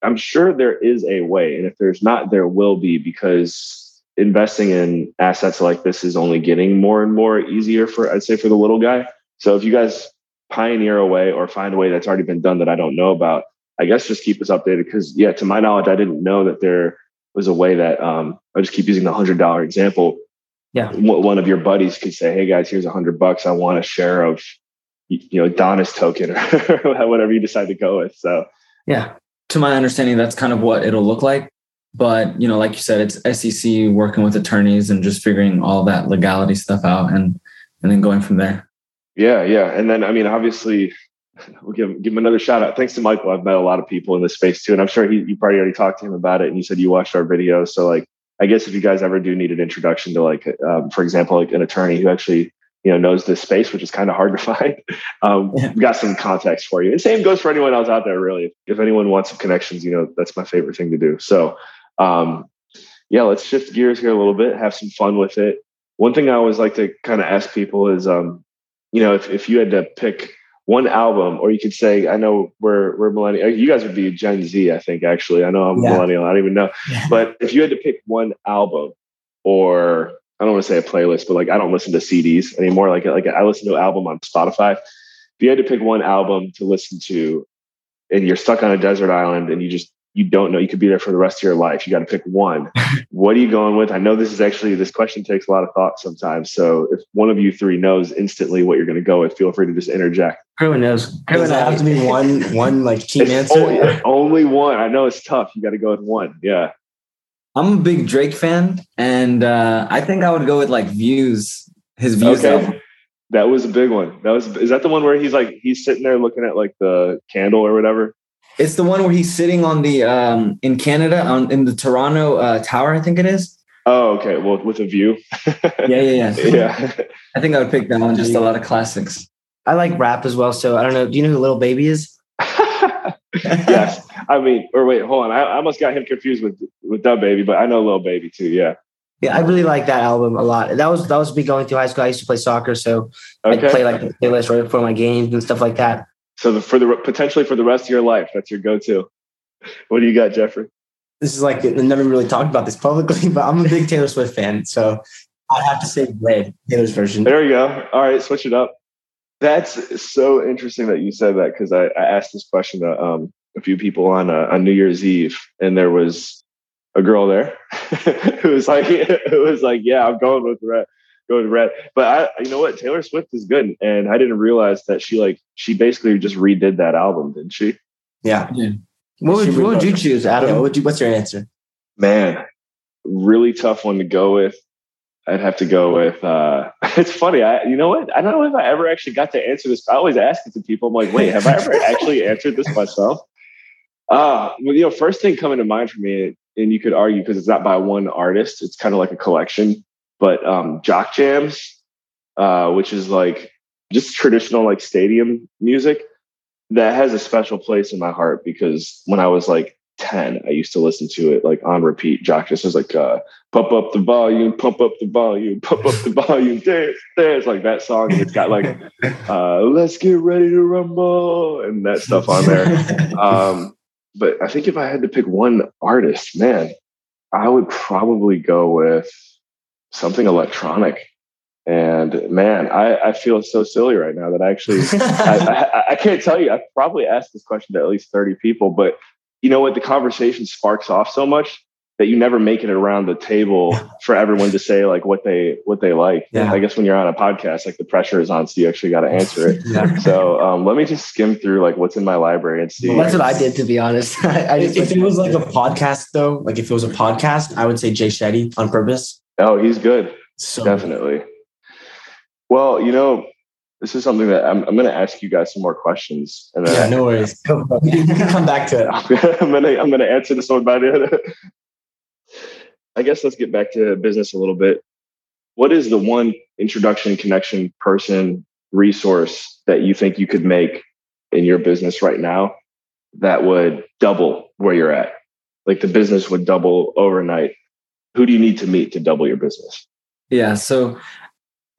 I'm 0.02 0.16
sure 0.16 0.52
there 0.52 0.76
is 0.76 1.04
a 1.04 1.22
way. 1.22 1.56
And 1.56 1.66
if 1.66 1.76
there's 1.78 2.02
not, 2.02 2.30
there 2.30 2.48
will 2.48 2.76
be 2.76 2.98
because 2.98 4.02
investing 4.16 4.70
in 4.70 5.12
assets 5.18 5.60
like 5.60 5.82
this 5.82 6.04
is 6.04 6.16
only 6.16 6.38
getting 6.38 6.80
more 6.80 7.02
and 7.02 7.12
more 7.14 7.40
easier 7.40 7.86
for, 7.86 8.12
I'd 8.12 8.22
say, 8.22 8.36
for 8.36 8.48
the 8.48 8.56
little 8.56 8.78
guy. 8.78 9.08
So 9.38 9.56
if 9.56 9.64
you 9.64 9.72
guys 9.72 10.08
pioneer 10.50 10.96
a 10.98 11.06
way 11.06 11.32
or 11.32 11.48
find 11.48 11.74
a 11.74 11.76
way 11.76 11.90
that's 11.90 12.06
already 12.06 12.22
been 12.22 12.40
done 12.40 12.58
that 12.58 12.68
I 12.68 12.76
don't 12.76 12.96
know 12.96 13.10
about, 13.10 13.44
I 13.80 13.86
guess 13.86 14.06
just 14.06 14.22
keep 14.22 14.40
us 14.40 14.50
updated 14.50 14.84
because, 14.84 15.16
yeah, 15.16 15.32
to 15.32 15.44
my 15.44 15.60
knowledge, 15.60 15.88
I 15.88 15.96
didn't 15.96 16.22
know 16.22 16.44
that 16.44 16.60
there 16.60 16.98
was 17.34 17.48
a 17.48 17.52
way 17.52 17.74
that 17.74 18.00
um, 18.00 18.38
I 18.56 18.60
just 18.60 18.72
keep 18.72 18.86
using 18.86 19.04
the 19.04 19.12
hundred 19.12 19.38
dollar 19.38 19.64
example. 19.64 20.18
Yeah, 20.72 20.92
one 20.92 21.38
of 21.38 21.46
your 21.46 21.56
buddies 21.56 21.98
could 21.98 22.14
say, 22.14 22.34
"Hey 22.34 22.46
guys, 22.46 22.68
here's 22.68 22.84
a 22.84 22.90
hundred 22.90 23.18
bucks. 23.18 23.46
I 23.46 23.52
want 23.52 23.78
a 23.78 23.82
share 23.82 24.24
of 24.24 24.42
you 25.08 25.42
know 25.42 25.48
Donis 25.48 25.94
token 25.94 26.30
or 26.30 27.06
whatever 27.08 27.32
you 27.32 27.40
decide 27.40 27.68
to 27.68 27.74
go 27.74 27.98
with. 27.98 28.14
So 28.16 28.46
yeah, 28.86 29.14
to 29.50 29.58
my 29.58 29.74
understanding, 29.74 30.16
that's 30.16 30.34
kind 30.34 30.52
of 30.52 30.60
what 30.60 30.84
it'll 30.84 31.04
look 31.04 31.22
like. 31.22 31.50
But 31.94 32.40
you 32.40 32.48
know, 32.48 32.58
like 32.58 32.72
you 32.72 32.78
said, 32.78 33.00
it's 33.00 33.40
SEC 33.40 33.88
working 33.90 34.24
with 34.24 34.34
attorneys 34.34 34.90
and 34.90 35.02
just 35.02 35.22
figuring 35.22 35.62
all 35.62 35.84
that 35.84 36.08
legality 36.08 36.54
stuff 36.54 36.84
out 36.84 37.12
and 37.12 37.38
and 37.82 37.92
then 37.92 38.00
going 38.00 38.20
from 38.20 38.36
there. 38.36 38.68
Yeah, 39.16 39.44
yeah, 39.44 39.70
and 39.70 39.88
then 39.88 40.02
I 40.02 40.10
mean, 40.10 40.26
obviously, 40.26 40.92
we'll 41.62 41.72
give 41.72 42.02
give 42.02 42.12
him 42.12 42.18
another 42.18 42.38
shout 42.40 42.62
out. 42.62 42.76
Thanks 42.76 42.94
to 42.94 43.00
Michael, 43.00 43.30
I've 43.30 43.44
met 43.44 43.54
a 43.54 43.60
lot 43.60 43.78
of 43.78 43.86
people 43.86 44.16
in 44.16 44.22
this 44.22 44.34
space 44.34 44.62
too, 44.64 44.72
and 44.72 44.80
I'm 44.80 44.88
sure 44.88 45.08
he 45.08 45.18
you 45.18 45.36
probably 45.36 45.58
already 45.58 45.72
talked 45.72 46.00
to 46.00 46.06
him 46.06 46.14
about 46.14 46.40
it. 46.40 46.48
And 46.48 46.56
you 46.56 46.62
said 46.62 46.78
you 46.78 46.90
watched 46.90 47.14
our 47.14 47.24
video. 47.24 47.64
so 47.64 47.86
like, 47.86 48.06
I 48.40 48.46
guess 48.46 48.66
if 48.66 48.74
you 48.74 48.80
guys 48.80 49.02
ever 49.02 49.20
do 49.20 49.36
need 49.36 49.52
an 49.52 49.60
introduction 49.60 50.14
to 50.14 50.22
like, 50.22 50.48
um, 50.66 50.90
for 50.90 51.02
example, 51.02 51.38
like 51.38 51.52
an 51.52 51.62
attorney 51.62 52.00
who 52.00 52.08
actually 52.08 52.52
you 52.84 52.92
know 52.92 52.98
knows 52.98 53.24
this 53.24 53.40
space, 53.40 53.72
which 53.72 53.82
is 53.82 53.90
kind 53.90 54.10
of 54.10 54.16
hard 54.16 54.36
to 54.36 54.44
find. 54.44 54.76
Um, 55.22 55.52
yeah. 55.56 55.72
Got 55.74 55.96
some 55.96 56.14
context 56.14 56.66
for 56.68 56.82
you. 56.82 56.92
And 56.92 57.00
same 57.00 57.22
goes 57.22 57.40
for 57.40 57.50
anyone 57.50 57.74
else 57.74 57.88
out 57.88 58.04
there. 58.04 58.20
Really, 58.20 58.54
if 58.66 58.78
anyone 58.78 59.10
wants 59.10 59.30
some 59.30 59.38
connections, 59.38 59.84
you 59.84 59.90
know 59.90 60.08
that's 60.16 60.36
my 60.36 60.44
favorite 60.44 60.76
thing 60.76 60.90
to 60.90 60.98
do. 60.98 61.18
So, 61.18 61.56
um, 61.98 62.44
yeah, 63.10 63.22
let's 63.22 63.42
shift 63.42 63.72
gears 63.72 63.98
here 63.98 64.10
a 64.10 64.18
little 64.18 64.34
bit, 64.34 64.56
have 64.56 64.74
some 64.74 64.90
fun 64.90 65.18
with 65.18 65.38
it. 65.38 65.58
one 65.96 66.14
thing 66.14 66.28
I 66.28 66.34
always 66.34 66.58
like 66.58 66.74
to 66.76 66.92
kind 67.02 67.20
of 67.20 67.26
ask 67.26 67.52
people 67.54 67.88
is, 67.88 68.06
um, 68.06 68.44
you 68.92 69.00
know, 69.00 69.14
if, 69.14 69.30
if 69.30 69.48
you 69.48 69.58
had 69.58 69.70
to 69.72 69.84
pick 69.96 70.32
one 70.66 70.86
album, 70.86 71.38
or 71.40 71.50
you 71.50 71.58
could 71.58 71.74
say, 71.74 72.08
I 72.08 72.16
know 72.16 72.52
we're 72.60 72.96
we're 72.96 73.10
millennial. 73.10 73.50
You 73.50 73.66
guys 73.66 73.82
would 73.82 73.94
be 73.94 74.10
Gen 74.10 74.42
Z, 74.44 74.72
I 74.72 74.78
think. 74.78 75.04
Actually, 75.04 75.44
I 75.44 75.50
know 75.50 75.70
I'm 75.70 75.82
yeah. 75.82 75.92
millennial. 75.92 76.24
I 76.24 76.28
don't 76.28 76.38
even 76.38 76.54
know. 76.54 76.70
Yeah. 76.90 77.06
But 77.10 77.36
if 77.40 77.52
you 77.52 77.60
had 77.60 77.70
to 77.70 77.76
pick 77.76 78.02
one 78.06 78.32
album, 78.46 78.92
or 79.42 80.12
I 80.40 80.44
don't 80.44 80.54
want 80.54 80.64
to 80.64 80.68
say 80.68 80.78
a 80.78 80.82
playlist, 80.82 81.26
but 81.28 81.34
like 81.34 81.48
I 81.48 81.58
don't 81.58 81.72
listen 81.72 81.92
to 81.92 81.98
CDs 81.98 82.56
anymore. 82.58 82.90
Like 82.90 83.04
like 83.04 83.26
I 83.26 83.44
listen 83.44 83.68
to 83.68 83.76
an 83.76 83.82
album 83.82 84.06
on 84.06 84.18
Spotify. 84.20 84.72
If 84.72 85.40
you 85.40 85.48
had 85.48 85.58
to 85.58 85.64
pick 85.64 85.80
one 85.80 86.02
album 86.02 86.52
to 86.56 86.64
listen 86.64 86.98
to, 87.04 87.46
and 88.10 88.26
you're 88.26 88.36
stuck 88.36 88.62
on 88.62 88.70
a 88.70 88.76
desert 88.76 89.12
island, 89.12 89.50
and 89.50 89.62
you 89.62 89.70
just 89.70 89.92
you 90.12 90.24
don't 90.24 90.52
know 90.52 90.58
you 90.58 90.68
could 90.68 90.78
be 90.78 90.88
there 90.88 90.98
for 90.98 91.10
the 91.10 91.16
rest 91.16 91.38
of 91.38 91.42
your 91.42 91.56
life 91.56 91.86
you 91.86 91.90
got 91.92 92.00
to 92.00 92.06
pick 92.06 92.22
one. 92.24 92.70
What 93.10 93.36
are 93.36 93.38
you 93.38 93.50
going 93.50 93.76
with? 93.76 93.90
I 93.90 93.98
know 93.98 94.16
this 94.16 94.32
is 94.32 94.40
actually 94.40 94.74
this 94.74 94.90
question 94.90 95.24
takes 95.24 95.48
a 95.48 95.50
lot 95.50 95.62
of 95.62 95.70
thought 95.74 95.98
sometimes 95.98 96.52
so 96.52 96.88
if 96.92 97.00
one 97.12 97.30
of 97.30 97.38
you 97.38 97.52
three 97.52 97.76
knows 97.76 98.12
instantly 98.12 98.62
what 98.62 98.76
you're 98.76 98.86
going 98.86 98.98
to 98.98 99.02
go 99.04 99.20
with 99.20 99.36
feel 99.36 99.52
free 99.52 99.66
to 99.66 99.72
just 99.72 99.88
interject. 99.88 100.38
Kerwin 100.58 100.80
knows. 100.80 101.06
Kerwin 101.28 101.48
Does 101.48 101.50
have 101.50 101.78
to 101.78 101.84
be 101.84 102.04
one 102.04 102.42
one 102.54 102.84
like 102.84 103.00
team 103.00 103.30
answer? 103.30 103.58
only, 103.58 104.02
only 104.04 104.44
one. 104.44 104.76
I 104.76 104.88
know 104.88 105.06
it's 105.06 105.22
tough. 105.22 105.52
You 105.54 105.62
got 105.62 105.70
to 105.70 105.78
go 105.78 105.92
with 105.92 106.00
one. 106.00 106.38
Yeah 106.42 106.72
i'm 107.54 107.78
a 107.78 107.80
big 107.80 108.06
drake 108.06 108.34
fan 108.34 108.80
and 108.98 109.44
uh 109.44 109.86
i 109.90 110.00
think 110.00 110.22
i 110.22 110.30
would 110.30 110.46
go 110.46 110.58
with 110.58 110.70
like 110.70 110.86
views 110.86 111.68
his 111.96 112.14
views 112.14 112.44
okay. 112.44 112.64
Album. 112.64 112.80
that 113.30 113.44
was 113.44 113.64
a 113.64 113.68
big 113.68 113.90
one 113.90 114.20
that 114.22 114.30
was 114.30 114.56
is 114.56 114.70
that 114.70 114.82
the 114.82 114.88
one 114.88 115.04
where 115.04 115.20
he's 115.20 115.32
like 115.32 115.50
he's 115.62 115.84
sitting 115.84 116.02
there 116.02 116.18
looking 116.18 116.44
at 116.44 116.56
like 116.56 116.74
the 116.80 117.18
candle 117.30 117.60
or 117.60 117.74
whatever 117.74 118.14
it's 118.58 118.76
the 118.76 118.84
one 118.84 119.02
where 119.02 119.12
he's 119.12 119.32
sitting 119.32 119.64
on 119.64 119.82
the 119.82 120.04
um 120.04 120.58
in 120.62 120.76
Canada 120.76 121.24
on 121.24 121.50
in 121.50 121.64
the 121.64 121.74
Toronto 121.74 122.36
uh, 122.36 122.62
Tower, 122.62 122.94
I 122.94 123.00
think 123.00 123.18
it 123.18 123.26
is. 123.26 123.58
Oh, 123.86 124.16
okay. 124.18 124.38
Well, 124.38 124.62
with 124.64 124.80
a 124.80 124.86
view. 124.86 125.18
yeah, 125.46 125.62
yeah, 125.86 126.00
yeah. 126.00 126.36
yeah. 126.44 126.90
I 127.36 127.40
think 127.40 127.54
I 127.54 127.58
would 127.58 127.70
pick 127.70 127.88
that 127.88 128.00
one. 128.00 128.16
Just 128.16 128.34
a 128.34 128.40
lot 128.40 128.56
of 128.56 128.62
classics. 128.62 129.28
I 129.66 129.74
like 129.74 129.98
rap 129.98 130.24
as 130.24 130.36
well. 130.36 130.52
So 130.52 130.76
I 130.76 130.82
don't 130.82 130.94
know. 130.94 131.08
Do 131.08 131.16
you 131.16 131.22
know 131.24 131.30
who 131.30 131.38
Lil 131.38 131.58
Baby 131.58 131.88
is? 131.88 132.16
yes. 133.34 134.06
I 134.28 134.40
mean, 134.40 134.68
or 134.74 134.84
wait, 134.84 135.02
hold 135.02 135.26
on. 135.26 135.32
I, 135.32 135.40
I 135.40 135.56
almost 135.56 135.80
got 135.80 135.96
him 135.96 136.04
confused 136.04 136.42
with 136.42 136.58
with 136.82 137.02
DaBaby, 137.02 137.46
but 137.46 137.56
I 137.56 137.66
know 137.66 137.82
Lil 137.82 138.00
Baby 138.00 138.30
too. 138.30 138.48
Yeah. 138.48 138.74
Yeah, 139.20 139.36
I 139.36 139.40
really 139.40 139.62
like 139.62 139.86
that 139.86 140.02
album 140.02 140.36
a 140.36 140.42
lot. 140.42 140.76
That 140.76 140.88
was 140.88 141.08
that 141.08 141.16
was 141.16 141.34
me 141.34 141.44
going 141.44 141.66
through 141.66 141.78
high 141.78 141.86
school. 141.86 142.04
I 142.04 142.08
used 142.08 142.20
to 142.20 142.26
play 142.26 142.36
soccer, 142.36 142.74
so 142.74 143.10
okay. 143.44 143.66
I'd 143.66 143.70
play 143.70 143.84
like 143.84 144.00
the 144.00 144.14
playlist 144.20 144.50
right 144.50 144.62
before 144.62 144.82
my 144.82 144.92
games 144.92 145.32
and 145.32 145.42
stuff 145.42 145.60
like 145.60 145.76
that. 145.76 146.06
So 146.36 146.52
the, 146.52 146.60
for 146.60 146.78
the 146.78 146.96
potentially 147.04 147.44
for 147.44 147.56
the 147.56 147.64
rest 147.64 147.84
of 147.84 147.90
your 147.90 148.02
life, 148.02 148.30
that's 148.34 148.50
your 148.50 148.60
go-to. 148.60 149.08
What 149.88 150.00
do 150.00 150.06
you 150.06 150.14
got, 150.14 150.32
Jeffrey? 150.32 150.66
This 151.22 151.34
is 151.34 151.42
like 151.42 151.64
I've 151.64 151.76
never 151.76 152.04
really 152.04 152.28
talked 152.28 152.50
about 152.50 152.66
this 152.66 152.76
publicly, 152.76 153.28
but 153.30 153.44
I'm 153.44 153.64
a 153.64 153.68
big 153.68 153.88
Taylor 153.88 154.08
Swift 154.08 154.34
fan, 154.34 154.66
so 154.66 155.00
I 155.50 155.62
have 155.62 155.80
to 155.80 155.86
say 155.86 156.06
Red, 156.20 156.52
Taylor's 156.68 156.90
version. 156.90 157.24
There 157.24 157.42
you 157.42 157.50
go. 157.50 157.88
All 157.94 158.02
right, 158.02 158.20
switch 158.20 158.44
it 158.44 158.52
up. 158.52 158.76
That's 159.40 160.02
so 160.02 160.46
interesting 160.46 160.86
that 160.88 161.00
you 161.00 161.12
said 161.12 161.36
that 161.36 161.52
because 161.52 161.72
I, 161.72 161.86
I, 161.86 162.04
asked 162.04 162.32
this 162.32 162.46
question 162.48 162.80
to 162.80 163.02
um, 163.02 163.32
a 163.56 163.60
few 163.60 163.76
people 163.76 164.06
on 164.06 164.30
uh, 164.30 164.48
on 164.50 164.64
New 164.64 164.72
Year's 164.72 165.04
Eve, 165.04 165.38
and 165.60 165.76
there 165.76 165.90
was 165.90 166.42
a 166.94 167.02
girl 167.02 167.26
there 167.26 167.56
who 168.40 168.50
was 168.50 168.68
like, 168.68 168.84
who 169.30 169.40
was 169.42 169.62
like, 169.62 169.80
yeah, 169.84 170.06
I'm 170.06 170.18
going 170.18 170.44
with 170.44 170.58
Red 170.62 170.86
go 171.28 171.42
to 171.42 171.48
red. 171.48 171.70
But 171.94 172.04
I, 172.38 172.42
you 172.42 172.50
know 172.50 172.60
what, 172.60 172.78
Taylor 172.78 173.02
Swift 173.02 173.28
is 173.32 173.44
good, 173.44 173.74
and 173.80 174.08
I 174.08 174.18
didn't 174.18 174.38
realize 174.38 174.84
that 174.86 175.02
she 175.02 175.20
like 175.20 175.40
she 175.54 175.74
basically 175.74 176.18
just 176.18 176.36
redid 176.36 176.76
that 176.78 176.94
album, 176.94 177.32
didn't 177.32 177.52
she? 177.52 177.78
Yeah. 178.22 178.50
yeah. 178.54 178.70
What 179.20 179.36
would, 179.36 179.56
what 179.56 179.66
would 179.66 179.82
you 179.82 179.94
choose, 179.94 180.26
Adam? 180.26 180.52
What 180.52 180.62
would 180.62 180.76
you, 180.76 180.82
what's 180.82 181.00
your 181.00 181.12
answer? 181.12 181.46
Man, 181.96 182.44
really 183.04 183.52
tough 183.52 183.84
one 183.84 183.98
to 183.98 184.04
go 184.04 184.34
with. 184.34 184.56
I'd 185.26 185.40
have 185.40 185.56
to 185.58 185.66
go 185.66 185.94
with. 185.94 186.22
uh 186.22 186.70
It's 186.96 187.12
funny. 187.12 187.42
I, 187.42 187.64
you 187.64 187.76
know 187.76 187.88
what? 187.88 188.14
I 188.14 188.20
don't 188.20 188.32
know 188.32 188.44
if 188.44 188.54
I 188.54 188.66
ever 188.68 188.88
actually 188.88 189.14
got 189.14 189.32
to 189.32 189.48
answer 189.48 189.68
this. 189.68 189.88
I 189.88 189.94
always 189.94 190.16
ask 190.16 190.46
it 190.46 190.52
to 190.54 190.62
people. 190.62 190.88
I'm 190.88 190.94
like, 190.94 191.12
wait, 191.12 191.32
have 191.32 191.46
I 191.46 191.54
ever 191.54 191.74
actually 191.74 192.26
answered 192.26 192.56
this 192.56 192.74
myself? 192.74 193.20
Uh, 194.08 194.52
well, 194.62 194.74
you 194.74 194.82
know, 194.82 194.90
first 194.90 195.20
thing 195.22 195.36
coming 195.36 195.58
to 195.58 195.64
mind 195.64 195.90
for 195.90 196.00
me, 196.00 196.36
and 196.56 196.72
you 196.72 196.80
could 196.80 196.92
argue 196.92 197.20
because 197.20 197.36
it's 197.36 197.48
not 197.48 197.64
by 197.64 197.76
one 197.76 198.08
artist, 198.08 198.62
it's 198.62 198.76
kind 198.76 198.94
of 198.94 198.98
like 198.98 199.12
a 199.12 199.16
collection 199.16 199.84
but 200.24 200.42
um, 200.46 200.80
jock 200.82 201.12
jams, 201.14 201.82
uh, 202.36 202.70
which 202.70 202.92
is 202.92 203.10
like 203.10 203.52
just 203.92 204.14
traditional 204.14 204.64
like 204.64 204.80
stadium 204.80 205.48
music, 205.60 206.02
that 206.70 206.94
has 206.94 207.12
a 207.12 207.18
special 207.18 207.58
place 207.58 207.92
in 207.92 207.98
my 207.98 208.10
heart 208.10 208.44
because 208.44 209.02
when 209.06 209.20
I 209.20 209.26
was 209.26 209.48
like 209.48 209.78
10, 209.98 210.40
I 210.46 210.50
used 210.50 210.72
to 210.72 210.80
listen 210.80 211.08
to 211.12 211.32
it 211.32 211.44
like 211.44 211.62
on 211.64 211.82
repeat. 211.82 212.22
Jock 212.22 212.48
just 212.48 212.64
was 212.64 212.74
like, 212.74 212.94
uh, 212.94 213.18
pump 213.52 213.70
up 213.72 213.92
the 213.92 214.00
volume, 214.00 214.56
pump 214.56 214.80
up 214.80 214.92
the 214.98 215.06
volume, 215.06 215.60
pump 215.60 215.84
up 215.84 215.94
the 216.02 216.10
volume, 216.10 216.58
dance, 216.60 216.96
dance, 217.18 217.46
like 217.46 217.62
that 217.62 217.82
song. 217.82 218.10
And 218.12 218.22
it's 218.22 218.32
got 218.32 218.50
like, 218.50 218.78
uh, 219.28 219.60
let's 219.60 219.98
get 219.98 220.18
ready 220.18 220.48
to 220.48 220.62
rumble 220.62 221.60
and 221.60 221.84
that 221.86 222.00
stuff 222.00 222.28
on 222.28 222.46
there. 222.46 223.10
Um, 223.18 223.76
but 224.14 224.40
I 224.42 224.48
think 224.48 224.68
if 224.68 224.76
I 224.76 224.88
had 224.88 225.02
to 225.02 225.08
pick 225.08 225.26
one 225.26 225.62
artist, 225.82 226.38
man, 226.38 226.72
I 227.32 227.48
would 227.48 227.68
probably 227.68 228.38
go 228.38 228.70
with 228.70 229.10
something 229.92 230.26
electronic. 230.26 230.98
And 231.66 232.30
man, 232.30 232.70
I, 232.70 232.96
I 232.96 233.12
feel 233.12 233.42
so 233.42 233.64
silly 233.64 233.96
right 233.96 234.14
now 234.14 234.30
that 234.30 234.42
I 234.42 234.50
actually 234.50 234.80
I, 235.00 235.38
I, 235.38 235.92
I, 235.92 235.96
can't 235.96 236.22
tell 236.22 236.40
you. 236.40 236.50
I've 236.50 236.60
probably 236.74 237.06
asked 237.06 237.32
this 237.32 237.42
question 237.42 237.74
to 237.74 237.80
at 237.80 237.88
least 237.88 238.12
thirty 238.12 238.34
people, 238.34 238.70
but 238.70 238.98
you 239.40 239.48
know 239.48 239.60
what? 239.60 239.74
The 239.74 239.80
conversation 239.80 240.44
sparks 240.44 240.90
off 240.90 241.10
so 241.10 241.24
much 241.24 241.63
that 241.98 242.06
you 242.06 242.16
never 242.16 242.40
make 242.40 242.64
it 242.64 242.70
around 242.70 243.06
the 243.06 243.14
table 243.14 243.78
for 244.02 244.16
everyone 244.16 244.50
to 244.50 244.58
say 244.58 244.84
like 244.84 245.04
what 245.04 245.22
they 245.22 245.58
what 245.64 245.80
they 245.80 245.92
like. 245.92 246.26
Yeah. 246.32 246.52
I 246.52 246.58
guess 246.58 246.76
when 246.76 246.84
you're 246.84 246.96
on 246.96 247.06
a 247.06 247.12
podcast, 247.12 247.66
like 247.66 247.76
the 247.76 247.84
pressure 247.84 248.20
is 248.20 248.30
on, 248.30 248.48
so 248.48 248.60
you 248.60 248.68
actually 248.68 248.90
got 248.90 249.02
to 249.02 249.10
answer 249.10 249.48
it. 249.48 249.62
yeah. 249.66 249.96
So 249.98 250.40
um, 250.40 250.64
let 250.64 250.76
me 250.76 250.84
just 250.84 251.06
skim 251.06 251.36
through 251.36 251.62
like 251.62 251.76
what's 251.76 251.96
in 251.96 252.04
my 252.04 252.16
library 252.16 252.62
and 252.62 252.72
see. 252.72 252.88
Well, 252.88 252.98
that's 252.98 253.12
what 253.12 253.22
I 253.22 253.38
did, 253.38 253.54
to 253.56 253.64
be 253.64 253.78
honest. 253.78 254.22
I, 254.24 254.58
if, 254.58 254.76
if 254.76 254.92
it 254.92 255.00
was 255.00 255.18
like 255.18 255.32
a 255.32 255.38
podcast, 255.52 256.08
though, 256.12 256.38
like 256.38 256.58
if 256.58 256.70
it 256.70 256.74
was 256.74 256.84
a 256.84 256.88
podcast, 256.88 257.56
I 257.56 257.66
would 257.66 257.78
say 257.78 257.92
Jay 257.92 258.08
Shetty 258.08 258.52
on 258.58 258.70
purpose. 258.70 259.20
Oh, 259.38 259.62
he's 259.62 259.78
good. 259.78 260.14
So 260.36 260.64
Definitely. 260.64 261.22
Well, 262.50 262.80
you 262.80 262.90
know, 262.90 263.26
this 263.80 263.94
is 263.94 264.02
something 264.02 264.28
that 264.28 264.44
I'm, 264.44 264.64
I'm 264.64 264.74
going 264.74 264.86
to 264.86 264.94
ask 264.94 265.22
you 265.22 265.30
guys 265.30 265.52
some 265.52 265.62
more 265.62 265.74
questions. 265.74 266.50
And 266.54 266.66
then 266.66 266.74
yeah, 266.74 266.96
no 266.96 267.04
worries. 267.04 267.40
you 267.46 268.04
can 268.04 268.28
come 268.28 268.46
back 268.46 268.68
to 268.70 268.82
it. 268.82 268.88
I'm 269.40 269.50
going 269.50 269.62
to 269.62 269.80
I'm 269.80 269.90
going 269.90 270.00
to 270.00 270.10
answer 270.10 270.34
this 270.34 270.48
one 270.48 270.64
by 270.64 270.78
the 270.78 270.92
end. 270.92 271.34
I 272.96 273.02
guess 273.02 273.24
let's 273.24 273.36
get 273.36 273.52
back 273.52 273.72
to 273.72 273.96
business 273.96 274.34
a 274.34 274.38
little 274.38 274.54
bit. 274.54 274.82
What 275.56 275.72
is 275.72 275.90
the 275.90 275.98
one 275.98 276.34
introduction, 276.58 277.16
connection, 277.16 277.72
person, 277.80 278.44
resource 278.72 279.60
that 279.66 279.82
you 279.82 279.94
think 279.94 280.18
you 280.18 280.26
could 280.26 280.44
make 280.44 280.82
in 281.32 281.44
your 281.44 281.58
business 281.58 282.02
right 282.02 282.18
now 282.18 282.54
that 283.20 283.44
would 283.44 283.84
double 284.00 284.50
where 284.56 284.74
you're 284.74 284.92
at? 284.92 285.12
Like 285.66 285.80
the 285.80 285.88
business 285.88 286.30
would 286.30 286.44
double 286.44 286.92
overnight 286.96 287.52
who 288.14 288.26
do 288.26 288.32
you 288.32 288.38
need 288.38 288.58
to 288.58 288.66
meet 288.66 288.92
to 288.92 289.00
double 289.00 289.26
your 289.26 289.36
business? 289.36 289.86
Yeah. 290.30 290.54
So 290.54 290.98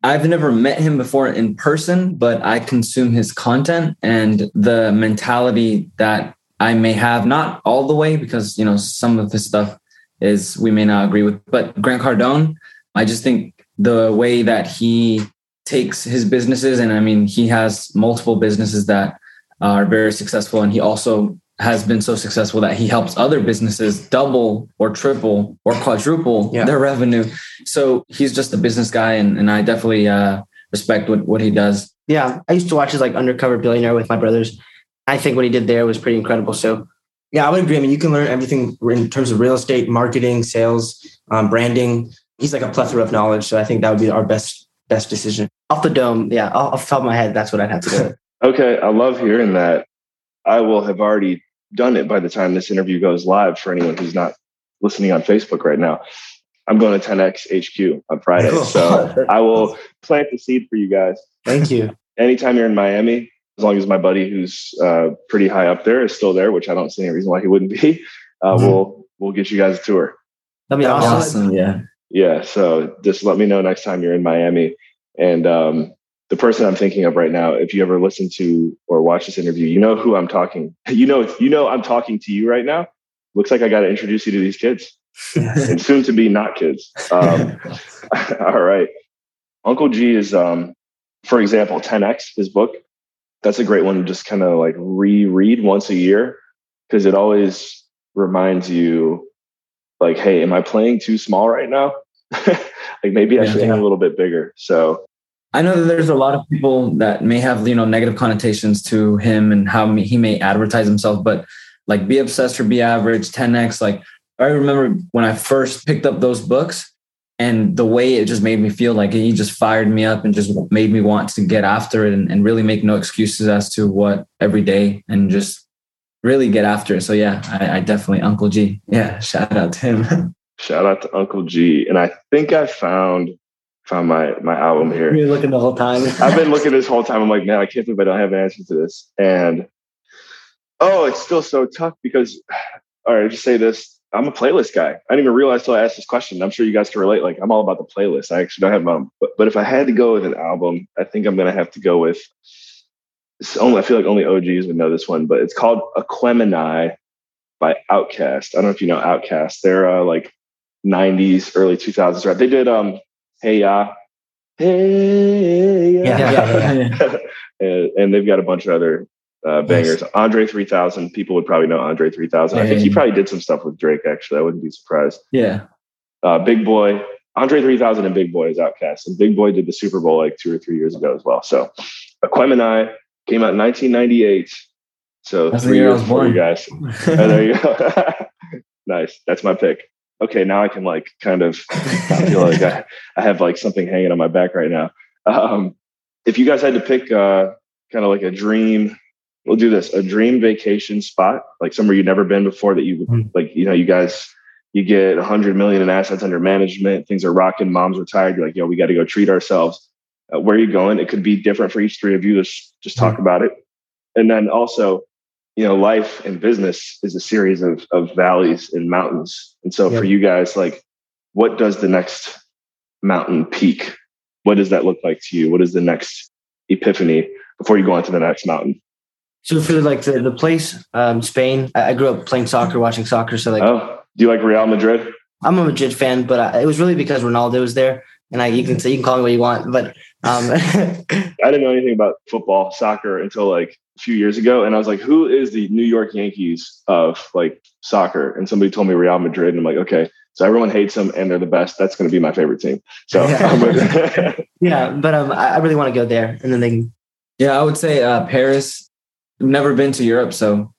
I've 0.03 0.27
never 0.27 0.51
met 0.51 0.79
him 0.79 0.97
before 0.97 1.27
in 1.27 1.55
person, 1.55 2.15
but 2.15 2.43
I 2.43 2.59
consume 2.59 3.13
his 3.13 3.31
content 3.31 3.97
and 4.01 4.51
the 4.53 4.91
mentality 4.91 5.89
that 5.97 6.35
I 6.59 6.73
may 6.73 6.93
have, 6.93 7.25
not 7.25 7.61
all 7.65 7.87
the 7.87 7.95
way, 7.95 8.15
because, 8.15 8.57
you 8.57 8.65
know, 8.65 8.77
some 8.77 9.17
of 9.17 9.31
his 9.31 9.45
stuff 9.45 9.77
is 10.21 10.57
we 10.57 10.71
may 10.71 10.85
not 10.85 11.05
agree 11.05 11.23
with, 11.23 11.43
but 11.45 11.79
Grant 11.81 12.01
Cardone, 12.01 12.55
I 12.93 13.05
just 13.05 13.23
think 13.23 13.53
the 13.77 14.11
way 14.13 14.41
that 14.41 14.67
he 14.67 15.21
takes 15.65 16.03
his 16.03 16.25
businesses, 16.25 16.79
and 16.79 16.93
I 16.93 16.99
mean, 16.99 17.27
he 17.27 17.47
has 17.47 17.93
multiple 17.95 18.35
businesses 18.35 18.85
that 18.85 19.17
are 19.61 19.85
very 19.85 20.11
successful, 20.11 20.61
and 20.61 20.71
he 20.71 20.79
also 20.79 21.37
has 21.59 21.87
been 21.87 22.01
so 22.01 22.15
successful 22.15 22.59
that 22.61 22.75
he 22.75 22.87
helps 22.87 23.17
other 23.17 23.39
businesses 23.39 24.07
double 24.09 24.67
or 24.77 24.89
triple 24.89 25.57
or 25.63 25.73
quadruple 25.75 26.51
yeah. 26.53 26.65
their 26.65 26.79
revenue. 26.79 27.23
So 27.65 28.05
he's 28.09 28.35
just 28.35 28.53
a 28.53 28.57
business 28.57 28.91
guy, 28.91 29.13
and, 29.13 29.37
and 29.37 29.49
I 29.49 29.61
definitely 29.61 30.07
uh, 30.07 30.43
respect 30.71 31.09
what, 31.09 31.25
what 31.25 31.41
he 31.41 31.51
does. 31.51 31.93
Yeah, 32.07 32.41
I 32.47 32.53
used 32.53 32.69
to 32.69 32.75
watch 32.75 32.91
his 32.91 33.01
like 33.01 33.15
Undercover 33.15 33.57
Billionaire 33.57 33.95
with 33.95 34.09
my 34.09 34.17
brothers. 34.17 34.59
I 35.07 35.17
think 35.17 35.35
what 35.35 35.45
he 35.45 35.51
did 35.51 35.67
there 35.67 35.85
was 35.85 35.97
pretty 35.97 36.17
incredible. 36.17 36.53
So 36.53 36.87
yeah, 37.31 37.47
I 37.47 37.49
would 37.51 37.63
agree. 37.63 37.77
I 37.77 37.79
mean, 37.79 37.91
you 37.91 37.97
can 37.97 38.11
learn 38.11 38.27
everything 38.27 38.77
in 38.81 39.09
terms 39.09 39.31
of 39.31 39.39
real 39.39 39.55
estate, 39.55 39.89
marketing, 39.89 40.43
sales, 40.43 41.05
um, 41.31 41.49
branding. 41.49 42.11
He's 42.37 42.53
like 42.53 42.61
a 42.61 42.69
plethora 42.69 43.03
of 43.03 43.11
knowledge. 43.11 43.43
So 43.43 43.59
I 43.59 43.63
think 43.63 43.81
that 43.81 43.89
would 43.89 43.99
be 43.99 44.09
our 44.09 44.23
best 44.23 44.67
best 44.87 45.09
decision. 45.09 45.49
Off 45.69 45.81
the 45.83 45.89
dome, 45.89 46.31
yeah, 46.31 46.49
off 46.49 46.85
the 46.85 46.89
top 46.89 46.99
of 46.99 47.05
my 47.05 47.15
head, 47.15 47.33
that's 47.33 47.51
what 47.51 47.59
I'd 47.59 47.71
have 47.71 47.81
to 47.81 47.89
do. 47.89 48.13
okay, 48.47 48.79
I 48.79 48.89
love 48.89 49.19
hearing 49.19 49.53
that. 49.53 49.87
I 50.45 50.61
will 50.61 50.83
have 50.83 50.99
already 50.99 51.43
done 51.73 51.97
it 51.97 52.07
by 52.07 52.19
the 52.19 52.29
time 52.29 52.53
this 52.53 52.69
interview 52.69 52.99
goes 52.99 53.25
live 53.25 53.57
for 53.57 53.71
anyone 53.71 53.97
who's 53.97 54.13
not 54.13 54.33
listening 54.81 55.11
on 55.11 55.21
Facebook 55.23 55.63
right 55.63 55.79
now. 55.79 56.01
I'm 56.67 56.77
going 56.77 56.99
to 56.99 57.07
10X 57.07 57.47
HQ 57.51 58.03
on 58.09 58.19
Friday. 58.21 58.49
Cool. 58.49 58.63
So 58.63 59.25
I 59.29 59.39
will 59.39 59.77
plant 60.01 60.27
the 60.31 60.37
seed 60.37 60.67
for 60.69 60.75
you 60.75 60.89
guys. 60.89 61.19
Thank 61.43 61.69
you. 61.69 61.95
Anytime 62.17 62.57
you're 62.57 62.65
in 62.65 62.75
Miami, 62.75 63.31
as 63.57 63.63
long 63.63 63.77
as 63.77 63.87
my 63.87 63.97
buddy 63.97 64.29
who's 64.29 64.73
uh, 64.83 65.11
pretty 65.29 65.47
high 65.47 65.67
up 65.67 65.85
there 65.85 66.03
is 66.03 66.15
still 66.15 66.33
there, 66.33 66.51
which 66.51 66.69
I 66.69 66.73
don't 66.73 66.91
see 66.91 67.03
any 67.03 67.11
reason 67.11 67.31
why 67.31 67.41
he 67.41 67.47
wouldn't 67.47 67.71
be, 67.71 68.03
uh, 68.41 68.55
mm-hmm. 68.55 68.65
we'll 68.65 69.05
we'll 69.19 69.31
get 69.31 69.51
you 69.51 69.57
guys 69.57 69.79
a 69.79 69.81
tour. 69.81 70.15
That'd 70.69 70.83
be 70.83 70.87
awesome. 70.87 71.13
awesome. 71.13 71.53
Yeah. 71.53 71.81
Yeah. 72.09 72.41
So 72.41 72.95
just 73.03 73.23
let 73.23 73.37
me 73.37 73.45
know 73.45 73.61
next 73.61 73.83
time 73.83 74.01
you're 74.01 74.13
in 74.13 74.23
Miami. 74.23 74.75
And 75.17 75.47
um, 75.47 75.93
the 76.29 76.37
person 76.37 76.65
I'm 76.65 76.75
thinking 76.75 77.05
of 77.05 77.15
right 77.15 77.31
now, 77.31 77.53
if 77.53 77.73
you 77.73 77.81
ever 77.81 77.99
listen 77.99 78.29
to 78.35 78.77
or 78.87 79.01
watch 79.01 79.27
this 79.27 79.37
interview, 79.37 79.67
you 79.67 79.79
know 79.79 79.95
who 79.95 80.15
I'm 80.15 80.27
talking. 80.27 80.75
You 80.87 81.05
know, 81.05 81.33
you 81.39 81.49
know 81.49 81.67
I'm 81.67 81.81
talking 81.81 82.19
to 82.19 82.31
you 82.31 82.49
right 82.49 82.65
now. 82.65 82.87
Looks 83.33 83.51
like 83.51 83.61
I 83.61 83.67
got 83.67 83.81
to 83.81 83.89
introduce 83.89 84.25
you 84.25 84.31
to 84.31 84.39
these 84.39 84.55
kids, 84.55 84.97
and 85.35 85.81
soon 85.81 86.03
to 86.03 86.13
be 86.13 86.29
not 86.29 86.55
kids. 86.55 86.89
Um, 87.11 87.59
all 88.39 88.61
right, 88.61 88.87
Uncle 89.65 89.89
G 89.89 90.15
is, 90.15 90.33
um, 90.33 90.73
for 91.25 91.41
example, 91.41 91.81
10x 91.81 92.27
his 92.37 92.47
book. 92.47 92.77
That's 93.45 93.59
a 93.59 93.63
great 93.63 93.85
one 93.85 93.95
to 93.99 94.03
just 94.03 94.25
kind 94.25 94.41
of 94.41 94.57
like 94.57 94.73
reread 94.75 95.61
once 95.61 95.91
a 95.91 95.95
year 95.95 96.39
because 96.89 97.05
it 97.05 97.13
always 97.13 97.83
reminds 98.15 98.71
you, 98.71 99.29
like, 99.99 100.17
hey, 100.17 100.41
am 100.41 100.51
I 100.51 100.63
playing 100.63 100.99
too 100.99 101.19
small 101.19 101.47
right 101.47 101.69
now? 101.69 101.93
like 102.47 103.13
maybe 103.13 103.39
I 103.39 103.45
should 103.45 103.61
yeah. 103.61 103.67
aim 103.67 103.73
a 103.73 103.83
little 103.83 103.99
bit 103.99 104.17
bigger. 104.17 104.51
So 104.55 105.05
I 105.53 105.61
know 105.61 105.75
that 105.75 105.85
there's 105.85 106.09
a 106.09 106.15
lot 106.15 106.33
of 106.33 106.41
people 106.51 106.89
that 106.95 107.23
may 107.23 107.39
have 107.39 107.67
you 107.67 107.75
know 107.75 107.85
negative 107.85 108.15
connotations 108.15 108.81
to 108.83 109.17
him 109.17 109.51
and 109.51 109.69
how 109.69 109.93
he 109.93 110.17
may 110.17 110.39
advertise 110.39 110.87
himself, 110.87 111.23
but 111.23 111.45
like 111.85 112.07
be 112.07 112.17
obsessed 112.17 112.59
or 112.59 112.63
be 112.63 112.81
average, 112.81 113.29
10x. 113.29 113.79
Like 113.79 114.01
I 114.39 114.45
remember 114.45 114.99
when 115.11 115.23
I 115.23 115.35
first 115.35 115.85
picked 115.85 116.07
up 116.07 116.19
those 116.19 116.41
books 116.41 116.91
and 117.37 117.75
the 117.75 117.85
way 117.85 118.15
it 118.15 118.25
just 118.25 118.41
made 118.41 118.59
me 118.59 118.69
feel 118.69 118.93
like 118.93 119.11
he 119.11 119.33
just 119.33 119.51
fired 119.51 119.89
me 119.89 120.05
up 120.05 120.23
and 120.23 120.33
just 120.33 120.51
made 120.71 120.91
me 120.91 121.01
want 121.01 121.29
to 121.29 121.45
get 121.45 121.63
after 121.63 122.05
it 122.05 122.13
and, 122.13 122.31
and 122.31 122.43
really 122.43 122.63
make 122.63 122.83
no 122.83 122.95
excuses 122.95 123.47
as 123.47 123.69
to 123.71 123.87
what 123.87 124.25
every 124.39 124.61
day 124.61 125.03
and 125.09 125.29
just 125.29 125.67
really 126.23 126.49
get 126.49 126.65
after 126.65 126.95
it. 126.95 127.01
So 127.01 127.13
yeah, 127.13 127.41
I, 127.47 127.77
I 127.77 127.79
definitely 127.81 128.21
Uncle 128.21 128.49
G. 128.49 128.81
Yeah, 128.87 129.19
shout 129.19 129.55
out 129.55 129.73
to 129.73 129.79
him. 129.79 130.35
shout 130.59 130.85
out 130.85 131.01
to 131.01 131.15
Uncle 131.15 131.43
G. 131.43 131.87
And 131.87 131.99
I 131.99 132.11
think 132.31 132.53
I 132.53 132.67
found 132.67 133.31
found 133.83 134.07
my 134.07 134.33
my 134.41 134.57
album 134.57 134.91
here. 134.91 135.13
You're 135.13 135.27
looking 135.27 135.51
the 135.51 135.59
whole 135.59 135.75
time. 135.75 136.03
I've 136.21 136.35
been 136.35 136.51
looking 136.51 136.71
this 136.71 136.87
whole 136.87 137.03
time. 137.03 137.21
I'm 137.21 137.29
like, 137.29 137.45
man, 137.45 137.59
I 137.59 137.65
can't 137.65 137.85
believe 137.85 137.99
I 137.99 138.05
don't 138.05 138.19
have 138.19 138.33
an 138.33 138.39
answer 138.39 138.63
to 138.63 138.75
this. 138.75 139.11
And 139.17 139.67
oh, 140.79 141.05
it's 141.05 141.21
still 141.21 141.41
so 141.41 141.65
tough 141.65 141.93
because 142.01 142.41
all 143.05 143.15
right, 143.15 143.25
I 143.25 143.27
just 143.27 143.43
say 143.43 143.57
this. 143.57 143.94
I'm 144.15 144.27
a 144.27 144.31
playlist 144.31 144.73
guy. 144.73 144.89
I 144.91 144.97
didn't 145.09 145.25
even 145.25 145.33
realize 145.33 145.63
till 145.63 145.75
I 145.75 145.83
asked 145.83 145.97
this 145.97 146.05
question. 146.05 146.41
I'm 146.41 146.49
sure 146.49 146.65
you 146.65 146.73
guys 146.73 146.89
can 146.89 147.01
relate. 147.01 147.23
Like, 147.23 147.37
I'm 147.41 147.51
all 147.51 147.61
about 147.61 147.77
the 147.77 147.83
playlist. 147.83 148.31
I 148.31 148.41
actually 148.41 148.63
don't 148.63 148.71
have 148.71 148.83
my, 148.83 149.03
but, 149.19 149.31
but 149.37 149.47
if 149.47 149.57
I 149.57 149.63
had 149.63 149.87
to 149.87 149.93
go 149.93 150.13
with 150.13 150.25
an 150.25 150.35
album, 150.35 150.87
I 150.97 151.03
think 151.03 151.25
I'm 151.25 151.35
gonna 151.35 151.51
have 151.51 151.71
to 151.71 151.79
go 151.79 151.97
with. 151.97 152.19
Only 153.59 153.79
I 153.79 153.81
feel 153.81 153.97
like 153.97 154.05
only 154.05 154.23
OGs 154.23 154.67
would 154.67 154.77
know 154.77 154.89
this 154.89 155.07
one, 155.07 155.25
but 155.25 155.41
it's 155.41 155.53
called 155.53 155.81
Aquemini 155.97 156.95
by 157.59 157.75
OutKast. 157.91 158.55
I 158.55 158.57
don't 158.57 158.65
know 158.65 158.69
if 158.69 158.81
you 158.81 158.87
know 158.87 158.99
OutKast. 158.99 159.61
They're 159.61 159.89
uh, 159.89 160.03
like 160.03 160.31
90s, 160.85 161.51
early 161.55 161.77
2000s 161.77 162.25
right? 162.25 162.37
They 162.37 162.47
did 162.47 162.67
um 162.67 162.99
Hey 163.41 163.59
Ya, 163.59 163.93
Hey 164.57 165.91
Ya. 165.91 166.03
Yeah, 166.03 166.31
yeah, 166.31 166.71
yeah. 166.99 167.17
and, 167.59 167.91
and, 167.97 168.13
they've 168.13 168.25
got 168.25 168.39
a 168.39 168.43
bunch 168.43 168.65
of 168.65 168.73
other 168.73 169.07
uh, 169.45 169.61
bangers. 169.61 170.01
Nice. 170.01 170.11
Andre 170.13 170.47
3000, 170.47 171.11
people 171.11 171.35
would 171.35 171.45
probably 171.45 171.67
know 171.67 171.79
Andre 171.79 172.09
3000. 172.09 172.57
I 172.57 172.67
think 172.67 172.81
he 172.81 172.89
probably 172.89 173.13
did 173.13 173.29
some 173.29 173.41
stuff 173.41 173.63
with 173.63 173.77
Drake, 173.77 174.01
actually. 174.09 174.39
I 174.39 174.41
wouldn't 174.41 174.63
be 174.63 174.71
surprised. 174.71 175.21
Yeah. 175.31 175.67
Uh, 176.23 176.39
Big 176.39 176.65
Boi, 176.65 177.01
Andre 177.35 177.61
3000 177.61 178.05
and 178.05 178.15
Big 178.15 178.33
Boi 178.33 178.49
is 178.49 178.57
OutKast. 178.57 179.07
And 179.07 179.17
Big 179.17 179.35
Boi 179.35 179.51
did 179.51 179.67
the 179.67 179.73
Super 179.73 179.99
Bowl 179.99 180.17
like 180.17 180.37
two 180.37 180.53
or 180.55 180.57
three 180.57 180.77
years 180.77 180.95
ago 180.95 181.15
as 181.15 181.23
well. 181.23 181.43
So 181.43 181.71
Aquemini 182.23 182.93
came 183.27 183.43
out 183.43 183.51
in 183.51 183.57
1998. 183.57 184.51
So 185.21 185.49
That's 185.49 185.63
three 185.63 185.77
years 185.77 186.01
before 186.01 186.27
you 186.27 186.33
guys. 186.33 186.67
there 187.05 187.43
you 187.43 187.59
go. 187.59 188.13
nice. 188.87 189.19
That's 189.27 189.43
my 189.43 189.53
pick 189.53 189.89
okay, 190.21 190.43
now 190.43 190.63
I 190.63 190.67
can 190.67 190.83
like 190.83 191.11
kind 191.21 191.41
of 191.41 191.59
I 191.69 192.25
feel 192.27 192.41
like 192.41 192.61
I, 192.61 192.85
I 193.17 193.21
have 193.21 193.41
like 193.41 193.57
something 193.57 193.87
hanging 193.87 194.11
on 194.11 194.17
my 194.17 194.27
back 194.27 194.55
right 194.55 194.69
now. 194.69 194.91
Um, 195.25 195.75
if 196.25 196.37
you 196.37 196.45
guys 196.45 196.61
had 196.61 196.73
to 196.75 196.79
pick 196.79 197.11
uh, 197.11 197.51
kind 197.91 198.05
of 198.05 198.11
like 198.11 198.21
a 198.21 198.31
dream, 198.31 198.97
we'll 199.45 199.57
do 199.57 199.69
this, 199.69 199.93
a 199.93 200.03
dream 200.03 200.41
vacation 200.41 201.01
spot, 201.01 201.43
like 201.61 201.73
somewhere 201.73 201.95
you've 201.95 202.05
never 202.05 202.23
been 202.23 202.43
before 202.43 202.75
that 202.75 202.83
you 202.83 203.05
mm. 203.05 203.29
like, 203.33 203.51
you 203.55 203.65
know, 203.65 203.73
you 203.73 203.85
guys, 203.85 204.27
you 204.73 204.83
get 204.83 205.17
a 205.17 205.23
hundred 205.23 205.55
million 205.55 205.81
in 205.81 205.89
assets 205.89 206.23
under 206.23 206.39
management, 206.39 207.07
things 207.07 207.23
are 207.23 207.33
rocking, 207.33 207.71
mom's 207.71 207.97
retired. 207.97 208.35
You're 208.35 208.45
like, 208.45 208.55
yo, 208.55 208.65
we 208.65 208.75
got 208.75 208.87
to 208.87 208.93
go 208.93 209.05
treat 209.05 209.29
ourselves. 209.29 209.89
Uh, 210.33 210.39
where 210.39 210.55
are 210.55 210.59
you 210.59 210.71
going? 210.71 210.99
It 210.99 211.07
could 211.07 211.23
be 211.23 211.41
different 211.41 211.71
for 211.71 211.79
each 211.79 211.99
three 211.99 212.15
of 212.15 212.25
you. 212.25 212.41
Just, 212.41 212.75
just 212.81 212.97
talk 212.97 213.15
mm. 213.15 213.19
about 213.19 213.41
it. 213.41 213.51
And 214.15 214.29
then 214.29 214.49
also 214.49 215.03
you 215.55 215.63
know, 215.63 215.75
life 215.75 216.23
and 216.25 216.39
business 216.39 216.99
is 217.01 217.15
a 217.15 217.19
series 217.19 217.61
of 217.61 217.85
of 217.91 218.13
valleys 218.15 218.73
and 218.73 218.89
mountains. 218.89 219.55
And 219.63 219.73
so 219.73 219.89
for 219.89 220.03
you 220.03 220.19
guys, 220.19 220.55
like, 220.55 220.83
what 221.33 221.57
does 221.57 221.77
the 221.77 221.87
next 221.87 222.37
mountain 223.01 223.45
peak? 223.45 223.95
What 224.43 224.55
does 224.55 224.69
that 224.69 224.85
look 224.85 224.97
like 225.03 225.21
to 225.29 225.37
you? 225.37 225.49
What 225.49 225.61
is 225.61 225.73
the 225.73 225.81
next 225.81 226.29
epiphany 226.69 227.29
before 227.57 227.77
you 227.77 227.85
go 227.85 227.93
on 227.93 228.03
to 228.03 228.11
the 228.11 228.19
next 228.19 228.45
mountain? 228.45 228.81
So 229.45 229.61
for 229.61 229.79
like 229.81 230.01
the, 230.01 230.21
the 230.21 230.31
place, 230.31 230.83
um, 230.93 231.21
Spain, 231.21 231.71
I, 231.75 231.91
I 231.91 231.93
grew 231.93 232.09
up 232.09 232.25
playing 232.25 232.47
soccer, 232.47 232.79
watching 232.79 233.05
soccer. 233.05 233.37
So 233.37 233.51
like, 233.51 233.63
oh, 233.63 234.01
do 234.17 234.25
you 234.25 234.29
like 234.29 234.41
Real 234.41 234.65
Madrid? 234.65 235.13
I'm 235.43 235.57
a 235.59 235.63
Madrid 235.63 235.95
fan, 235.95 236.23
but 236.23 236.39
I, 236.39 236.61
it 236.61 236.65
was 236.65 236.79
really 236.79 236.95
because 236.95 237.23
Ronaldo 237.23 237.61
was 237.61 237.75
there. 237.75 238.03
And 238.31 238.41
I, 238.41 238.47
you 238.47 238.63
can 238.63 238.79
say, 238.79 238.89
you 238.89 238.97
can 238.97 239.05
call 239.05 239.17
me 239.17 239.21
what 239.21 239.31
you 239.31 239.39
want, 239.39 239.71
but 239.71 239.95
um, 240.23 240.49
I 240.51 241.51
didn't 241.51 241.61
know 241.61 241.71
anything 241.71 241.93
about 241.93 242.15
football, 242.29 242.71
soccer 242.71 243.19
until 243.19 243.47
like 243.47 243.77
a 243.97 244.01
few 244.01 244.15
years 244.15 244.37
ago, 244.37 244.63
and 244.63 244.73
I 244.73 244.79
was 244.79 244.87
like, 244.87 244.99
"Who 244.99 245.27
is 245.27 245.51
the 245.51 245.67
New 245.67 245.83
York 245.83 246.15
Yankees 246.15 246.81
of 246.87 247.23
like 247.35 247.61
soccer?" 247.81 248.31
And 248.31 248.49
somebody 248.49 248.71
told 248.71 248.87
me 248.87 248.95
Real 248.95 249.19
Madrid, 249.19 249.49
and 249.49 249.59
I'm 249.59 249.63
like, 249.63 249.77
"Okay." 249.77 250.09
So 250.33 250.45
everyone 250.45 250.71
hates 250.71 250.95
them, 250.95 251.11
and 251.15 251.29
they're 251.29 251.39
the 251.39 251.45
best. 251.45 251.77
That's 251.77 251.95
going 251.95 252.09
to 252.09 252.11
be 252.11 252.19
my 252.19 252.31
favorite 252.31 252.59
team. 252.59 252.81
So 253.07 253.25
yeah, 253.27 254.35
yeah 254.59 254.91
but 254.91 255.13
um, 255.13 255.31
I 255.31 255.57
really 255.57 255.75
want 255.75 255.93
to 255.93 255.99
go 255.99 256.05
there, 256.05 256.39
and 256.41 256.51
then 256.51 256.59
they. 256.59 256.69
Can... 256.71 256.93
Yeah, 257.37 257.59
I 257.59 257.61
would 257.61 257.77
say 257.77 258.01
uh, 258.01 258.25
Paris. 258.25 258.89
I've 259.41 259.47
never 259.47 259.73
been 259.73 259.91
to 259.93 260.03
Europe, 260.03 260.33
so 260.33 260.73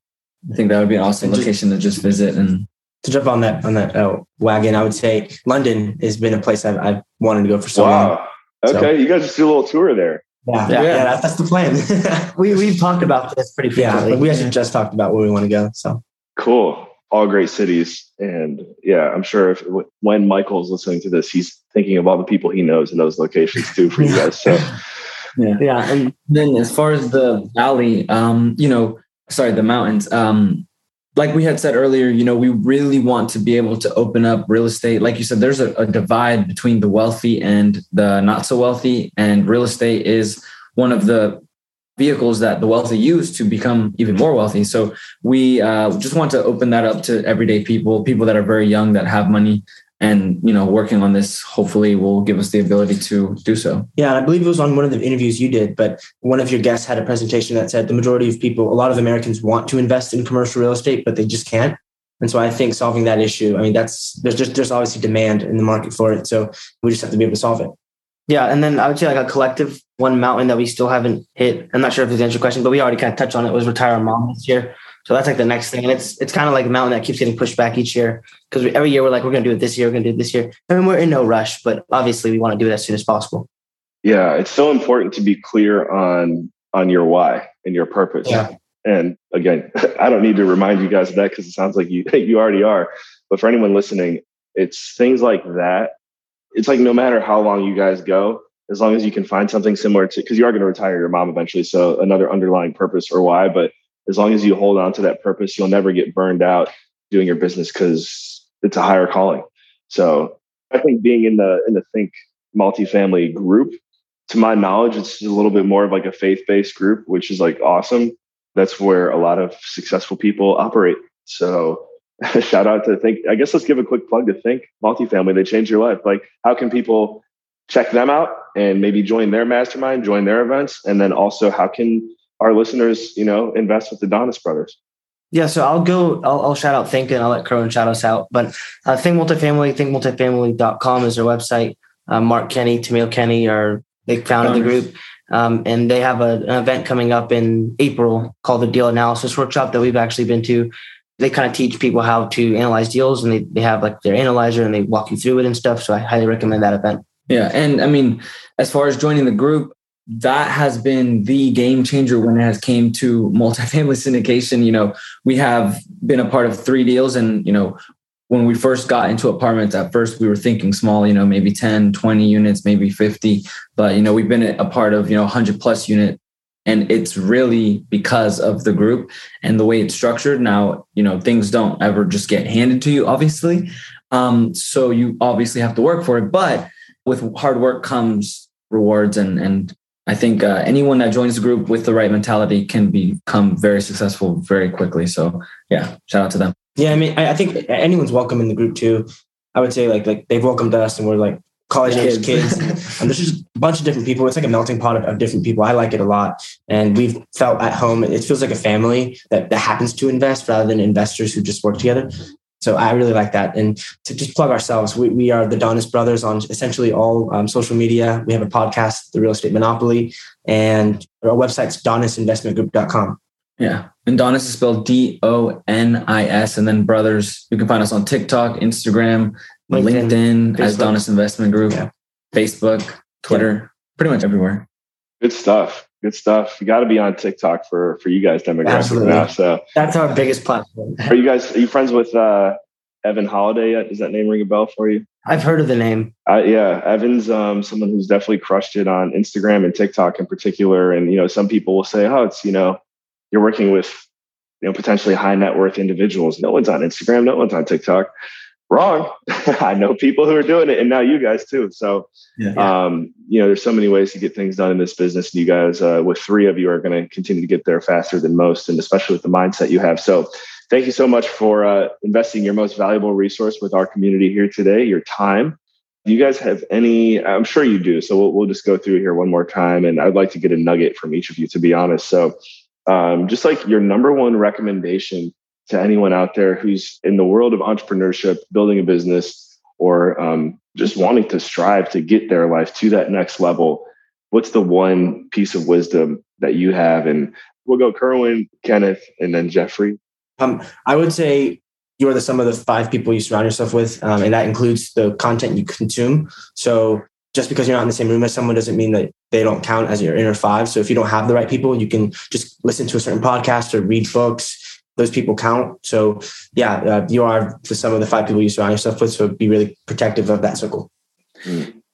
I 0.50 0.54
think 0.54 0.68
that 0.68 0.78
would 0.78 0.88
be 0.88 0.96
an 0.96 1.02
awesome 1.02 1.30
location 1.30 1.70
to 1.70 1.78
just 1.78 2.00
visit 2.00 2.36
and 2.36 2.66
to 3.02 3.10
jump 3.10 3.26
on 3.26 3.40
that 3.40 3.64
on 3.64 3.74
that 3.74 3.94
uh, 3.96 4.18
wagon. 4.38 4.74
I 4.74 4.82
would 4.82 4.94
say 4.94 5.28
London 5.46 5.98
has 6.00 6.16
been 6.16 6.34
a 6.34 6.40
place 6.40 6.64
I've, 6.64 6.78
I've 6.78 7.02
wanted 7.20 7.42
to 7.42 7.48
go 7.48 7.60
for 7.60 7.68
so 7.68 7.84
wow. 7.84 8.08
long. 8.08 8.26
Okay, 8.66 8.80
so, 8.80 8.90
you 8.90 9.08
guys 9.08 9.22
just 9.22 9.36
do 9.36 9.46
a 9.46 9.48
little 9.48 9.64
tour 9.64 9.94
there. 9.94 10.22
Yeah, 10.46 10.68
yeah, 10.68 10.82
yeah 10.82 11.04
that's, 11.04 11.22
that's 11.22 11.36
the 11.36 11.44
plan. 11.44 12.32
we 12.38 12.54
we've 12.54 12.78
talked 12.78 13.02
about 13.02 13.34
this 13.36 13.52
pretty 13.52 13.70
frequently. 13.70 14.12
Yeah, 14.12 14.18
we 14.18 14.30
actually 14.30 14.50
just 14.50 14.72
talked 14.72 14.94
about 14.94 15.12
where 15.12 15.22
we 15.22 15.30
want 15.30 15.44
to 15.44 15.48
go. 15.48 15.70
So 15.74 16.02
cool, 16.38 16.88
all 17.10 17.26
great 17.26 17.50
cities, 17.50 18.10
and 18.18 18.62
yeah, 18.82 19.10
I'm 19.10 19.22
sure 19.22 19.50
if 19.50 19.64
when 20.00 20.28
Michael's 20.28 20.70
listening 20.70 21.00
to 21.02 21.10
this, 21.10 21.30
he's 21.30 21.60
thinking 21.74 21.96
of 21.98 22.06
all 22.06 22.16
the 22.16 22.24
people 22.24 22.50
he 22.50 22.62
knows 22.62 22.92
in 22.92 22.98
those 22.98 23.18
locations 23.18 23.74
too 23.74 23.90
for 23.90 24.02
you 24.02 24.14
guys. 24.14 24.40
So 24.40 24.56
yeah, 25.36 25.54
yeah, 25.60 25.90
and 25.92 26.14
then 26.28 26.56
as 26.56 26.74
far 26.74 26.92
as 26.92 27.10
the 27.10 27.48
valley, 27.54 28.08
um, 28.08 28.54
you 28.58 28.68
know, 28.68 28.98
sorry, 29.28 29.52
the 29.52 29.62
mountains, 29.62 30.10
um, 30.12 30.66
like 31.16 31.34
we 31.34 31.44
had 31.44 31.58
said 31.58 31.74
earlier, 31.74 32.08
you 32.08 32.24
know, 32.24 32.36
we 32.36 32.50
really 32.50 32.98
want 32.98 33.30
to 33.30 33.38
be 33.38 33.56
able 33.56 33.76
to 33.78 33.92
open 33.94 34.24
up 34.26 34.44
real 34.48 34.66
estate. 34.66 35.00
Like 35.00 35.16
you 35.18 35.24
said, 35.24 35.40
there's 35.40 35.60
a, 35.60 35.72
a, 35.74 35.86
divide 35.86 36.46
between 36.46 36.80
the 36.80 36.90
wealthy 36.90 37.40
and 37.40 37.80
the 37.92 38.20
not 38.20 38.44
so 38.44 38.58
wealthy, 38.58 39.12
and 39.16 39.48
real 39.48 39.62
estate 39.62 40.06
is 40.06 40.44
one 40.74 40.92
of 40.92 41.06
the 41.06 41.42
vehicles 41.98 42.40
that 42.40 42.60
the 42.60 42.66
wealthy 42.66 42.98
use 42.98 43.34
to 43.38 43.44
become 43.44 43.94
even 43.96 44.16
more 44.16 44.34
wealthy. 44.34 44.64
So 44.64 44.94
we 45.22 45.62
uh, 45.62 45.98
just 45.98 46.14
want 46.14 46.30
to 46.32 46.44
open 46.44 46.68
that 46.70 46.84
up 46.84 47.02
to 47.04 47.24
everyday 47.24 47.64
people, 47.64 48.04
people 48.04 48.26
that 48.26 48.36
are 48.36 48.42
very 48.42 48.66
young 48.66 48.92
that 48.92 49.06
have 49.06 49.30
money, 49.30 49.64
and 50.00 50.38
you 50.42 50.52
know 50.52 50.64
working 50.64 51.02
on 51.02 51.12
this 51.12 51.42
hopefully 51.42 51.94
will 51.94 52.20
give 52.20 52.38
us 52.38 52.50
the 52.50 52.60
ability 52.60 52.96
to 52.96 53.34
do 53.44 53.56
so. 53.56 53.88
Yeah 53.96 54.16
i 54.16 54.20
believe 54.20 54.42
it 54.42 54.48
was 54.48 54.60
on 54.60 54.76
one 54.76 54.84
of 54.84 54.90
the 54.90 55.00
interviews 55.02 55.40
you 55.40 55.48
did 55.48 55.74
but 55.74 56.04
one 56.20 56.40
of 56.40 56.50
your 56.50 56.60
guests 56.60 56.86
had 56.86 56.98
a 56.98 57.04
presentation 57.04 57.56
that 57.56 57.70
said 57.70 57.88
the 57.88 57.94
majority 57.94 58.28
of 58.28 58.38
people 58.38 58.72
a 58.72 58.74
lot 58.74 58.90
of 58.90 58.98
americans 58.98 59.42
want 59.42 59.68
to 59.68 59.78
invest 59.78 60.12
in 60.12 60.24
commercial 60.24 60.60
real 60.60 60.72
estate 60.72 61.04
but 61.04 61.16
they 61.16 61.24
just 61.24 61.46
can't. 61.46 61.76
And 62.20 62.30
so 62.30 62.38
i 62.38 62.50
think 62.50 62.74
solving 62.74 63.04
that 63.04 63.20
issue 63.20 63.56
i 63.56 63.62
mean 63.62 63.72
that's 63.72 64.14
there's 64.22 64.36
just 64.36 64.54
there's 64.54 64.70
obviously 64.70 65.00
demand 65.00 65.42
in 65.42 65.56
the 65.56 65.62
market 65.62 65.92
for 65.92 66.12
it 66.12 66.26
so 66.26 66.50
we 66.82 66.90
just 66.90 67.02
have 67.02 67.10
to 67.10 67.16
be 67.16 67.24
able 67.24 67.34
to 67.34 67.40
solve 67.40 67.60
it. 67.60 67.70
Yeah 68.28 68.46
and 68.46 68.62
then 68.62 68.78
i 68.78 68.88
would 68.88 68.98
say 68.98 69.06
like 69.06 69.26
a 69.26 69.30
collective 69.30 69.80
one 69.96 70.20
mountain 70.20 70.48
that 70.48 70.58
we 70.58 70.66
still 70.66 70.88
haven't 70.88 71.26
hit 71.34 71.70
i'm 71.72 71.80
not 71.80 71.92
sure 71.92 72.04
if 72.04 72.10
this 72.10 72.20
answers 72.20 72.34
your 72.34 72.40
question 72.40 72.62
but 72.62 72.70
we 72.70 72.80
already 72.80 72.98
kind 72.98 73.12
of 73.12 73.18
touched 73.18 73.36
on 73.36 73.46
it 73.46 73.52
was 73.52 73.66
retire 73.66 73.94
our 73.94 74.00
mom 74.00 74.28
this 74.34 74.46
year 74.46 74.74
so 75.06 75.14
that's 75.14 75.28
like 75.28 75.36
the 75.36 75.44
next 75.44 75.70
thing. 75.70 75.84
And 75.84 75.92
it's 75.92 76.20
it's 76.20 76.32
kind 76.32 76.48
of 76.48 76.52
like 76.52 76.66
a 76.66 76.68
mountain 76.68 76.98
that 76.98 77.06
keeps 77.06 77.20
getting 77.20 77.36
pushed 77.36 77.56
back 77.56 77.78
each 77.78 77.94
year 77.94 78.24
because 78.50 78.66
every 78.74 78.90
year 78.90 79.04
we're 79.04 79.10
like, 79.10 79.22
we're 79.22 79.30
going 79.30 79.44
to 79.44 79.50
do 79.50 79.54
it 79.54 79.60
this 79.60 79.78
year, 79.78 79.86
we're 79.86 79.92
going 79.92 80.02
to 80.02 80.10
do 80.10 80.14
it 80.16 80.18
this 80.18 80.34
year. 80.34 80.50
And 80.68 80.84
we're 80.84 80.98
in 80.98 81.10
no 81.10 81.24
rush, 81.24 81.62
but 81.62 81.86
obviously 81.92 82.32
we 82.32 82.40
want 82.40 82.58
to 82.58 82.64
do 82.64 82.68
it 82.68 82.74
as 82.74 82.84
soon 82.84 82.94
as 82.94 83.04
possible. 83.04 83.48
Yeah, 84.02 84.34
it's 84.34 84.50
so 84.50 84.72
important 84.72 85.14
to 85.14 85.20
be 85.20 85.36
clear 85.36 85.88
on 85.88 86.50
on 86.74 86.90
your 86.90 87.04
why 87.04 87.46
and 87.64 87.72
your 87.72 87.86
purpose. 87.86 88.28
Yeah. 88.28 88.56
And 88.84 89.16
again, 89.32 89.70
I 90.00 90.10
don't 90.10 90.22
need 90.22 90.36
to 90.36 90.44
remind 90.44 90.80
you 90.80 90.88
guys 90.88 91.10
of 91.10 91.14
that 91.16 91.30
because 91.30 91.46
it 91.46 91.52
sounds 91.52 91.76
like 91.76 91.88
you 91.88 92.04
you 92.12 92.40
already 92.40 92.64
are. 92.64 92.90
But 93.30 93.38
for 93.38 93.46
anyone 93.46 93.74
listening, 93.74 94.22
it's 94.56 94.96
things 94.96 95.22
like 95.22 95.44
that. 95.44 95.90
It's 96.54 96.66
like 96.66 96.80
no 96.80 96.92
matter 96.92 97.20
how 97.20 97.40
long 97.40 97.62
you 97.62 97.76
guys 97.76 98.00
go, 98.00 98.40
as 98.72 98.80
long 98.80 98.96
as 98.96 99.04
you 99.04 99.12
can 99.12 99.22
find 99.22 99.48
something 99.48 99.76
similar 99.76 100.08
to 100.08 100.20
because 100.20 100.36
you 100.36 100.46
are 100.46 100.50
going 100.50 100.62
to 100.62 100.66
retire 100.66 100.98
your 100.98 101.10
mom 101.10 101.28
eventually. 101.28 101.62
So 101.62 102.00
another 102.00 102.28
underlying 102.28 102.74
purpose 102.74 103.12
or 103.12 103.22
why, 103.22 103.48
but 103.48 103.70
as 104.08 104.18
long 104.18 104.32
as 104.32 104.44
you 104.44 104.54
hold 104.54 104.78
on 104.78 104.92
to 104.94 105.02
that 105.02 105.22
purpose, 105.22 105.58
you'll 105.58 105.68
never 105.68 105.92
get 105.92 106.14
burned 106.14 106.42
out 106.42 106.68
doing 107.10 107.26
your 107.26 107.36
business 107.36 107.72
because 107.72 108.44
it's 108.62 108.76
a 108.76 108.82
higher 108.82 109.06
calling. 109.06 109.42
So 109.88 110.38
I 110.72 110.78
think 110.78 111.02
being 111.02 111.24
in 111.24 111.36
the 111.36 111.62
in 111.66 111.74
the 111.74 111.82
Think 111.92 112.12
multifamily 112.56 113.34
group, 113.34 113.72
to 114.28 114.38
my 114.38 114.54
knowledge, 114.54 114.96
it's 114.96 115.22
a 115.22 115.28
little 115.28 115.50
bit 115.50 115.66
more 115.66 115.84
of 115.84 115.92
like 115.92 116.06
a 116.06 116.12
faith 116.12 116.40
based 116.46 116.74
group, 116.74 117.04
which 117.06 117.30
is 117.30 117.40
like 117.40 117.60
awesome. 117.60 118.12
That's 118.54 118.80
where 118.80 119.10
a 119.10 119.18
lot 119.18 119.38
of 119.38 119.54
successful 119.60 120.16
people 120.16 120.56
operate. 120.56 120.96
So 121.24 121.86
shout 122.40 122.66
out 122.66 122.84
to 122.86 122.96
Think. 122.96 123.20
I 123.28 123.34
guess 123.34 123.52
let's 123.52 123.66
give 123.66 123.78
a 123.78 123.84
quick 123.84 124.08
plug 124.08 124.26
to 124.26 124.34
Think 124.34 124.62
multifamily. 124.82 125.34
They 125.34 125.44
change 125.44 125.70
your 125.70 125.86
life. 125.86 125.98
Like, 126.04 126.22
how 126.44 126.54
can 126.54 126.70
people 126.70 127.22
check 127.68 127.90
them 127.90 128.08
out 128.08 128.28
and 128.56 128.80
maybe 128.80 129.02
join 129.02 129.30
their 129.30 129.44
mastermind, 129.44 130.04
join 130.04 130.24
their 130.24 130.40
events, 130.40 130.80
and 130.84 131.00
then 131.00 131.12
also 131.12 131.50
how 131.50 131.68
can 131.68 132.08
our 132.40 132.54
listeners, 132.54 133.16
you 133.16 133.24
know, 133.24 133.52
invest 133.52 133.90
with 133.90 134.00
the 134.00 134.06
Donis 134.06 134.42
brothers? 134.42 134.78
Yeah, 135.32 135.46
so 135.48 135.66
I'll 135.66 135.82
go, 135.82 136.22
I'll, 136.22 136.40
I'll 136.42 136.54
shout 136.54 136.74
out 136.74 136.88
Think 136.88 137.10
and 137.10 137.22
I'll 137.22 137.30
let 137.30 137.44
Kerwin 137.44 137.70
shout 137.70 137.88
us 137.88 138.04
out. 138.04 138.28
But 138.30 138.56
uh, 138.84 138.96
Think 138.96 139.18
Multifamily, 139.18 139.74
thinkmultifamily.com 139.74 141.04
is 141.04 141.16
their 141.16 141.24
website. 141.24 141.76
Uh, 142.06 142.20
Mark 142.20 142.50
Kenney, 142.50 142.78
Tamiel 142.78 143.10
Kenney 143.10 143.48
are, 143.48 143.82
they 144.06 144.20
founded 144.20 144.54
the 144.54 144.68
group. 144.68 144.94
Um, 145.32 145.64
and 145.66 145.90
they 145.90 146.00
have 146.00 146.20
a, 146.20 146.34
an 146.46 146.62
event 146.62 146.86
coming 146.86 147.12
up 147.12 147.32
in 147.32 147.74
April 147.80 148.36
called 148.44 148.62
the 148.62 148.68
Deal 148.68 148.88
Analysis 148.88 149.36
Workshop 149.36 149.72
that 149.72 149.80
we've 149.80 149.96
actually 149.96 150.26
been 150.26 150.42
to. 150.44 150.70
They 151.18 151.30
kind 151.30 151.50
of 151.50 151.56
teach 151.56 151.80
people 151.80 152.02
how 152.02 152.26
to 152.28 152.56
analyze 152.56 152.88
deals 152.90 153.24
and 153.24 153.32
they, 153.32 153.40
they 153.40 153.62
have 153.62 153.82
like 153.82 154.00
their 154.02 154.14
analyzer 154.14 154.62
and 154.62 154.72
they 154.72 154.82
walk 154.82 155.10
you 155.10 155.16
through 155.16 155.40
it 155.40 155.46
and 155.46 155.56
stuff. 155.56 155.82
So 155.82 155.94
I 155.94 155.98
highly 155.98 156.26
recommend 156.26 156.62
that 156.62 156.74
event. 156.74 157.04
Yeah. 157.28 157.50
And 157.52 157.80
I 157.80 157.88
mean, 157.88 158.22
as 158.58 158.70
far 158.70 158.86
as 158.86 158.96
joining 158.96 159.24
the 159.24 159.32
group, 159.32 159.75
that 160.06 160.50
has 160.50 160.78
been 160.78 161.24
the 161.24 161.50
game 161.50 161.82
changer 161.82 162.20
when 162.20 162.38
it 162.38 162.42
has 162.42 162.58
came 162.58 162.92
to 162.92 163.30
multifamily 163.30 163.96
syndication. 163.96 164.64
You 164.64 164.72
know, 164.72 164.94
we 165.24 165.36
have 165.36 165.80
been 166.04 166.20
a 166.20 166.28
part 166.28 166.46
of 166.46 166.58
three 166.58 166.84
deals 166.84 167.16
and, 167.16 167.44
you 167.46 167.52
know, 167.52 167.76
when 168.28 168.44
we 168.44 168.54
first 168.54 168.88
got 168.88 169.08
into 169.08 169.28
apartments 169.28 169.72
at 169.72 169.92
first 169.92 170.20
we 170.20 170.26
were 170.26 170.34
thinking 170.34 170.72
small 170.72 171.06
you 171.06 171.14
know 171.14 171.24
maybe 171.24 171.52
10 171.52 171.92
20 171.92 172.26
units 172.26 172.64
maybe 172.64 172.90
50 172.90 173.42
but 173.76 173.94
you 173.94 174.02
know 174.02 174.12
we've 174.12 174.28
been 174.28 174.58
a 174.58 174.68
part 174.68 174.94
of 174.94 175.08
you 175.08 175.16
know 175.16 175.22
100 175.22 175.60
plus 175.60 175.88
unit. 175.88 176.20
And 176.68 176.90
it's 176.90 177.16
really 177.16 177.84
because 177.90 178.40
of 178.40 178.64
the 178.64 178.72
group 178.72 179.12
and 179.40 179.60
the 179.60 179.64
way 179.64 179.80
it's 179.80 179.94
structured. 179.94 180.40
Now 180.40 180.86
you 180.94 181.02
know 181.04 181.20
things 181.20 181.52
don't 181.52 181.80
ever 181.80 182.04
just 182.04 182.28
get 182.28 182.48
handed 182.48 182.82
to 182.82 182.90
you 182.90 183.06
obviously. 183.06 183.70
Um, 184.10 184.52
so 184.54 184.90
you 184.90 185.16
obviously 185.20 185.60
have 185.60 185.76
to 185.76 185.82
work 185.82 186.04
for 186.04 186.18
it. 186.18 186.32
But 186.32 186.68
with 187.04 187.36
hard 187.36 187.60
work 187.60 187.84
comes 187.84 188.48
rewards 188.70 189.16
and 189.16 189.38
and 189.38 189.75
I 190.06 190.14
think 190.14 190.44
uh, 190.44 190.62
anyone 190.64 190.98
that 190.98 191.12
joins 191.12 191.34
the 191.34 191.40
group 191.40 191.68
with 191.68 191.84
the 191.84 191.92
right 191.92 192.10
mentality 192.10 192.64
can 192.64 192.90
become 192.90 193.56
very 193.56 193.82
successful 193.82 194.36
very 194.36 194.70
quickly. 194.70 195.06
So 195.06 195.42
yeah, 195.68 195.96
shout 196.06 196.26
out 196.26 196.30
to 196.32 196.38
them. 196.38 196.54
Yeah, 196.76 196.92
I 196.92 196.96
mean, 196.96 197.18
I, 197.18 197.30
I 197.30 197.34
think 197.34 197.66
anyone's 197.68 198.12
welcome 198.12 198.40
in 198.40 198.48
the 198.48 198.54
group 198.54 198.76
too. 198.76 199.08
I 199.54 199.60
would 199.60 199.72
say 199.72 199.88
like 199.88 200.06
like 200.06 200.28
they've 200.28 200.44
welcomed 200.44 200.74
us, 200.74 200.98
and 200.98 201.08
we're 201.08 201.16
like 201.16 201.40
college 201.68 201.96
age 201.96 202.24
kids, 202.24 202.58
and 203.00 203.10
there's 203.10 203.18
just 203.18 203.44
a 203.56 203.58
bunch 203.58 203.80
of 203.80 203.84
different 203.84 204.06
people. 204.06 204.26
It's 204.26 204.36
like 204.36 204.44
a 204.44 204.48
melting 204.48 204.78
pot 204.78 204.96
of, 204.96 205.04
of, 205.04 205.18
different 205.18 205.44
people. 205.44 205.64
I 205.64 205.72
like 205.72 205.92
it 205.92 206.00
a 206.00 206.04
lot, 206.04 206.46
and 206.68 206.96
we've 206.96 207.18
felt 207.34 207.60
at 207.60 207.72
home. 207.72 208.04
It 208.04 208.22
feels 208.22 208.42
like 208.42 208.50
a 208.50 208.56
family 208.56 209.18
that 209.30 209.50
that 209.50 209.58
happens 209.58 209.92
to 209.94 210.08
invest 210.08 210.48
rather 210.48 210.68
than 210.68 210.78
investors 210.78 211.34
who 211.34 211.42
just 211.42 211.64
work 211.64 211.78
together. 211.78 212.10
So 212.60 212.76
I 212.76 212.92
really 212.92 213.12
like 213.12 213.32
that. 213.32 213.56
And 213.56 213.76
to 214.04 214.14
just 214.14 214.34
plug 214.34 214.50
ourselves, 214.50 214.96
we, 214.96 215.08
we 215.08 215.30
are 215.30 215.46
the 215.46 215.56
Donis 215.56 215.90
brothers 215.90 216.24
on 216.24 216.38
essentially 216.50 216.92
all 216.92 217.32
um, 217.34 217.48
social 217.48 217.76
media. 217.76 218.24
We 218.26 218.32
have 218.32 218.42
a 218.42 218.46
podcast, 218.46 219.12
The 219.12 219.20
Real 219.20 219.30
Estate 219.30 219.52
Monopoly, 219.52 220.14
and 220.46 221.06
our 221.22 221.30
website's 221.30 221.82
donisinvestmentgroup.com. 221.82 223.18
Yeah. 223.58 223.88
And 224.06 224.18
Donis 224.18 224.36
is 224.36 224.52
spelled 224.52 224.84
D 224.86 225.18
O 225.22 225.62
N 225.66 226.04
I 226.06 226.24
S. 226.24 226.58
And 226.58 226.68
then 226.68 226.84
brothers, 226.84 227.46
you 227.50 227.56
can 227.56 227.68
find 227.68 227.82
us 227.82 227.92
on 227.92 228.04
TikTok, 228.04 228.60
Instagram, 228.60 229.34
LinkedIn, 229.70 230.10
LinkedIn 230.10 230.60
as 230.60 230.76
Donis 230.76 231.08
Investment 231.08 231.52
Group, 231.52 231.72
yeah. 231.72 231.90
Facebook, 232.34 233.00
Twitter, 233.22 233.52
yeah. 233.54 233.68
pretty 233.96 234.14
much 234.14 234.24
everywhere. 234.24 234.68
Good 235.20 235.32
stuff. 235.32 235.85
Good 236.06 236.14
stuff. 236.14 236.60
You 236.60 236.68
got 236.68 236.80
to 236.80 236.86
be 236.86 237.00
on 237.00 237.16
TikTok 237.16 237.68
for 237.68 237.98
for 238.00 238.10
you 238.10 238.20
guys 238.20 238.40
demographic 238.44 238.76
Absolutely. 238.76 239.08
now. 239.08 239.26
So 239.26 239.64
that's 239.74 239.96
our 239.96 240.14
biggest 240.14 240.44
platform. 240.44 240.94
are 241.00 241.16
you 241.16 241.24
guys 241.24 241.50
are 241.56 241.58
you 241.58 241.66
friends 241.66 241.90
with 241.90 242.14
uh, 242.14 242.58
Evan 243.04 243.26
Holladay 243.26 243.72
yet? 243.72 243.88
Does 243.88 243.98
that 243.98 244.12
name 244.12 244.28
ring 244.28 244.40
a 244.40 244.44
bell 244.44 244.68
for 244.68 244.88
you? 244.88 245.04
I've 245.26 245.42
heard 245.42 245.60
of 245.60 245.66
the 245.66 245.74
name. 245.74 246.14
Uh, 246.30 246.44
yeah, 246.46 246.80
Evan's 246.84 247.28
um, 247.28 247.64
someone 247.64 247.88
who's 247.88 248.06
definitely 248.06 248.38
crushed 248.38 248.76
it 248.76 248.86
on 248.86 249.10
Instagram 249.14 249.64
and 249.64 249.74
TikTok 249.74 250.20
in 250.20 250.26
particular. 250.26 250.92
And 250.92 251.10
you 251.10 251.16
know, 251.16 251.26
some 251.26 251.48
people 251.48 251.74
will 251.74 251.82
say, 251.82 252.06
"Oh, 252.06 252.22
it's 252.22 252.44
you 252.44 252.52
know, 252.52 252.78
you're 253.32 253.42
working 253.42 253.72
with 253.72 254.06
you 254.62 254.68
know 254.68 254.72
potentially 254.72 255.16
high 255.16 255.34
net 255.34 255.58
worth 255.58 255.76
individuals." 255.76 256.38
No 256.38 256.52
one's 256.52 256.68
on 256.68 256.82
Instagram. 256.82 257.24
No 257.24 257.34
one's 257.34 257.52
on 257.52 257.64
TikTok 257.64 258.12
wrong. 258.70 259.10
I 259.60 259.74
know 259.74 259.94
people 259.94 260.26
who 260.26 260.36
are 260.36 260.42
doing 260.42 260.70
it, 260.70 260.78
and 260.78 260.88
now 260.88 261.00
you 261.00 261.18
guys 261.18 261.44
too. 261.44 261.70
So, 261.72 262.08
yeah, 262.38 262.54
yeah. 262.54 262.84
Um, 262.84 263.14
you 263.28 263.40
know, 263.40 263.46
there's 263.46 263.62
so 263.62 263.72
many 263.72 263.88
ways 263.88 264.12
to 264.12 264.18
get 264.18 264.34
things 264.34 264.56
done 264.56 264.70
in 264.70 264.78
this 264.78 264.94
business. 264.94 265.32
And 265.32 265.40
you 265.40 265.46
guys, 265.46 265.82
uh, 265.82 266.02
with 266.04 266.18
three 266.18 266.46
of 266.46 266.58
you, 266.58 266.70
are 266.70 266.80
going 266.80 267.02
to 267.02 267.08
continue 267.08 267.42
to 267.42 267.48
get 267.48 267.64
there 267.64 267.80
faster 267.80 268.20
than 268.20 268.36
most, 268.36 268.68
and 268.68 268.78
especially 268.78 269.14
with 269.14 269.22
the 269.22 269.28
mindset 269.28 269.70
you 269.70 269.80
have. 269.80 270.00
So, 270.00 270.28
thank 270.70 270.86
you 270.86 270.92
so 270.92 271.06
much 271.06 271.28
for 271.28 271.64
uh, 271.64 271.88
investing 272.02 272.44
your 272.44 272.54
most 272.54 272.76
valuable 272.76 273.14
resource 273.14 273.58
with 273.60 273.74
our 273.74 273.86
community 273.86 274.32
here 274.32 274.48
today, 274.48 274.84
your 274.84 275.00
time. 275.00 275.58
Do 276.04 276.12
you 276.12 276.20
guys 276.20 276.38
have 276.38 276.62
any? 276.70 277.24
I'm 277.24 277.42
sure 277.42 277.64
you 277.64 277.80
do. 277.80 278.00
So 278.00 278.16
we'll, 278.16 278.32
we'll 278.32 278.46
just 278.46 278.64
go 278.64 278.76
through 278.76 279.00
here 279.00 279.12
one 279.12 279.28
more 279.28 279.44
time, 279.44 279.84
and 279.84 280.00
I'd 280.00 280.14
like 280.14 280.30
to 280.32 280.38
get 280.38 280.52
a 280.52 280.56
nugget 280.56 280.96
from 280.96 281.14
each 281.14 281.30
of 281.30 281.38
you, 281.38 281.48
to 281.48 281.58
be 281.58 281.74
honest. 281.74 282.08
So, 282.08 282.38
um, 282.86 283.26
just 283.26 283.44
like 283.44 283.66
your 283.66 283.80
number 283.80 284.12
one 284.12 284.36
recommendation 284.36 285.34
to 285.68 285.80
anyone 285.80 286.12
out 286.12 286.34
there 286.34 286.54
who's 286.54 287.00
in 287.02 287.16
the 287.16 287.24
world 287.24 287.54
of 287.54 287.60
entrepreneurship, 287.60 288.38
building 288.52 288.78
a 288.78 288.82
business, 288.82 289.58
or 289.78 290.18
um, 290.20 290.58
just 290.76 290.96
wanting 290.96 291.28
to 291.28 291.40
strive 291.40 291.90
to 291.90 292.00
get 292.00 292.28
their 292.28 292.48
life 292.48 292.74
to 292.76 292.90
that 292.90 293.10
next 293.10 293.40
level, 293.40 293.86
what's 294.30 294.50
the 294.50 294.60
one 294.60 295.28
piece 295.30 295.54
of 295.54 295.66
wisdom 295.66 296.24
that 296.38 296.54
you 296.54 296.72
have? 296.72 297.06
And 297.06 297.34
we'll 297.64 297.78
go 297.78 297.92
Kerwin, 297.92 298.48
Kenneth, 298.64 299.02
and 299.20 299.34
then 299.34 299.50
Jeffrey. 299.50 299.98
Um, 300.38 300.62
I 300.86 300.96
would 300.96 301.12
say 301.12 301.60
you 301.98 302.08
are 302.08 302.14
the 302.14 302.20
sum 302.20 302.40
of 302.40 302.46
the 302.46 302.52
five 302.52 302.90
people 302.90 303.12
you 303.12 303.20
surround 303.20 303.46
yourself 303.46 303.72
with, 303.72 304.02
um, 304.04 304.22
and 304.22 304.34
that 304.34 304.46
includes 304.46 304.92
the 304.92 305.14
content 305.14 305.56
you 305.56 305.64
consume. 305.64 306.30
So 306.54 307.02
just 307.34 307.48
because 307.48 307.68
you're 307.68 307.76
not 307.76 307.82
in 307.82 307.88
the 307.88 307.94
same 307.94 308.08
room 308.08 308.22
as 308.22 308.32
someone 308.32 308.54
doesn't 308.54 308.76
mean 308.76 308.92
that 308.92 309.10
they 309.30 309.42
don't 309.42 309.62
count 309.62 309.90
as 309.90 310.00
your 310.00 310.16
inner 310.16 310.34
five. 310.34 310.68
So 310.68 310.80
if 310.80 310.88
you 310.88 310.94
don't 310.94 311.08
have 311.08 311.28
the 311.28 311.34
right 311.34 311.48
people, 311.48 311.78
you 311.78 311.86
can 311.86 312.12
just 312.30 312.62
listen 312.64 312.86
to 312.88 312.96
a 312.96 313.00
certain 313.00 313.22
podcast 313.22 313.74
or 313.74 313.82
read 313.82 314.10
books 314.12 314.62
those 314.96 315.10
people 315.10 315.34
count. 315.34 315.78
So 315.84 316.20
yeah, 316.54 316.76
uh, 316.76 317.06
you 317.08 317.22
are 317.22 317.58
the 317.68 317.74
some 317.74 317.92
of 317.92 318.00
the 318.00 318.06
five 318.06 318.26
people 318.26 318.42
you 318.42 318.48
surround 318.48 318.72
yourself 318.72 319.00
with. 319.00 319.12
So 319.12 319.28
be 319.28 319.48
really 319.48 319.76
protective 319.86 320.30
of 320.30 320.42
that 320.42 320.58
circle. 320.58 320.90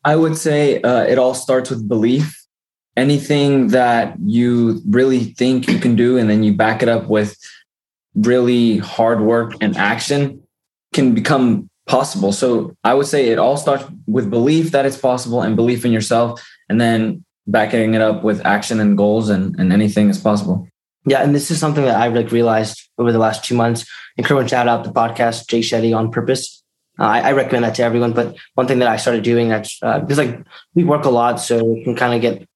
I 0.05 0.17
would 0.17 0.37
say 0.37 0.81
uh, 0.83 1.05
it 1.05 1.19
all 1.19 1.35
starts 1.35 1.71
with 1.71 1.89
belief. 1.89 2.39
Anything 2.95 3.69
that 3.69 4.17
you 4.23 4.83
really 4.87 5.25
think 5.25 5.67
you 5.67 5.79
can 5.79 5.97
do, 5.97 6.19
and 6.19 6.29
then 6.29 6.43
you 6.43 6.53
back 6.53 6.83
it 6.83 6.89
up 6.91 7.09
with 7.09 7.39
really 8.15 8.79
hard 8.79 9.23
work 9.23 9.55
and 9.63 9.75
action, 9.79 10.43
can 10.93 11.15
become 11.15 11.71
possible. 11.87 12.33
So 12.33 12.77
I 12.85 12.93
would 12.93 13.07
say 13.07 13.29
it 13.29 13.39
all 13.39 13.57
starts 13.57 13.85
with 14.07 14.29
belief 14.29 14.73
that 14.73 14.85
it's 14.85 14.99
possible 14.99 15.41
and 15.41 15.57
belief 15.57 15.87
in 15.87 15.93
yourself, 15.93 16.47
and 16.69 16.79
then 16.79 17.25
backing 17.47 17.95
it 17.95 18.03
up 18.03 18.23
with 18.23 18.45
action 18.45 18.79
and 18.79 18.97
goals, 18.97 19.31
and, 19.31 19.59
and 19.59 19.73
anything 19.73 20.11
is 20.11 20.19
possible. 20.19 20.69
Yeah, 21.05 21.23
and 21.23 21.35
this 21.35 21.51
is 21.51 21.59
something 21.59 21.85
that 21.85 22.01
I've 22.01 22.15
like 22.15 22.31
realized 22.31 22.89
over 22.99 23.13
the 23.13 23.19
last 23.19 23.45
two 23.45 23.57
months. 23.57 23.85
And 24.17 24.27
shout 24.27 24.69
out 24.69 24.85
the 24.85 24.93
podcast 24.93 25.49
Jay 25.49 25.61
Shetty 25.61 25.97
on 25.97 26.11
purpose. 26.11 26.63
Uh, 26.99 27.05
I, 27.05 27.21
I, 27.21 27.33
recommend 27.33 27.65
that 27.65 27.75
to 27.77 27.83
everyone. 27.83 28.13
But 28.13 28.37
one 28.55 28.67
thing 28.67 28.79
that 28.81 28.89
I 28.89 28.97
started 28.97 29.25
doing 29.25 29.49
that's 29.49 29.79
uh, 29.83 30.01
because 30.01 30.19
like 30.19 30.45
we 30.75 30.85
work 30.85 31.05
a 31.05 31.11
lot, 31.11 31.41
so 31.41 31.65
we 31.65 31.83
can 31.83 31.97
kind 31.97 32.15
of 32.15 32.21
get 32.21 32.47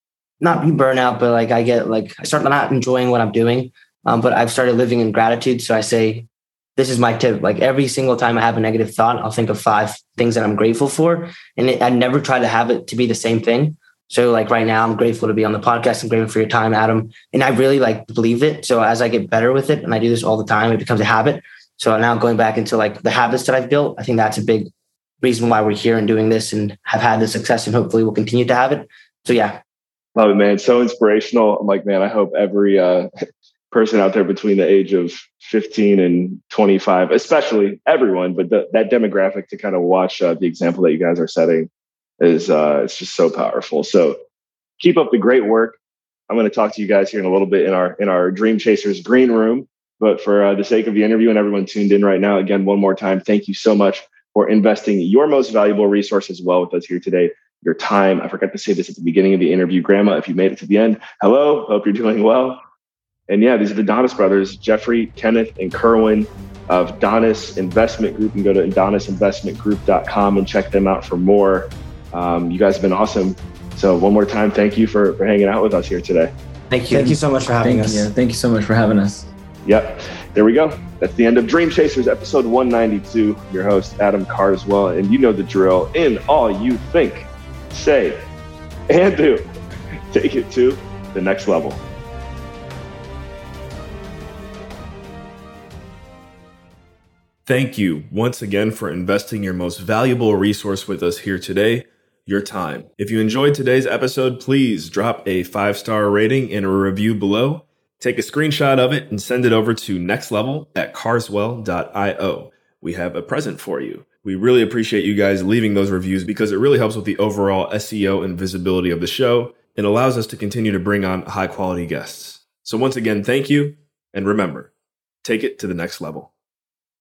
not 0.41 0.63
be 0.63 0.71
burnout, 0.71 1.19
but 1.19 1.33
like 1.33 1.51
I 1.51 1.63
get 1.63 1.89
like 1.89 2.15
I 2.21 2.25
start 2.25 2.45
not 2.45 2.71
enjoying 2.71 3.11
what 3.11 3.21
I'm 3.21 3.33
doing. 3.33 3.73
Um, 4.05 4.21
but 4.21 4.33
I've 4.33 4.53
started 4.53 4.77
living 4.77 5.01
in 5.01 5.11
gratitude. 5.11 5.61
So 5.63 5.75
I 5.75 5.81
say, 5.81 6.29
this 6.77 6.91
is 6.91 6.99
my 6.99 7.17
tip. 7.17 7.43
Like 7.43 7.59
every 7.59 7.89
single 7.89 8.17
time 8.17 8.39
I 8.39 8.43
have 8.43 8.57
a 8.57 8.61
negative 8.61 8.95
thought, 8.95 9.19
I'll 9.19 9.33
think 9.33 9.51
of 9.51 9.61
five 9.61 9.97
things 10.17 10.37
that 10.37 10.45
I'm 10.45 10.55
grateful 10.55 10.89
for, 10.89 11.31
and 11.57 11.71
it, 11.71 11.83
I 11.83 11.89
never 11.89 12.21
try 12.21 12.39
to 12.39 12.47
have 12.47 12.71
it 12.71 12.87
to 12.89 12.97
be 12.97 13.07
the 13.07 13.15
same 13.15 13.41
thing. 13.41 13.77
So 14.09 14.31
like 14.31 14.51
right 14.51 14.67
now, 14.67 14.85
I'm 14.85 14.97
grateful 14.97 15.29
to 15.29 15.35
be 15.35 15.45
on 15.45 15.53
the 15.53 15.61
podcast. 15.61 16.03
I'm 16.03 16.09
grateful 16.09 16.31
for 16.31 16.39
your 16.39 16.49
time, 16.49 16.75
Adam. 16.75 17.11
And 17.33 17.43
I 17.43 17.49
really 17.49 17.81
like 17.81 18.07
believe 18.07 18.43
it. 18.43 18.65
So 18.65 18.83
as 18.83 19.03
I 19.03 19.09
get 19.09 19.29
better 19.29 19.53
with 19.53 19.71
it, 19.71 19.83
and 19.83 19.93
I 19.93 19.99
do 19.99 20.09
this 20.09 20.23
all 20.23 20.37
the 20.37 20.45
time, 20.45 20.73
it 20.73 20.79
becomes 20.79 21.01
a 21.01 21.05
habit. 21.05 21.43
So 21.79 21.97
now 21.99 22.17
going 22.17 22.37
back 22.37 22.57
into 22.57 22.77
like 22.77 23.03
the 23.03 23.11
habits 23.11 23.45
that 23.47 23.55
I've 23.55 23.69
built, 23.69 23.97
I 23.99 24.03
think 24.03 24.17
that's 24.17 24.39
a 24.39 24.43
big 24.45 24.69
reason 25.23 25.49
why 25.49 25.61
we're 25.63 25.73
here 25.73 25.99
and 25.99 26.07
doing 26.07 26.29
this 26.29 26.53
and 26.53 26.77
have 26.83 27.01
had 27.01 27.21
the 27.21 27.29
success 27.29 27.67
and 27.67 27.75
hopefully 27.75 28.05
we'll 28.05 28.13
continue 28.13 28.45
to 28.45 28.55
have 28.55 28.73
it. 28.73 28.89
So 29.25 29.33
yeah. 29.33 29.63
Love 30.15 30.31
it, 30.31 30.35
man. 30.35 30.59
So 30.59 30.81
inspirational. 30.81 31.59
I'm 31.59 31.67
like, 31.67 31.85
man, 31.85 32.01
I 32.01 32.09
hope 32.09 32.33
every 32.37 32.79
uh, 32.79 33.09
person 33.73 34.01
out 34.01 34.15
there 34.15 34.25
between 34.25 34.57
the 34.57 34.67
age 34.67 34.93
of 34.93 35.13
15 35.41 36.01
and 36.01 36.41
25, 36.51 37.11
especially 37.11 37.81
everyone, 37.87 38.35
but 38.35 38.49
the, 38.49 38.69
that 38.73 38.91
demographic 38.91 39.49
to 39.49 39.59
kind 39.59 39.75
of 39.75 39.83
watch 39.83 40.23
uh, 40.23 40.35
the 40.35 40.47
example 40.47 40.83
that 40.85 40.93
you 40.93 40.99
guys 40.99 41.21
are 41.21 41.29
setting 41.29 41.71
is 42.21 42.51
uh, 42.51 42.83
it's 42.85 42.99
just 42.99 43.15
so 43.15 43.31
powerful. 43.31 43.85
So 43.85 44.17
keep 44.81 44.97
up 44.97 45.11
the 45.11 45.19
great 45.19 45.45
work. 45.45 45.77
I'm 46.29 46.37
going 46.37 46.49
to 46.49 46.55
talk 46.55 46.75
to 46.75 46.83
you 46.83 46.89
guys 46.89 47.11
here 47.11 47.21
in 47.21 47.27
a 47.27 47.33
little 47.33 47.47
bit 47.47 47.67
in 47.67 47.73
our 47.73 47.93
in 47.95 48.09
our 48.09 48.31
Dream 48.31 48.59
Chasers 48.59 49.01
green 49.01 49.31
room. 49.31 49.69
But 49.99 50.21
for 50.21 50.45
uh, 50.45 50.55
the 50.55 50.65
sake 50.65 50.87
of 50.87 50.95
the 50.95 51.05
interview 51.05 51.31
and 51.31 51.39
everyone 51.39 51.65
tuned 51.65 51.91
in 51.91 52.05
right 52.05 52.21
now, 52.21 52.39
again, 52.39 52.67
one 52.67 52.79
more 52.79 52.95
time, 52.95 53.21
thank 53.21 53.49
you 53.49 53.55
so 53.55 53.75
much 53.75 54.03
for 54.35 54.49
investing 54.49 55.01
your 55.01 55.27
most 55.27 55.51
valuable 55.51 55.87
resource 55.87 56.29
as 56.29 56.43
well 56.43 56.61
with 56.61 56.75
us 56.75 56.85
here 56.85 57.01
today 57.01 57.31
your 57.63 57.75
time. 57.75 58.21
I 58.21 58.29
forgot 58.29 58.53
to 58.53 58.59
say 58.59 58.73
this 58.73 58.89
at 58.89 58.95
the 58.95 59.03
beginning 59.03 59.35
of 59.35 59.41
the 59.41 59.53
interview. 59.53 59.83
Grandma, 59.83 60.17
if 60.17 60.29
you 60.29 60.35
made 60.35 60.53
it 60.53 60.59
to 60.59 60.67
the 60.67 60.79
end, 60.79 61.01
hello, 61.21 61.67
hope 61.67 61.85
you're 61.85 61.93
doing 61.93 62.23
well. 62.23 62.61
And 63.29 63.43
yeah, 63.43 63.57
these 63.57 63.73
are 63.73 63.75
the 63.75 63.83
Donis 63.83 64.17
brothers, 64.17 64.57
Jeffrey, 64.57 65.07
Kenneth, 65.17 65.59
and 65.59 65.73
Kerwin 65.73 66.29
of 66.69 67.01
Donis 67.01 67.59
Investment 67.59 68.17
Group. 68.17 68.37
You 68.37 68.43
can 68.45 68.53
go 68.53 68.53
to 68.53 68.69
donisinvestmentgroup.com 68.69 70.39
and 70.39 70.47
check 70.47 70.71
them 70.71 70.87
out 70.87 71.05
for 71.05 71.17
more. 71.17 71.69
Um, 72.17 72.51
you 72.51 72.59
guys 72.59 72.77
have 72.77 72.83
been 72.83 72.95
awesome. 72.95 73.37
So 73.77 73.95
one 73.99 74.15
more 74.15 74.25
time, 74.25 74.51
thank 74.51 74.79
you 74.79 74.87
for, 74.87 75.13
for 75.15 75.27
hanging 75.27 75.49
out 75.49 75.63
with 75.63 75.75
us 75.75 75.87
here 75.87 76.01
today. 76.01 76.33
Thank 76.71 76.91
you. 76.91 76.97
Thank 76.97 77.11
you 77.11 77.15
so 77.15 77.31
much 77.31 77.45
for 77.45 77.53
having 77.53 77.77
Thank 77.77 77.89
us. 77.89 77.95
you. 77.95 78.05
Thank 78.07 78.31
you 78.31 78.35
so 78.35 78.49
much 78.49 78.65
for 78.65 78.75
having 78.75 78.99
us. 78.99 79.27
Yep. 79.67 80.01
There 80.33 80.45
we 80.45 80.55
go. 80.55 80.79
That's 80.99 81.13
the 81.15 81.27
end 81.27 81.37
of 81.37 81.47
Dream 81.47 81.69
Chasers, 81.69 82.09
episode 82.09 82.47
192. 82.47 83.37
Your 83.53 83.65
host, 83.65 84.01
Adam 84.01 84.25
Carswell. 84.25 84.89
And 84.89 85.13
you 85.13 85.19
know 85.19 85.31
the 85.31 85.43
drill. 85.43 85.93
In 85.95 86.17
all 86.27 86.51
you 86.51 86.79
think, 86.91 87.27
say, 87.69 88.19
and 88.89 89.15
do, 89.15 89.47
take 90.13 90.35
it 90.37 90.51
to 90.53 90.77
the 91.13 91.21
next 91.21 91.49
level. 91.49 91.79
Thank 97.45 97.77
you 97.77 98.05
once 98.11 98.41
again 98.41 98.71
for 98.71 98.91
investing 98.91 99.45
your 99.45 99.53
most 99.53 99.79
valuable 99.81 100.35
resource 100.35 100.89
with 100.89 101.03
us 101.03 101.19
here 101.19 101.39
today, 101.39 101.85
your 102.27 102.43
time. 102.43 102.85
If 102.99 103.11
you 103.11 103.21
enjoyed 103.21 103.55
today's 103.55 103.87
episode, 103.87 104.41
please 104.41 104.91
drop 104.91 105.27
a 105.27 105.45
five 105.45 105.79
star 105.79 106.11
rating 106.11 106.53
and 106.53 106.67
a 106.67 106.69
review 106.69 107.15
below. 107.15 107.65
Take 108.01 108.19
a 108.19 108.23
screenshot 108.23 108.79
of 108.79 108.93
it 108.93 109.11
and 109.11 109.23
send 109.23 109.47
it 109.47 109.53
over 109.53 109.73
to 109.73 109.99
nextlevel 109.99 110.67
at 110.77 110.93
carswell.io. 110.93 112.53
We 112.83 112.93
have 112.93 113.17
a 113.17 113.23
present 113.23 113.61
for 113.61 113.81
you. 113.81 114.05
We 114.23 114.35
really 114.35 114.61
appreciate 114.61 115.05
you 115.05 115.15
guys 115.15 115.45
leaving 115.45 115.75
those 115.75 115.91
reviews 115.91 116.25
because 116.25 116.53
it 116.53 116.59
really 116.59 116.79
helps 116.79 116.97
with 116.97 117.05
the 117.05 117.17
overall 117.19 117.71
SEO 117.71 118.25
and 118.25 118.39
visibility 118.39 118.91
of 118.91 119.01
the 119.01 119.07
show 119.07 119.55
and 119.77 119.87
allows 119.87 120.19
us 120.19 120.27
to 120.29 120.37
continue 120.37 120.73
to 120.73 120.81
bring 120.81 121.05
on 121.05 121.23
high 121.23 121.47
quality 121.47 121.87
guests. 121.87 122.41
So 122.65 122.77
once 122.77 122.97
again, 122.97 123.23
thank 123.23 123.49
you. 123.49 123.77
And 124.13 124.27
remember, 124.27 124.73
take 125.23 125.45
it 125.45 125.59
to 125.61 125.67
the 125.67 125.75
next 125.75 126.01
level. 126.01 126.33